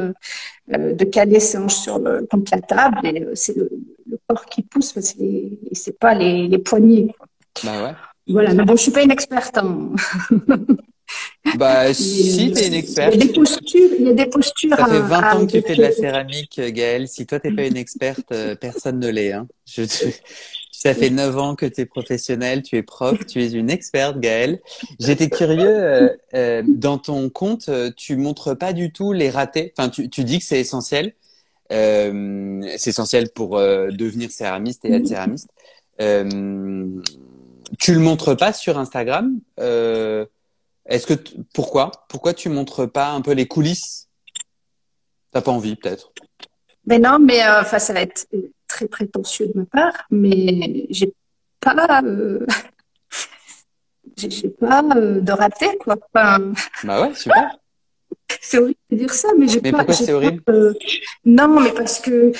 de 0.68 1.04
caler 1.06 1.40
ses 1.40 1.58
hanches 1.58 1.76
sur 1.76 2.00
le, 2.00 2.28
contre 2.30 2.52
la 2.54 2.62
table. 2.62 3.00
Et 3.06 3.26
c'est 3.34 3.56
le, 3.56 3.72
le, 4.10 4.18
corps 4.28 4.46
qui 4.46 4.62
pousse. 4.62 4.94
C'est 5.00 5.58
c'est 5.72 5.98
pas 5.98 6.14
les, 6.14 6.50
les 6.50 6.60
poignets. 6.60 7.08
Quoi. 7.18 7.28
Bah 7.64 7.84
ouais. 7.84 7.96
Voilà. 8.28 8.54
Mais 8.54 8.66
bon, 8.66 8.76
je 8.76 8.82
suis 8.82 8.92
pas 8.92 9.04
une 9.04 9.12
experte. 9.12 9.58
Hein. 9.58 9.92
Bah, 11.58 11.94
si, 11.94 12.52
t'es 12.54 12.68
une 12.68 12.74
experte. 12.74 13.14
Il 13.14 13.20
y 13.20 13.24
a 13.24 13.28
des 13.28 13.34
postures, 13.34 13.90
il 14.00 14.06
y 14.06 14.10
a 14.10 14.14
des 14.14 14.26
postures. 14.26 14.76
Ça 14.76 14.86
fait 14.86 15.00
20 15.00 15.34
ans 15.34 15.46
que 15.46 15.52
tu 15.52 15.62
fais 15.62 15.76
de 15.76 15.82
la 15.82 15.92
céramique, 15.92 16.60
Gaëlle. 16.60 17.08
Si 17.08 17.28
toi, 17.28 17.40
t'es 17.40 17.52
pas 17.52 17.66
une 17.66 17.78
experte, 17.78 18.34
personne 18.60 19.00
ne 19.00 19.10
l'est, 19.10 19.34
hein. 19.34 19.48
Je 19.68 19.84
te, 19.84 20.06
ça 20.84 20.94
fait 20.94 21.10
neuf 21.10 21.38
ans 21.38 21.56
que 21.56 21.66
tu 21.66 21.80
es 21.80 21.86
professionnel, 21.86 22.62
tu 22.62 22.76
es 22.76 22.84
prof, 22.84 23.26
tu 23.26 23.42
es 23.42 23.52
une 23.54 23.70
experte, 23.70 24.20
Gaëlle. 24.20 24.60
J'étais 25.00 25.30
curieux, 25.30 25.66
euh, 25.66 26.10
euh, 26.34 26.62
dans 26.68 26.98
ton 26.98 27.30
compte, 27.30 27.70
euh, 27.70 27.90
tu 27.96 28.18
montres 28.18 28.58
pas 28.58 28.74
du 28.74 28.92
tout 28.92 29.14
les 29.14 29.30
ratés. 29.30 29.72
Enfin, 29.78 29.88
tu, 29.88 30.10
tu 30.10 30.26
dis 30.26 30.40
que 30.40 30.44
c'est 30.44 30.60
essentiel. 30.60 31.14
Euh, 31.72 32.62
c'est 32.78 32.90
essentiel 32.90 33.30
pour 33.30 33.58
euh, 33.58 33.92
devenir 33.92 34.30
céramiste 34.30 34.84
et 34.84 34.92
être 34.92 35.08
céramiste. 35.08 35.48
Euh, 36.02 37.00
tu 37.80 37.94
le 37.94 38.00
montres 38.02 38.36
pas 38.36 38.52
sur 38.52 38.78
Instagram. 38.78 39.40
Est-ce 39.58 41.08
que 41.08 41.14
pourquoi? 41.54 41.92
Pourquoi 42.10 42.34
tu 42.34 42.50
montres 42.50 42.92
pas 42.92 43.12
un 43.12 43.22
peu 43.22 43.32
les 43.32 43.48
coulisses? 43.48 44.10
T'as 45.32 45.42
pas 45.42 45.52
envie, 45.52 45.78
peut-être? 45.78 46.12
Mais 46.86 47.00
non, 47.00 47.20
mais 47.20 47.42
enfin, 47.48 47.80
ça 47.80 47.94
va 47.94 48.02
être 48.02 48.28
très 48.68 48.88
prétentieux 48.88 49.48
de 49.48 49.60
ma 49.60 49.66
part, 49.66 50.06
mais 50.10 50.88
j'ai 50.90 51.14
pas, 51.60 52.02
euh, 52.04 52.46
j'ai 54.18 54.50
pas 54.50 54.84
euh, 54.96 55.22
de 55.22 55.32
raté 55.32 55.78
quoi. 55.80 55.96
bah 56.14 56.40
ouais, 56.84 57.14
super. 57.16 57.58
c'est 58.42 58.58
horrible 58.58 58.80
de 58.90 58.98
dire 58.98 59.14
ça, 59.14 59.30
mais 59.38 59.48
j'ai 59.48 59.62
pas. 59.62 59.70
Mais 59.72 59.78
pourquoi 59.78 59.94
c'est 59.94 60.14
horrible 60.14 60.44
euh, 60.50 60.74
Non, 61.26 61.62
mais 61.62 61.72
parce 61.72 62.00
que 62.00 62.32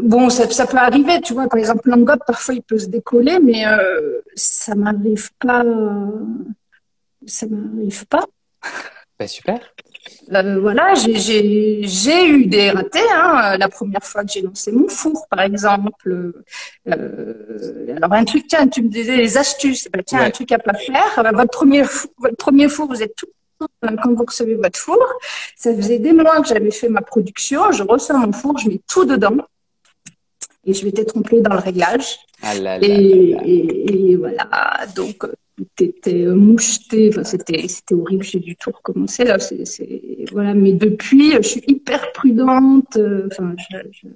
bon, 0.00 0.30
ça, 0.30 0.48
ça, 0.50 0.66
peut 0.66 0.78
arriver, 0.78 1.20
tu 1.20 1.34
vois. 1.34 1.48
Par 1.48 1.58
exemple, 1.58 1.88
l'engobe, 1.88 2.20
parfois, 2.26 2.54
il 2.54 2.62
peut 2.62 2.78
se 2.78 2.86
décoller, 2.86 3.38
mais 3.38 3.64
ça 4.34 4.74
m'arrive 4.74 5.30
pas. 5.38 5.64
Ça 7.26 7.46
m'arrive 7.46 8.06
pas. 8.06 8.26
Bah 9.18 9.28
super. 9.28 9.74
Euh, 10.32 10.60
voilà, 10.60 10.94
j'ai 10.94 12.28
eu 12.28 12.46
des 12.46 12.70
ratés. 12.70 13.00
Hein, 13.12 13.56
la 13.58 13.68
première 13.68 14.02
fois 14.02 14.24
que 14.24 14.32
j'ai 14.32 14.42
lancé 14.42 14.72
mon 14.72 14.88
four, 14.88 15.26
par 15.28 15.40
exemple. 15.40 16.32
Euh, 16.88 17.96
alors 17.96 18.12
un 18.12 18.24
truc, 18.24 18.46
tiens, 18.48 18.66
tu 18.66 18.82
me 18.82 18.88
disais 18.88 19.16
les 19.16 19.36
astuces. 19.36 19.88
Ben, 19.92 20.02
tiens, 20.04 20.20
un 20.20 20.30
truc 20.30 20.52
à 20.52 20.58
pas 20.58 20.74
faire. 20.74 21.22
Ben, 21.22 21.32
votre 21.32 21.50
premier, 21.50 21.84
four, 21.84 22.10
votre 22.18 22.36
premier 22.36 22.68
four, 22.68 22.88
vous 22.88 23.02
êtes 23.02 23.14
tout 23.16 23.26
quand 23.80 24.12
vous 24.14 24.24
recevez 24.24 24.54
votre 24.56 24.78
four. 24.78 24.98
Ça 25.56 25.74
faisait 25.74 25.98
des 25.98 26.12
mois 26.12 26.40
que 26.40 26.48
j'avais 26.48 26.70
fait 26.70 26.88
ma 26.88 27.02
production. 27.02 27.70
Je 27.72 27.82
reçois 27.82 28.18
mon 28.18 28.32
four, 28.32 28.58
je 28.58 28.68
mets 28.68 28.80
tout 28.88 29.04
dedans. 29.04 29.36
Et 30.64 30.74
je 30.74 30.84
m'étais 30.84 31.04
trompée 31.04 31.40
dans 31.40 31.54
le 31.54 31.60
réglage. 31.60 32.18
Ah 32.42 32.54
là 32.54 32.78
là 32.78 32.86
et, 32.86 33.36
et, 33.44 34.10
et, 34.10 34.16
voilà, 34.16 34.48
donc 34.96 35.24
était 35.78 36.26
moucheté. 36.26 37.10
Enfin, 37.10 37.24
c'était, 37.24 37.66
c'était 37.68 37.94
horrible. 37.94 38.24
J'ai 38.24 38.40
dû 38.40 38.56
tout 38.56 38.70
recommencer. 38.70 39.24
Là, 39.24 39.38
c'est, 39.38 39.64
c'est, 39.64 40.24
voilà. 40.32 40.54
Mais 40.54 40.72
depuis, 40.72 41.32
je 41.32 41.42
suis 41.42 41.62
hyper 41.66 42.12
prudente. 42.12 42.98
Enfin, 43.26 43.54
je, 43.70 43.76
je, 43.90 44.08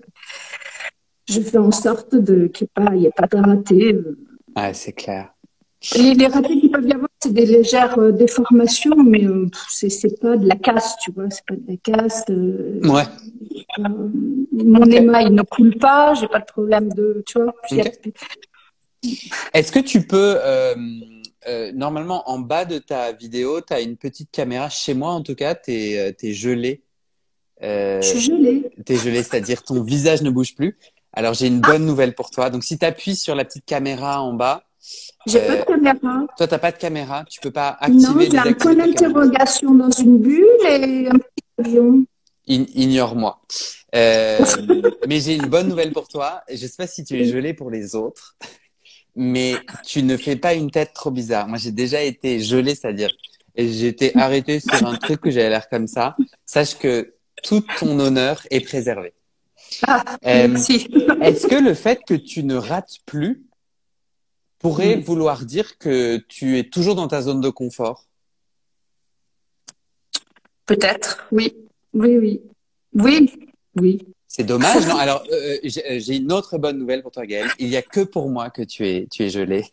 je 1.29 1.41
fais 1.41 1.59
en 1.59 1.73
sorte 1.73 2.15
de 2.15 2.47
qu'il 2.47 2.69
n'y 2.93 3.07
ait 3.07 3.11
pas 3.11 3.27
de 3.27 3.37
ratés. 3.37 3.97
Ah, 4.55 4.73
c'est 4.73 4.93
clair. 4.93 5.33
Les, 5.95 6.15
les 6.15 6.27
ratés 6.27 6.59
qu'il 6.59 6.71
peuvent 6.71 6.89
y 6.89 6.93
avoir, 6.93 7.11
c'est 7.23 7.33
des 7.33 7.47
légères 7.47 7.99
euh, 7.99 8.11
déformations, 8.11 8.97
mais 9.05 9.25
euh, 9.25 9.47
c'est, 9.69 9.91
c'est 9.91 10.19
pas 10.19 10.37
de 10.37 10.49
la 10.49 10.57
casse, 10.57 10.97
tu 11.05 11.13
vois. 11.13 11.29
C'est 11.31 11.45
pas 11.47 11.55
de 11.55 11.63
la 11.69 11.77
casse. 11.77 12.25
Euh, 12.31 12.81
ouais. 12.83 13.05
mon 14.53 14.83
okay. 14.83 14.97
émail 14.97 15.31
ne 15.31 15.43
coule 15.43 15.77
pas. 15.77 16.15
J'ai 16.15 16.29
pas 16.29 16.41
de 16.41 16.47
problème 16.47 16.89
de, 16.93 17.23
tu 17.27 17.41
vois. 17.41 17.55
Okay. 17.71 17.93
Est-ce 19.53 19.71
que 19.71 19.79
tu 19.79 20.01
peux 20.01 20.37
euh, 21.47 21.69
euh, 21.69 21.73
normalement, 21.73 22.29
en 22.29 22.39
bas 22.39 22.65
de 22.65 22.79
ta 22.79 23.13
vidéo, 23.13 23.61
tu 23.61 23.73
as 23.73 23.81
une 23.81 23.97
petite 23.97 24.31
caméra. 24.31 24.69
Chez 24.69 24.95
moi, 24.95 25.11
en 25.11 25.23
tout 25.23 25.35
cas, 25.35 25.55
tu 25.55 25.73
es, 25.73 26.17
es, 26.21 26.33
gelé. 26.33 26.83
Euh, 27.63 28.01
Je 28.03 28.09
suis 28.09 28.21
gelé. 28.21 28.71
Tu 28.85 28.93
es 28.93 28.97
gelé, 28.97 29.23
c'est-à-dire 29.23 29.63
ton 29.63 29.83
visage 29.83 30.23
ne 30.23 30.31
bouge 30.31 30.55
plus. 30.55 30.77
Alors, 31.13 31.35
j'ai 31.35 31.47
une 31.47 31.61
bonne 31.61 31.85
nouvelle 31.85 32.15
pour 32.15 32.31
toi. 32.31 32.51
Donc, 32.51 32.65
si 32.65 32.79
tu 32.79 32.85
appuies 32.85 33.17
sur 33.17 33.35
la 33.35 33.45
petite 33.45 33.65
caméra 33.65 34.23
en 34.23 34.33
bas. 34.35 34.65
J'ai 35.27 35.41
pas 35.41 35.57
de 35.57 35.65
caméra. 35.65 36.27
Toi, 36.37 36.47
t'as 36.47 36.59
pas 36.59 36.71
de 36.71 36.77
caméra. 36.77 37.25
Tu 37.29 37.41
peux 37.41 37.51
pas 37.51 37.77
activer. 37.81 38.03
Non, 38.03 38.21
j'ai 38.21 38.39
un 38.39 38.53
point 38.53 38.75
d'interrogation 38.75 39.75
dans 39.75 39.91
une 39.91 40.19
bulle 40.19 40.45
et 40.69 41.09
un 41.09 41.19
petit 41.19 41.45
avion. 41.59 42.05
Ignore-moi. 42.47 43.41
Euh, 43.95 44.39
mais 45.09 45.21
j'ai 45.21 45.35
une 45.35 45.47
bonne 45.47 45.69
nouvelle 45.69 45.93
pour 45.93 46.07
toi. 46.07 46.43
Je 46.49 46.57
sais 46.57 46.77
pas 46.77 46.87
si 46.87 47.03
tu 47.03 47.21
es 47.21 47.25
gelé 47.25 47.55
pour 47.55 47.71
les 47.71 47.97
autres 47.97 48.37
mais 49.17 49.57
tu 49.85 50.03
ne 50.03 50.17
fais 50.17 50.37
pas 50.37 50.55
une 50.55 50.71
tête 50.71 50.93
trop 50.93 51.11
bizarre. 51.11 51.49
Moi, 51.49 51.59
j'ai 51.59 51.73
déjà 51.73 52.03
été 52.03 52.39
gelé, 52.39 52.75
c'est-à-dire 52.75 53.11
j'ai 53.57 53.89
été 53.89 54.15
arrêté 54.17 54.61
sur 54.61 54.87
un 54.87 54.97
truc 54.97 55.23
que 55.23 55.31
j'avais 55.31 55.49
l'air 55.49 55.69
comme 55.69 55.87
ça. 55.87 56.17
Sache 56.45 56.79
que 56.79 57.15
tout 57.43 57.65
ton 57.81 57.99
honneur 57.99 58.47
est 58.51 58.61
préservé. 58.61 59.15
Ah, 59.87 60.05
euh, 60.27 60.49
merci. 60.49 60.89
Est-ce 61.23 61.47
que 61.47 61.57
le 61.57 61.75
fait 61.75 62.01
que 62.07 62.15
tu 62.15 62.45
ne 62.45 62.55
rates 62.55 62.99
plus 63.07 63.43
pourrait 64.59 64.97
mmh. 64.97 65.01
vouloir 65.01 65.45
dire 65.45 65.79
que 65.79 66.19
tu 66.29 66.59
es 66.59 66.65
toujours 66.65 66.95
dans 66.95 67.09
ta 67.09 67.23
zone 67.23 67.41
de 67.41 67.49
confort? 67.49 68.07
Peut-être, 70.67 71.27
oui. 71.33 71.57
Oui, 71.95 72.19
oui. 72.19 72.43
Oui, 72.95 73.33
oui. 73.77 74.16
C'est 74.37 74.45
dommage, 74.45 74.87
non? 74.87 74.97
Alors, 74.99 75.25
euh, 75.33 75.57
j'ai 75.63 76.17
une 76.17 76.31
autre 76.31 76.59
bonne 76.59 76.77
nouvelle 76.77 77.01
pour 77.01 77.11
toi, 77.11 77.25
Gaëlle. 77.25 77.49
Il 77.59 77.69
y 77.69 77.77
a 77.77 77.81
que 77.81 78.01
pour 78.01 78.29
moi 78.29 78.51
que 78.51 78.61
tu 78.61 78.87
es, 78.87 79.07
tu 79.11 79.23
es 79.23 79.31
gelé. 79.31 79.65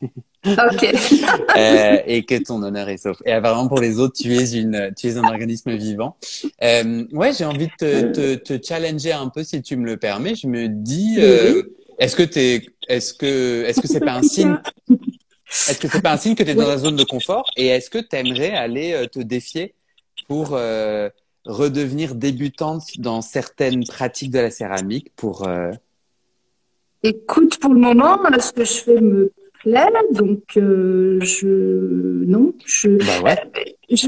Ok. 0.46 0.84
euh, 1.58 1.98
et 2.08 2.24
que 2.24 2.42
ton 2.42 2.64
honneur 2.64 2.88
est 2.88 2.96
sauf. 2.96 3.22
Et 3.26 3.34
apparemment, 3.34 3.68
pour 3.68 3.82
les 3.82 4.00
autres, 4.00 4.16
tu 4.16 4.34
es 4.34 4.54
une, 4.54 4.94
tu 4.98 5.08
es 5.08 5.18
un 5.18 5.26
organisme 5.26 5.76
vivant. 5.76 6.16
Euh, 6.64 7.04
ouais, 7.12 7.34
j'ai 7.34 7.44
envie 7.44 7.68
de 7.68 7.74
te, 7.78 8.12
te, 8.14 8.36
te, 8.36 8.66
challenger 8.66 9.12
un 9.12 9.28
peu, 9.28 9.44
si 9.44 9.62
tu 9.62 9.76
me 9.76 9.86
le 9.86 9.98
permets. 9.98 10.36
Je 10.36 10.48
me 10.48 10.70
dis, 10.70 11.18
euh, 11.18 11.64
est-ce 12.00 12.16
que 12.16 12.24
t'es, 12.24 12.66
est-ce 12.88 13.14
que, 13.14 13.66
est-ce 13.66 13.82
que 13.82 13.88
c'est 13.90 14.00
pas 14.00 14.14
un 14.14 14.24
signe? 14.24 14.58
Est-ce 14.90 15.78
que 15.78 15.90
c'est 15.90 16.02
pas 16.02 16.14
un 16.14 16.18
signe 16.18 16.36
que 16.36 16.44
tu 16.44 16.52
es 16.52 16.56
dans 16.56 16.70
la 16.70 16.78
zone 16.78 16.96
de 16.96 17.04
confort? 17.04 17.52
Et 17.58 17.68
est-ce 17.68 17.90
que 17.90 17.98
tu 17.98 18.16
aimerais 18.16 18.52
aller 18.52 18.94
euh, 18.94 19.08
te 19.08 19.20
défier 19.20 19.76
pour 20.30 20.52
euh, 20.54 21.10
redevenir 21.46 22.16
débutante 22.16 23.00
dans 23.00 23.22
certaines 23.22 23.86
pratiques 23.86 24.32
de 24.32 24.40
la 24.40 24.52
céramique 24.52 25.12
pour 25.16 25.48
euh... 25.48 25.72
Écoute, 27.04 27.60
pour 27.60 27.74
le 27.74 27.80
moment, 27.82 28.20
ce 28.40 28.54
que 28.54 28.64
je 28.64 28.74
fais 28.74 29.02
me 29.02 29.32
plaît, 29.62 29.92
donc 30.12 30.42
euh, 30.56 31.20
je 31.22 32.24
non, 32.26 32.54
je 32.66 32.90
bah 32.90 33.22
ouais. 33.24 33.38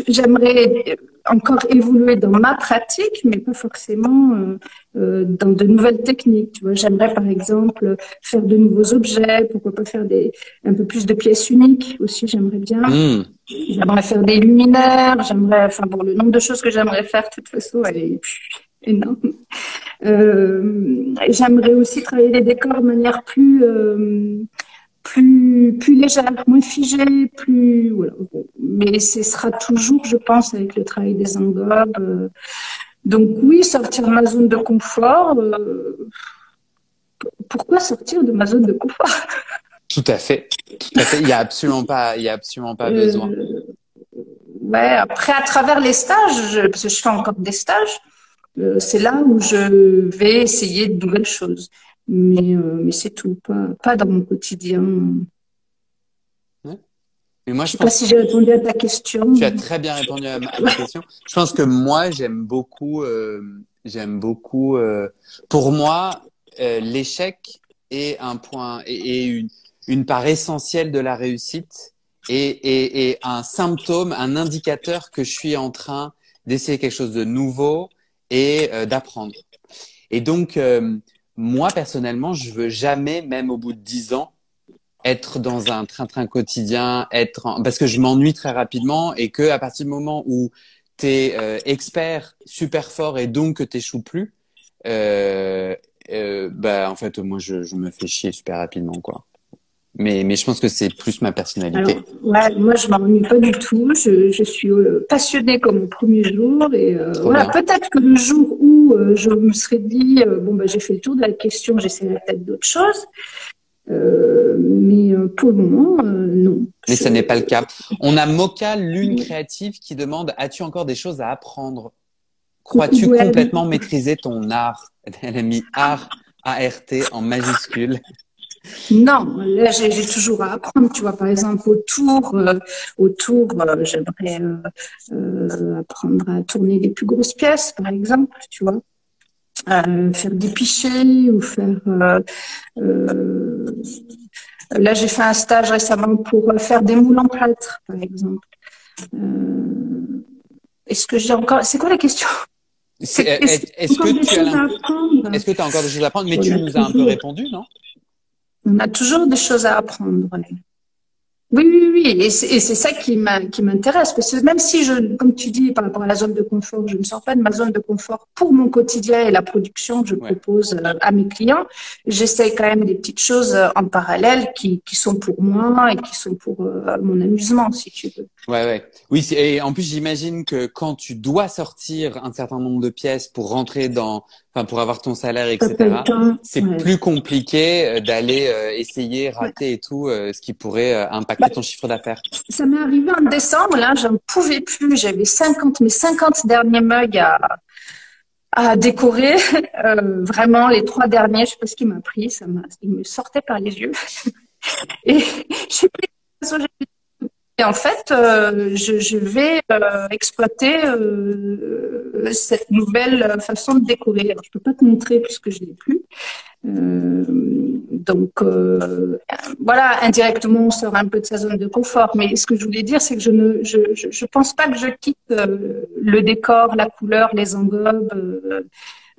j'aimerais 0.07 0.97
encore 1.27 1.59
évoluer 1.69 2.15
dans 2.15 2.29
ma 2.29 2.55
pratique, 2.55 3.21
mais 3.23 3.37
pas 3.37 3.53
forcément 3.53 4.35
euh, 4.35 4.57
euh, 4.97 5.25
dans 5.25 5.49
de 5.49 5.65
nouvelles 5.65 6.01
techniques. 6.01 6.53
Tu 6.53 6.63
vois, 6.63 6.73
j'aimerais 6.73 7.13
par 7.13 7.27
exemple 7.27 7.95
faire 8.21 8.41
de 8.41 8.55
nouveaux 8.55 8.93
objets, 8.93 9.47
pourquoi 9.51 9.73
pas 9.73 9.85
faire 9.85 10.05
des 10.05 10.31
un 10.63 10.73
peu 10.73 10.85
plus 10.85 11.05
de 11.05 11.13
pièces 11.13 11.49
uniques 11.49 11.97
aussi. 11.99 12.27
J'aimerais 12.27 12.59
bien. 12.59 12.81
Mmh. 12.81 13.25
J'aimerais 13.47 14.01
faire 14.01 14.23
des 14.23 14.37
luminaires. 14.37 15.21
J'aimerais, 15.23 15.65
enfin 15.65 15.85
bon, 15.87 16.03
le 16.03 16.13
nombre 16.13 16.31
de 16.31 16.39
choses 16.39 16.61
que 16.61 16.69
j'aimerais 16.69 17.03
faire, 17.03 17.23
de 17.23 17.35
toute 17.35 17.49
façon, 17.49 17.83
elle 17.83 17.97
est 17.97 18.21
énorme. 18.83 19.17
Euh, 20.05 21.13
j'aimerais 21.29 21.73
aussi 21.73 22.03
travailler 22.03 22.29
les 22.29 22.41
décors 22.41 22.81
de 22.81 22.85
manière 22.85 23.23
plus 23.23 23.63
plus 25.05 25.77
plus 25.79 25.95
légère, 25.95 26.43
moins 26.47 26.61
figée, 26.61 27.27
plus 27.37 27.91
voilà. 27.91 28.13
Mais 28.59 28.99
ce 28.99 29.21
sera 29.23 29.51
toujours, 29.51 30.03
je 30.03 30.17
pense, 30.17 30.53
avec 30.53 30.75
le 30.75 30.83
travail 30.83 31.13
des 31.13 31.37
engobes. 31.37 32.29
donc 33.05 33.29
oui, 33.43 33.63
sortir 33.63 34.03
de 34.07 34.11
ma 34.11 34.25
zone 34.25 34.49
de 34.49 34.57
confort. 34.57 35.37
pourquoi 37.47 37.79
sortir 37.79 38.23
de 38.23 38.31
ma 38.31 38.45
zone 38.45 38.65
de 38.65 38.73
confort? 38.73 39.15
Tout 39.87 40.03
à 40.07 40.17
fait, 40.17 40.49
tout 40.79 40.99
à 40.99 41.05
fait. 41.09 41.19
Il 41.21 41.27
y 41.27 41.31
a 41.31 41.37
absolument 41.37 41.85
pas, 41.85 42.17
il 42.17 42.23
y 42.23 42.29
a 42.29 42.33
absolument 42.33 42.75
pas 42.75 42.89
besoin. 42.89 43.29
ouais. 44.73 44.89
Après, 45.07 45.31
à 45.31 45.43
travers 45.43 45.79
les 45.79 45.93
stages, 45.93 46.59
parce 46.71 46.83
que 46.83 46.89
je 46.89 46.99
fais 47.03 47.09
encore 47.09 47.35
des 47.37 47.51
stages, 47.51 47.95
c'est 48.79 48.99
là 48.99 49.21
où 49.25 49.39
je 49.39 49.61
vais 50.17 50.41
essayer 50.41 50.87
de 50.87 51.05
nouvelles 51.05 51.31
choses. 51.39 51.69
Mais, 52.07 52.55
euh, 52.55 52.81
mais 52.83 52.91
c'est 52.91 53.09
tout, 53.09 53.35
pas, 53.43 53.69
pas 53.81 53.95
dans 53.95 54.07
mon 54.07 54.21
quotidien. 54.21 54.83
Mais 57.47 57.53
moi, 57.53 57.65
je, 57.65 57.73
sais 57.73 57.77
pas 57.77 57.91
si 57.91 58.07
j'ai 58.07 58.17
répondu 58.17 58.51
à 58.51 58.59
ta 58.59 58.73
question. 58.73 59.33
Tu 59.33 59.43
as 59.43 59.51
très 59.51 59.77
bien 59.77 59.93
répondu 59.93 60.25
à 60.25 60.39
ma, 60.39 60.51
question. 60.75 61.01
Je 61.27 61.35
pense 61.35 61.53
que 61.53 61.61
moi, 61.61 62.09
j'aime 62.09 62.43
beaucoup, 62.43 63.03
euh, 63.03 63.41
j'aime 63.85 64.19
beaucoup. 64.19 64.77
Euh, 64.77 65.09
pour 65.47 65.71
moi, 65.71 66.23
l'échec 66.57 67.61
est 67.91 68.17
un 68.19 68.37
point 68.37 68.81
et, 68.87 69.25
une, 69.25 69.49
une 69.87 70.05
part 70.05 70.25
essentielle 70.25 70.91
de 70.91 70.97
la 70.97 71.15
réussite 71.15 71.93
et, 72.29 72.49
et, 72.49 73.09
et 73.09 73.19
un 73.21 73.43
symptôme, 73.43 74.11
un 74.13 74.35
indicateur 74.35 75.11
que 75.11 75.23
je 75.23 75.31
suis 75.31 75.55
en 75.55 75.69
train 75.69 76.13
d'essayer 76.47 76.79
quelque 76.79 76.93
chose 76.93 77.13
de 77.13 77.25
nouveau 77.25 77.89
et 78.31 78.71
d'apprendre. 78.87 79.35
Et 80.09 80.21
donc, 80.21 80.57
moi 81.37 81.69
personnellement, 81.73 82.33
je 82.33 82.51
veux 82.51 82.69
jamais, 82.69 83.21
même 83.21 83.49
au 83.49 83.57
bout 83.57 83.73
de 83.73 83.79
dix 83.79 84.13
ans, 84.13 84.33
être 85.05 85.39
dans 85.39 85.71
un 85.71 85.85
train-train 85.85 86.27
quotidien, 86.27 87.07
être 87.11 87.61
parce 87.63 87.77
que 87.77 87.87
je 87.87 87.99
m'ennuie 88.01 88.33
très 88.33 88.51
rapidement 88.51 89.13
et 89.15 89.29
que 89.29 89.49
à 89.49 89.59
partir 89.59 89.85
du 89.85 89.91
moment 89.91 90.23
où 90.27 90.51
tu 90.97 91.07
es 91.07 91.37
euh, 91.37 91.59
expert, 91.65 92.35
super 92.45 92.91
fort 92.91 93.19
et 93.19 93.27
donc 93.27 93.57
que 93.57 93.63
t'échoues 93.63 94.01
plus, 94.01 94.33
euh, 94.87 95.75
euh, 96.11 96.49
bah 96.53 96.89
en 96.91 96.95
fait 96.95 97.19
moi 97.19 97.39
je, 97.39 97.63
je 97.63 97.75
me 97.75 97.91
fais 97.91 98.07
chier 98.07 98.31
super 98.31 98.57
rapidement 98.57 98.99
quoi. 99.01 99.25
Mais, 99.97 100.23
mais 100.25 100.35
je 100.35 100.45
pense 100.45 100.59
que 100.59 100.67
c'est 100.67 100.93
plus 100.93 101.21
ma 101.21 101.31
personnalité. 101.31 101.99
ouais, 102.21 102.53
moi, 102.55 102.75
je 102.75 102.89
m'ennuie 102.89 103.21
pas 103.21 103.37
du 103.37 103.51
tout. 103.51 103.89
Je, 103.95 104.29
je 104.29 104.43
suis 104.43 104.69
euh, 104.69 105.05
passionnée 105.07 105.59
comme 105.59 105.83
au 105.83 105.87
premier 105.87 106.23
jour. 106.23 106.67
Et 106.73 106.95
euh, 106.95 107.13
voilà, 107.21 107.45
peut-être 107.45 107.89
que 107.89 107.99
le 107.99 108.15
jour 108.15 108.57
où 108.59 108.93
euh, 108.93 109.15
je 109.15 109.29
me 109.29 109.53
serais 109.53 109.79
dit, 109.79 110.21
bon, 110.41 110.55
bah, 110.55 110.65
j'ai 110.65 110.81
fait 110.81 110.95
le 110.95 110.99
tour 110.99 111.15
de 111.15 111.21
la 111.21 111.31
question, 111.31 111.77
j'essaierai 111.77 112.17
peut-être 112.25 112.43
d'autres 112.43 112.67
choses. 112.67 113.05
mais 113.87 115.15
pour 115.37 115.51
le 115.51 115.55
moment, 115.55 116.03
non. 116.03 116.67
Mais 116.89 116.97
ce 116.97 117.07
n'est 117.07 117.23
pas 117.23 117.35
le 117.35 117.43
cas. 117.43 117.65
On 118.01 118.17
a 118.17 118.25
Moka, 118.25 118.75
l'une 118.75 119.15
créative, 119.15 119.79
qui 119.79 119.95
demande 119.95 120.33
As-tu 120.37 120.63
encore 120.63 120.85
des 120.85 120.95
choses 120.95 121.21
à 121.21 121.29
apprendre? 121.29 121.93
Crois-tu 122.65 123.07
complètement 123.07 123.65
maîtriser 123.65 124.17
ton 124.17 124.49
art? 124.49 124.91
Elle 125.21 125.37
a 125.37 125.41
mis 125.41 125.63
art, 125.73 126.09
A-R-T 126.43 127.03
en 127.13 127.21
majuscule. 127.21 128.01
Non, 128.91 129.37
là 129.37 129.71
j'ai 129.71 130.05
toujours 130.05 130.41
à 130.43 130.53
apprendre. 130.53 130.91
Tu 130.93 131.01
vois, 131.01 131.15
par 131.15 131.27
exemple, 131.27 131.69
autour, 131.69 132.35
euh, 132.35 132.59
autour, 132.97 133.47
euh, 133.59 133.83
j'aimerais 133.83 134.41
euh, 135.11 135.79
apprendre 135.79 136.29
à 136.29 136.41
tourner 136.43 136.79
les 136.79 136.89
plus 136.89 137.05
grosses 137.05 137.33
pièces, 137.33 137.73
par 137.75 137.87
exemple. 137.87 138.37
Tu 138.49 138.63
vois, 138.63 138.79
faire 139.67 140.31
des 140.31 140.49
pichets 140.49 141.29
ou 141.29 141.41
faire. 141.41 141.79
là, 144.71 144.93
j'ai 144.93 145.07
fait 145.07 145.21
un 145.21 145.33
stage 145.33 145.71
récemment 145.71 146.17
pour 146.17 146.51
faire 146.57 146.81
des 146.81 146.95
moules 146.95 147.19
en 147.19 147.27
plâtre, 147.27 147.81
par 147.87 148.01
exemple. 148.01 148.47
Est-ce 150.87 151.07
que 151.07 151.17
j'ai 151.17 151.33
encore 151.33 151.63
C'est 151.65 151.77
quoi 151.77 151.89
la 151.89 151.97
question? 151.97 152.27
Est-ce 152.99 153.21
que 153.21 154.23
tu 154.23 154.39
as 154.39 155.33
Est-ce 155.33 155.45
que 155.45 155.51
tu 155.51 155.61
as 155.61 155.65
encore 155.65 155.81
des 155.81 155.89
choses 155.89 156.03
à 156.03 156.07
apprendre? 156.07 156.29
Mais 156.29 156.39
tu 156.39 156.55
nous 156.55 156.77
as 156.77 156.81
un 156.81 156.91
peu 156.91 157.03
répondu, 157.03 157.47
non? 157.51 157.63
On 158.65 158.79
a 158.79 158.87
toujours 158.87 159.27
des 159.27 159.35
choses 159.35 159.65
à 159.65 159.77
apprendre. 159.77 160.27
Oui, 161.51 161.63
oui, 161.67 161.89
oui. 161.93 162.21
Et 162.21 162.29
c'est 162.29 162.59
ça 162.59 162.91
qui 162.91 163.15
m'intéresse. 163.15 164.13
Parce 164.13 164.31
que 164.31 164.43
même 164.43 164.59
si 164.59 164.83
je, 164.83 165.15
comme 165.15 165.35
tu 165.35 165.51
dis, 165.51 165.71
par 165.71 165.83
rapport 165.85 166.01
à 166.01 166.07
la 166.07 166.15
zone 166.15 166.33
de 166.33 166.41
confort, 166.41 166.85
je 166.87 166.97
ne 166.97 167.03
sors 167.03 167.21
pas 167.21 167.35
de 167.35 167.41
ma 167.41 167.51
zone 167.51 167.71
de 167.71 167.79
confort 167.79 168.27
pour 168.33 168.51
mon 168.51 168.67
quotidien 168.67 169.27
et 169.27 169.31
la 169.31 169.43
production 169.43 170.01
que 170.01 170.09
je 170.09 170.15
propose 170.15 170.73
euh, 170.73 170.93
à 170.99 171.11
mes 171.11 171.27
clients, 171.27 171.65
j'essaie 172.07 172.55
quand 172.55 172.65
même 172.65 172.83
des 172.83 172.95
petites 172.95 173.19
choses 173.19 173.53
euh, 173.55 173.69
en 173.75 173.85
parallèle 173.85 174.51
qui, 174.55 174.81
qui 174.85 174.95
sont 174.95 175.15
pour 175.15 175.41
moi 175.41 175.93
et 175.93 175.95
qui 175.95 176.15
sont 176.15 176.35
pour 176.35 176.61
euh, 176.61 176.97
mon 177.01 177.21
amusement, 177.21 177.71
si 177.71 177.91
tu 177.91 178.09
veux. 178.17 178.27
Ouais, 178.47 178.65
ouais. 178.65 178.89
Oui, 179.09 179.25
et 179.31 179.61
en 179.61 179.71
plus, 179.71 179.83
j'imagine 179.83 180.45
que 180.45 180.65
quand 180.65 180.95
tu 180.95 181.15
dois 181.15 181.47
sortir 181.47 182.23
un 182.23 182.33
certain 182.33 182.59
nombre 182.59 182.81
de 182.81 182.89
pièces 182.89 183.27
pour 183.27 183.49
rentrer 183.49 183.87
dans 183.87 184.25
enfin 184.55 184.65
pour 184.65 184.79
avoir 184.79 185.01
ton 185.01 185.15
salaire, 185.15 185.49
etc. 185.49 186.03
C'est 186.41 186.61
plus 186.77 186.97
compliqué 186.97 187.85
euh, 187.85 187.99
d'aller 187.99 188.47
euh, 188.47 188.71
essayer, 188.71 189.29
rater 189.29 189.73
et 189.73 189.79
tout, 189.79 190.07
euh, 190.07 190.31
ce 190.31 190.39
qui 190.39 190.53
pourrait 190.53 190.93
impacter 191.11 191.43
bah, 191.43 191.49
ton 191.49 191.61
chiffre 191.61 191.87
d'affaires. 191.87 192.21
Ça 192.49 192.65
m'est 192.65 192.79
arrivé 192.79 193.11
en 193.11 193.21
décembre, 193.29 193.75
là, 193.75 193.93
j'en 193.95 194.17
pouvais 194.25 194.61
plus. 194.61 194.97
J'avais 194.97 195.25
50, 195.25 195.81
mes 195.81 195.89
50 195.89 196.45
derniers 196.45 196.81
mugs 196.81 197.17
à, 197.17 197.37
à 198.53 198.77
décorer. 198.77 199.35
vraiment, 200.21 200.69
les 200.69 200.85
trois 200.85 201.07
derniers, 201.07 201.45
je 201.45 201.51
sais 201.51 201.57
pas 201.59 201.67
ce 201.67 201.75
qui 201.75 201.85
m'a 201.85 201.99
pris, 201.99 202.29
ça 202.29 202.47
m'a, 202.47 202.61
il 202.81 202.91
me 202.91 203.03
sortait 203.03 203.41
par 203.41 203.59
les 203.59 203.77
yeux. 203.77 203.91
et 205.05 205.19
j'ai 205.69 205.89
pris 205.89 206.09
et 207.57 207.63
en 207.63 207.71
fait, 207.71 208.11
euh, 208.11 208.75
je, 208.75 209.17
vais 209.17 209.61
euh, 209.71 210.07
exploiter 210.11 210.75
euh, 210.83 212.29
cette 212.33 212.69
nouvelle 212.69 213.39
façon 213.39 213.75
de 213.75 213.85
décorer. 213.85 214.31
Alors, 214.31 214.43
je 214.43 214.49
peux 214.49 214.59
pas 214.59 214.73
te 214.73 214.83
montrer 214.83 215.21
puisque 215.21 215.49
je 215.49 215.61
l'ai 215.61 215.73
plus. 215.73 216.01
donc 216.63 218.43
voilà, 219.59 220.03
indirectement, 220.03 220.67
on 220.67 220.69
sort 220.71 220.95
un 220.95 221.07
peu 221.07 221.21
de 221.21 221.25
sa 221.25 221.37
zone 221.37 221.57
de 221.57 221.67
confort. 221.67 222.11
Mais 222.15 222.35
ce 222.35 222.45
que 222.45 222.57
je 222.57 222.65
voulais 222.65 222.83
dire, 222.83 223.01
c'est 223.01 223.15
que 223.15 223.21
je 223.21 223.31
ne, 223.31 223.63
je, 223.63 223.77
je, 223.93 224.25
pense 224.25 224.53
pas 224.53 224.67
que 224.67 224.77
je 224.77 224.87
quitte 224.87 225.17
le 225.29 226.21
décor, 226.21 226.75
la 226.75 226.87
couleur, 226.89 227.29
les 227.33 227.55
engobes. 227.55 228.09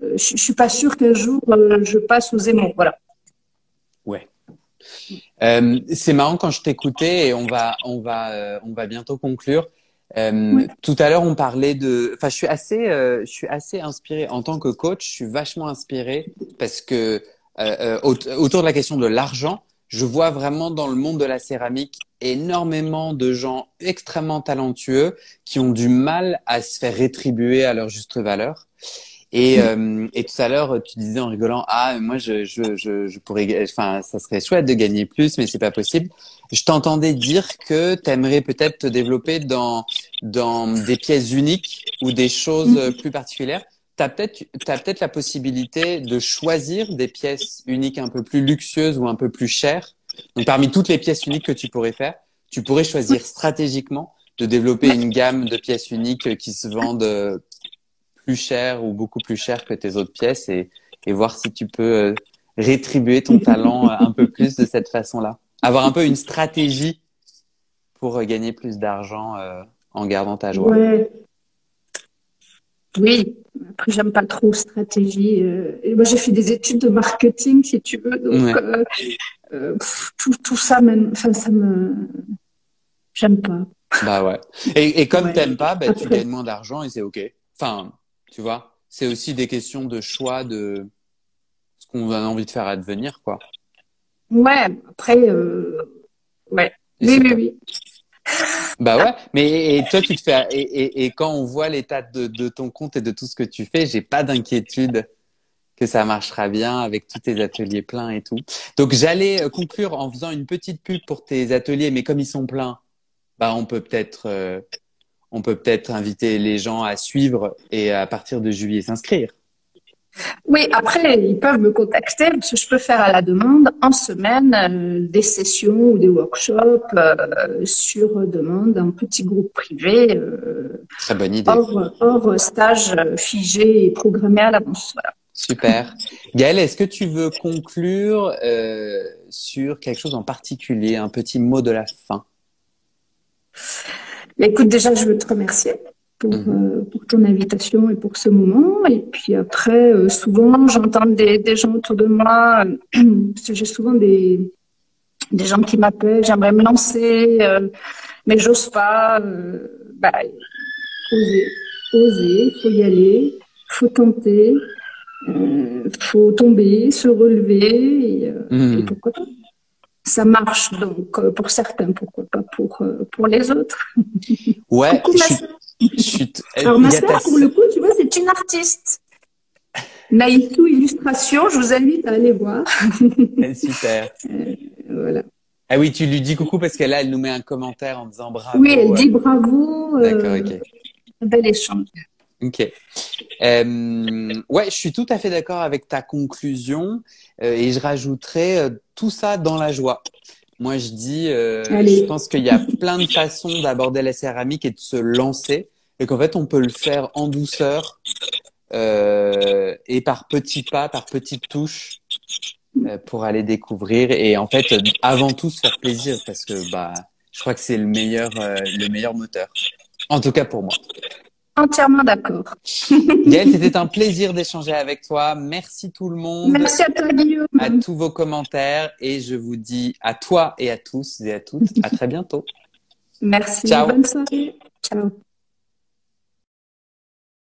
je, 0.03 0.17
je 0.17 0.37
suis 0.37 0.55
pas 0.55 0.69
sûre 0.69 0.99
qu'un 0.99 1.15
jour 1.15 1.41
je 1.83 1.99
passe 1.99 2.35
aux 2.35 2.39
aimants. 2.39 2.73
Voilà. 2.77 2.99
Ouais. 4.05 4.29
Euh, 5.43 5.81
c'est 5.93 6.13
marrant 6.13 6.37
quand 6.37 6.51
je 6.51 6.63
t'écoutais 6.63 7.29
et 7.29 7.35
on 7.35 7.47
va, 7.47 7.77
on 7.85 8.01
va, 8.01 8.31
euh, 8.33 8.59
on 8.65 8.73
va 8.73 8.87
bientôt 8.87 9.19
conclure. 9.19 9.67
Euh, 10.17 10.67
Tout 10.83 10.97
à 10.99 11.11
l'heure, 11.11 11.23
on 11.23 11.35
parlait 11.35 11.75
de. 11.75 12.13
Enfin, 12.15 12.29
je 12.29 12.35
suis 12.35 12.47
assez, 12.47 12.89
euh, 12.89 13.21
je 13.21 13.31
suis 13.31 13.49
assez 13.49 13.81
inspiré 13.81 14.29
en 14.29 14.43
tant 14.43 14.59
que 14.59 14.69
coach. 14.69 15.05
Je 15.05 15.11
suis 15.11 15.27
vachement 15.27 15.69
inspiré 15.69 16.33
parce 16.59 16.81
que 16.81 17.23
euh, 17.59 18.01
autour 18.03 18.61
de 18.61 18.67
la 18.67 18.73
question 18.73 18.97
de 18.97 19.07
l'argent, 19.07 19.63
je 19.89 20.05
vois 20.05 20.31
vraiment 20.31 20.71
dans 20.71 20.87
le 20.87 20.95
monde 20.95 21.19
de 21.19 21.25
la 21.25 21.39
céramique 21.39 21.99
énormément 22.21 23.15
de 23.15 23.33
gens 23.33 23.69
extrêmement 23.81 24.41
talentueux 24.41 25.17
qui 25.45 25.59
ont 25.59 25.71
du 25.71 25.89
mal 25.89 26.41
à 26.47 26.63
se 26.63 26.79
faire 26.79 26.95
rétribuer 26.95 27.65
à 27.65 27.75
leur 27.75 27.89
juste 27.89 28.19
valeur. 28.19 28.69
Et, 29.33 29.61
euh, 29.61 30.09
et 30.13 30.25
tout 30.25 30.41
à 30.41 30.49
l'heure, 30.49 30.83
tu 30.83 30.99
disais 30.99 31.21
en 31.21 31.29
rigolant, 31.29 31.65
ah, 31.69 31.99
moi, 32.01 32.19
je, 32.19 32.45
je, 32.45 32.77
je, 32.77 33.07
je 33.07 33.19
pourrais, 33.19 33.63
enfin, 33.63 34.03
ça 34.03 34.19
serait 34.19 34.41
chouette 34.41 34.67
de 34.67 34.75
gagner 34.75 35.07
plus, 35.07 35.39
mais 35.39 35.47
c'est 35.47 35.59
pas 35.59 35.71
possible. 35.71 36.09
Je 36.53 36.63
t'entendais 36.63 37.15
dire 37.15 37.59
que 37.59 37.95
tu 37.95 38.11
aimerais 38.11 38.41
peut-être 38.41 38.79
te 38.79 38.87
développer 38.87 39.41
dans, 39.41 39.85
dans 40.23 40.69
des 40.69 40.97
pièces 40.97 41.33
uniques 41.33 41.85
ou 42.03 42.13
des 42.13 42.29
choses 42.29 42.77
mm. 42.77 42.97
plus 42.97 43.11
particulières. 43.11 43.65
Tu 43.97 44.03
as 44.03 44.09
peut-être 44.09 44.45
as 44.69 44.79
peut-être 44.79 45.01
la 45.01 45.09
possibilité 45.09 46.01
de 46.01 46.19
choisir 46.19 46.95
des 46.95 47.09
pièces 47.09 47.63
uniques 47.67 47.99
un 47.99 48.09
peu 48.09 48.23
plus 48.23 48.45
luxueuses 48.45 48.99
ou 48.99 49.09
un 49.09 49.15
peu 49.15 49.31
plus 49.31 49.49
chères. 49.49 49.95
Donc, 50.35 50.47
parmi 50.47 50.71
toutes 50.71 50.89
les 50.89 50.99
pièces 50.99 51.27
uniques 51.27 51.47
que 51.47 51.53
tu 51.53 51.69
pourrais 51.69 51.93
faire, 51.93 52.15
tu 52.51 52.63
pourrais 52.63 52.85
choisir 52.85 53.25
stratégiquement 53.25 54.13
de 54.39 54.47
développer 54.47 54.89
une 54.89 55.11
gamme 55.11 55.49
de 55.49 55.57
pièces 55.57 55.91
uniques 55.91 56.37
qui 56.37 56.53
se 56.53 56.69
vendent 56.69 57.41
plus 58.27 58.37
cher 58.37 58.85
ou 58.85 58.93
beaucoup 58.93 59.21
plus 59.21 59.37
cher 59.37 59.65
que 59.65 59.73
tes 59.73 59.97
autres 59.97 60.13
pièces 60.13 60.49
et, 60.49 60.69
et 61.07 61.13
voir 61.13 61.39
si 61.39 61.53
tu 61.53 61.67
peux 61.67 61.83
euh, 61.83 62.15
rétribuer 62.59 63.23
ton 63.23 63.39
talent 63.39 63.89
euh, 63.89 63.95
un 64.01 64.11
peu 64.11 64.29
plus 64.29 64.57
de 64.57 64.67
cette 64.67 64.89
façon-là. 64.89 65.39
Avoir 65.63 65.87
un 65.87 65.93
peu 65.93 66.05
une 66.05 66.17
stratégie 66.17 67.01
pour 68.01 68.19
euh, 68.19 68.25
gagner 68.25 68.53
plus 68.53 68.79
d'argent 68.79 69.37
en 69.93 70.07
gardant 70.07 70.37
ta 70.37 70.53
joie. 70.53 70.71
Ouais. 70.73 71.11
Oui, 72.99 73.37
après 73.71 73.93
j'aime 73.93 74.11
pas 74.11 74.25
trop 74.25 74.53
stratégie. 74.53 75.43
Et 75.83 75.95
moi 75.95 76.05
j'ai 76.05 76.17
fait 76.17 76.33
des 76.33 76.51
études 76.51 76.81
de 76.81 76.89
marketing 76.89 77.63
si 77.63 77.81
tu 77.81 77.99
veux, 77.99 78.19
donc 78.19 78.57
tout, 80.19 80.35
tout, 80.43 80.57
ça 80.57 80.81
même, 80.81 81.11
enfin 81.13 81.33
ça 81.33 81.51
me, 81.51 81.95
j'aime 83.15 83.41
pas. 83.41 83.67
Bah 84.05 84.25
ouais. 84.25 84.41
Et, 84.75 85.03
et 85.03 85.09
comme 85.09 85.29
tu 85.29 85.35
t'aimes 85.35 85.57
pas, 85.57 85.75
bah, 85.75 85.93
tu 85.93 86.09
gagnes 86.09 86.29
moins 86.29 86.43
d'argent 86.43 86.83
et 86.83 86.89
c'est 86.89 87.03
ok. 87.03 87.21
Enfin, 87.59 87.93
tu 88.31 88.41
vois, 88.41 88.77
c'est 88.89 89.07
aussi 89.07 89.35
des 89.35 89.47
questions 89.47 89.85
de 89.85 90.01
choix 90.01 90.45
de 90.45 90.89
ce 91.79 91.87
qu'on 91.89 92.11
a 92.11 92.21
envie 92.21 92.47
de 92.47 92.51
faire 92.51 92.67
advenir, 92.67 93.21
quoi. 93.23 93.39
Ouais, 94.31 94.67
après, 94.89 95.19
euh, 95.29 96.05
ouais. 96.51 96.73
Oui, 97.01 97.21
oui, 97.23 97.33
oui. 97.35 97.59
Bah 98.81 98.99
ouais, 98.99 99.15
mais 99.33 99.77
et 99.77 99.85
toi 99.89 100.03
tu 100.03 100.17
te 100.17 100.21
fais 100.21 100.47
et, 100.51 100.61
et, 100.61 101.05
et 101.05 101.11
quand 101.13 101.33
on 101.33 101.45
voit 101.45 101.69
l'état 101.69 102.03
de, 102.03 102.27
de, 102.27 102.49
ton 102.49 102.71
compte 102.71 102.97
et 102.97 103.01
de 103.01 103.11
tout 103.11 103.27
ce 103.27 103.35
que 103.37 103.45
tu 103.45 103.65
fais, 103.65 103.87
j'ai 103.87 104.03
pas 104.03 104.23
d'inquiétude 104.23 105.09
que 105.77 105.87
ça 105.87 106.05
marchera 106.05 106.49
bien 106.49 106.81
avec 106.81 107.07
tous 107.07 107.21
tes 107.21 107.41
ateliers 107.41 107.83
pleins 107.83 108.11
et 108.11 108.23
tout. 108.23 108.39
Donc 108.77 108.93
j'allais 108.93 109.43
euh, 109.43 109.49
conclure 109.49 109.95
en 109.95 110.11
faisant 110.11 110.31
une 110.31 110.45
petite 110.47 110.83
pub 110.83 111.01
pour 111.07 111.25
tes 111.25 111.53
ateliers, 111.53 111.91
mais 111.91 112.03
comme 112.03 112.19
ils 112.19 112.27
sont 112.27 112.47
pleins, 112.47 112.79
bah 113.39 113.55
on 113.55 113.65
peut 113.65 113.81
peut-être 113.81 114.23
euh, 114.27 114.61
on 115.37 115.43
peut 115.43 115.57
peut-être 115.57 115.91
inviter 115.91 116.39
les 116.39 116.59
gens 116.59 116.83
à 116.83 116.97
suivre 116.97 117.57
et 117.71 117.93
à 117.93 118.07
partir 118.07 118.41
de 118.41 118.51
juillet 118.51 118.81
s'inscrire. 118.81 119.31
Oui, 120.47 120.67
après, 120.73 121.19
ils 121.19 121.39
peuvent 121.39 121.61
me 121.61 121.73
contacter 121.73 122.31
parce 122.31 122.51
que 122.51 122.57
je 122.57 122.67
peux 122.67 122.79
faire 122.79 123.01
à 123.03 123.13
la 123.13 123.21
demande 123.21 123.69
en 123.83 123.93
semaine 123.93 124.55
euh, 124.55 125.07
des 125.07 125.21
sessions 125.21 125.93
ou 125.93 125.99
des 125.99 126.09
workshops 126.09 126.87
euh, 126.97 127.65
sur 127.65 128.27
demande, 128.27 128.79
un 128.79 128.93
petit 128.93 129.25
groupe 129.25 129.53
privé. 129.53 130.17
Euh, 130.17 130.87
Très 131.01 131.15
bonne 131.15 131.35
idée. 131.35 131.53
Hors, 132.01 132.41
stage 132.41 132.97
figé 133.17 133.85
et 133.85 133.91
programmé 133.91 134.41
à 134.41 134.53
l'avance. 134.53 134.95
Super. 135.35 135.95
Gaëlle, 136.35 136.61
est-ce 136.61 136.79
que 136.79 136.85
tu 136.85 137.05
veux 137.05 137.29
conclure 137.29 138.35
sur 139.29 139.81
quelque 139.81 139.99
chose 139.99 140.15
en 140.15 140.23
particulier, 140.23 140.97
un 140.97 141.11
petit 141.11 141.39
mot 141.39 141.61
de 141.61 141.73
la 141.73 141.85
fin? 142.09 142.25
Écoute, 144.39 144.69
déjà, 144.69 144.95
je 144.95 145.07
veux 145.07 145.17
te 145.17 145.27
remercier 145.27 145.75
pour, 146.19 146.33
mhm. 146.33 146.49
euh, 146.49 146.85
pour 146.91 147.07
ton 147.07 147.25
invitation 147.25 147.89
et 147.91 147.95
pour 147.95 148.17
ce 148.17 148.29
moment. 148.29 148.85
Et 148.87 149.01
puis 149.01 149.35
après, 149.35 149.93
euh, 149.93 150.09
souvent, 150.09 150.67
j'entends 150.69 151.07
des, 151.07 151.39
des, 151.39 151.57
gens 151.57 151.75
autour 151.75 151.97
de 151.97 152.07
moi, 152.07 152.65
euh, 152.67 152.77
parce 153.35 153.47
que 153.47 153.55
j'ai 153.55 153.65
souvent 153.65 153.95
des, 153.95 154.41
des 155.33 155.45
gens 155.45 155.63
qui 155.63 155.79
m'appellent, 155.79 156.25
j'aimerais 156.25 156.53
me 156.53 156.63
lancer, 156.63 157.39
mais 158.27 158.39
j'ose 158.39 158.69
pas. 158.69 159.21
bah, 159.95 160.13
oser, 161.13 161.47
oser, 161.95 162.53
faut 162.63 162.69
y 162.69 162.83
aller, 162.83 163.39
faut 163.71 163.89
tenter, 163.89 164.55
faut 166.01 166.33
tomber, 166.33 166.91
se 166.91 167.09
relever, 167.09 168.25
et, 168.25 168.33
mhm. 168.51 168.79
et 168.79 168.83
pourquoi 168.85 169.13
pas 169.13 169.23
ça 170.07 170.25
marche 170.25 170.71
donc 170.73 171.21
pour 171.31 171.51
certains, 171.51 171.93
pourquoi 171.93 172.25
pas 172.31 172.43
pour 172.55 172.83
pour 173.13 173.27
les 173.27 173.51
autres. 173.51 173.95
Ouais, 174.71 175.03
alors 176.57 176.79
ma 176.79 176.91
soeur, 176.91 177.23
pour 177.23 177.39
le 177.39 177.49
coup, 177.49 177.61
tu 177.73 177.81
vois, 177.81 177.91
c'est 177.97 178.17
une 178.17 178.29
artiste. 178.29 179.01
Naïtou 180.11 180.67
Illustration, 180.67 181.49
je 181.49 181.59
vous 181.59 181.73
invite 181.73 182.07
à 182.07 182.13
aller 182.13 182.33
voir. 182.33 182.65
Super. 183.55 184.11
Euh, 184.31 184.55
voilà. 184.89 185.23
Ah 185.69 185.79
oui, 185.79 185.91
tu 185.91 186.07
lui 186.07 186.21
dis 186.21 186.37
coucou 186.37 186.61
parce 186.61 186.77
qu'elle 186.77 186.91
là, 186.91 187.01
elle 187.01 187.11
nous 187.11 187.19
met 187.19 187.29
un 187.29 187.41
commentaire 187.41 187.99
en 188.01 188.07
disant 188.07 188.31
bravo. 188.31 188.59
Oui, 188.59 188.71
elle 188.71 188.95
dit 188.95 189.11
bravo. 189.11 189.97
Euh, 189.99 190.15
D'accord, 190.15 190.37
ok. 190.39 190.61
Bel 191.23 191.47
échange. 191.47 191.87
Ok. 192.43 192.73
Euh, 193.43 194.43
ouais, 194.49 194.67
je 194.67 194.71
suis 194.75 194.93
tout 194.93 195.07
à 195.09 195.19
fait 195.19 195.31
d'accord 195.31 195.61
avec 195.61 195.89
ta 195.89 196.03
conclusion 196.03 197.03
et 197.41 197.73
je 197.73 197.81
rajouterais 197.81 198.71
tout 198.95 199.11
ça 199.11 199.37
dans 199.37 199.57
la 199.57 199.73
joie. 199.73 200.03
Moi, 200.59 200.79
je 200.79 200.89
dis, 200.89 201.29
euh, 201.29 201.65
je 201.65 202.05
pense 202.05 202.29
qu'il 202.29 202.45
y 202.45 202.51
a 202.51 202.59
plein 202.81 202.99
de 202.99 203.07
façons 203.07 203.61
d'aborder 203.61 204.01
la 204.01 204.13
céramique 204.13 204.65
et 204.65 204.71
de 204.71 204.79
se 204.79 204.97
lancer, 204.97 205.69
et 205.99 206.07
qu'en 206.07 206.19
fait, 206.19 206.35
on 206.35 206.47
peut 206.47 206.61
le 206.61 206.71
faire 206.71 207.11
en 207.15 207.29
douceur 207.29 208.01
euh, 208.73 209.77
et 209.87 210.01
par 210.01 210.29
petits 210.29 210.63
pas, 210.63 210.89
par 210.89 211.05
petites 211.05 211.49
touches, 211.49 211.99
euh, 212.87 212.97
pour 212.99 213.25
aller 213.25 213.43
découvrir. 213.43 214.11
Et 214.11 214.37
en 214.37 214.47
fait, 214.47 214.75
avant 215.03 215.33
tout, 215.33 215.51
se 215.51 215.61
faire 215.61 215.79
plaisir, 215.79 216.19
parce 216.25 216.45
que 216.45 216.71
bah, 216.71 216.95
je 217.33 217.41
crois 217.41 217.53
que 217.53 217.61
c'est 217.61 217.77
le 217.77 217.87
meilleur, 217.87 218.31
euh, 218.39 218.57
le 218.65 218.89
meilleur 218.89 219.15
moteur. 219.15 219.49
En 220.09 220.21
tout 220.21 220.33
cas 220.33 220.45
pour 220.45 220.63
moi. 220.63 220.75
Entièrement 221.59 222.05
d'accord. 222.05 222.55
Gaëlle, 223.27 223.53
c'était 223.53 223.77
un 223.77 223.87
plaisir 223.87 224.35
d'échanger 224.35 224.73
avec 224.73 225.03
toi. 225.03 225.35
Merci 225.35 225.91
tout 225.91 226.11
le 226.11 226.17
monde. 226.17 226.53
Merci 226.53 226.83
à 226.83 226.91
toi, 226.91 227.09
Guillaume. 227.09 227.47
À 227.59 227.71
tous 227.71 227.95
vos 227.95 228.11
commentaires. 228.11 228.91
Et 229.01 229.21
je 229.21 229.37
vous 229.37 229.57
dis 229.57 229.97
à 230.03 230.13
toi 230.13 230.55
et 230.59 230.71
à 230.71 230.77
tous 230.77 231.21
et 231.23 231.33
à 231.33 231.41
toutes, 231.41 231.63
à 231.83 231.89
très 231.89 232.07
bientôt. 232.07 232.45
Merci. 233.23 233.69
Ciao. 233.69 233.87
Bonne 233.87 234.05
soirée. 234.05 234.59
Ciao. 234.83 235.11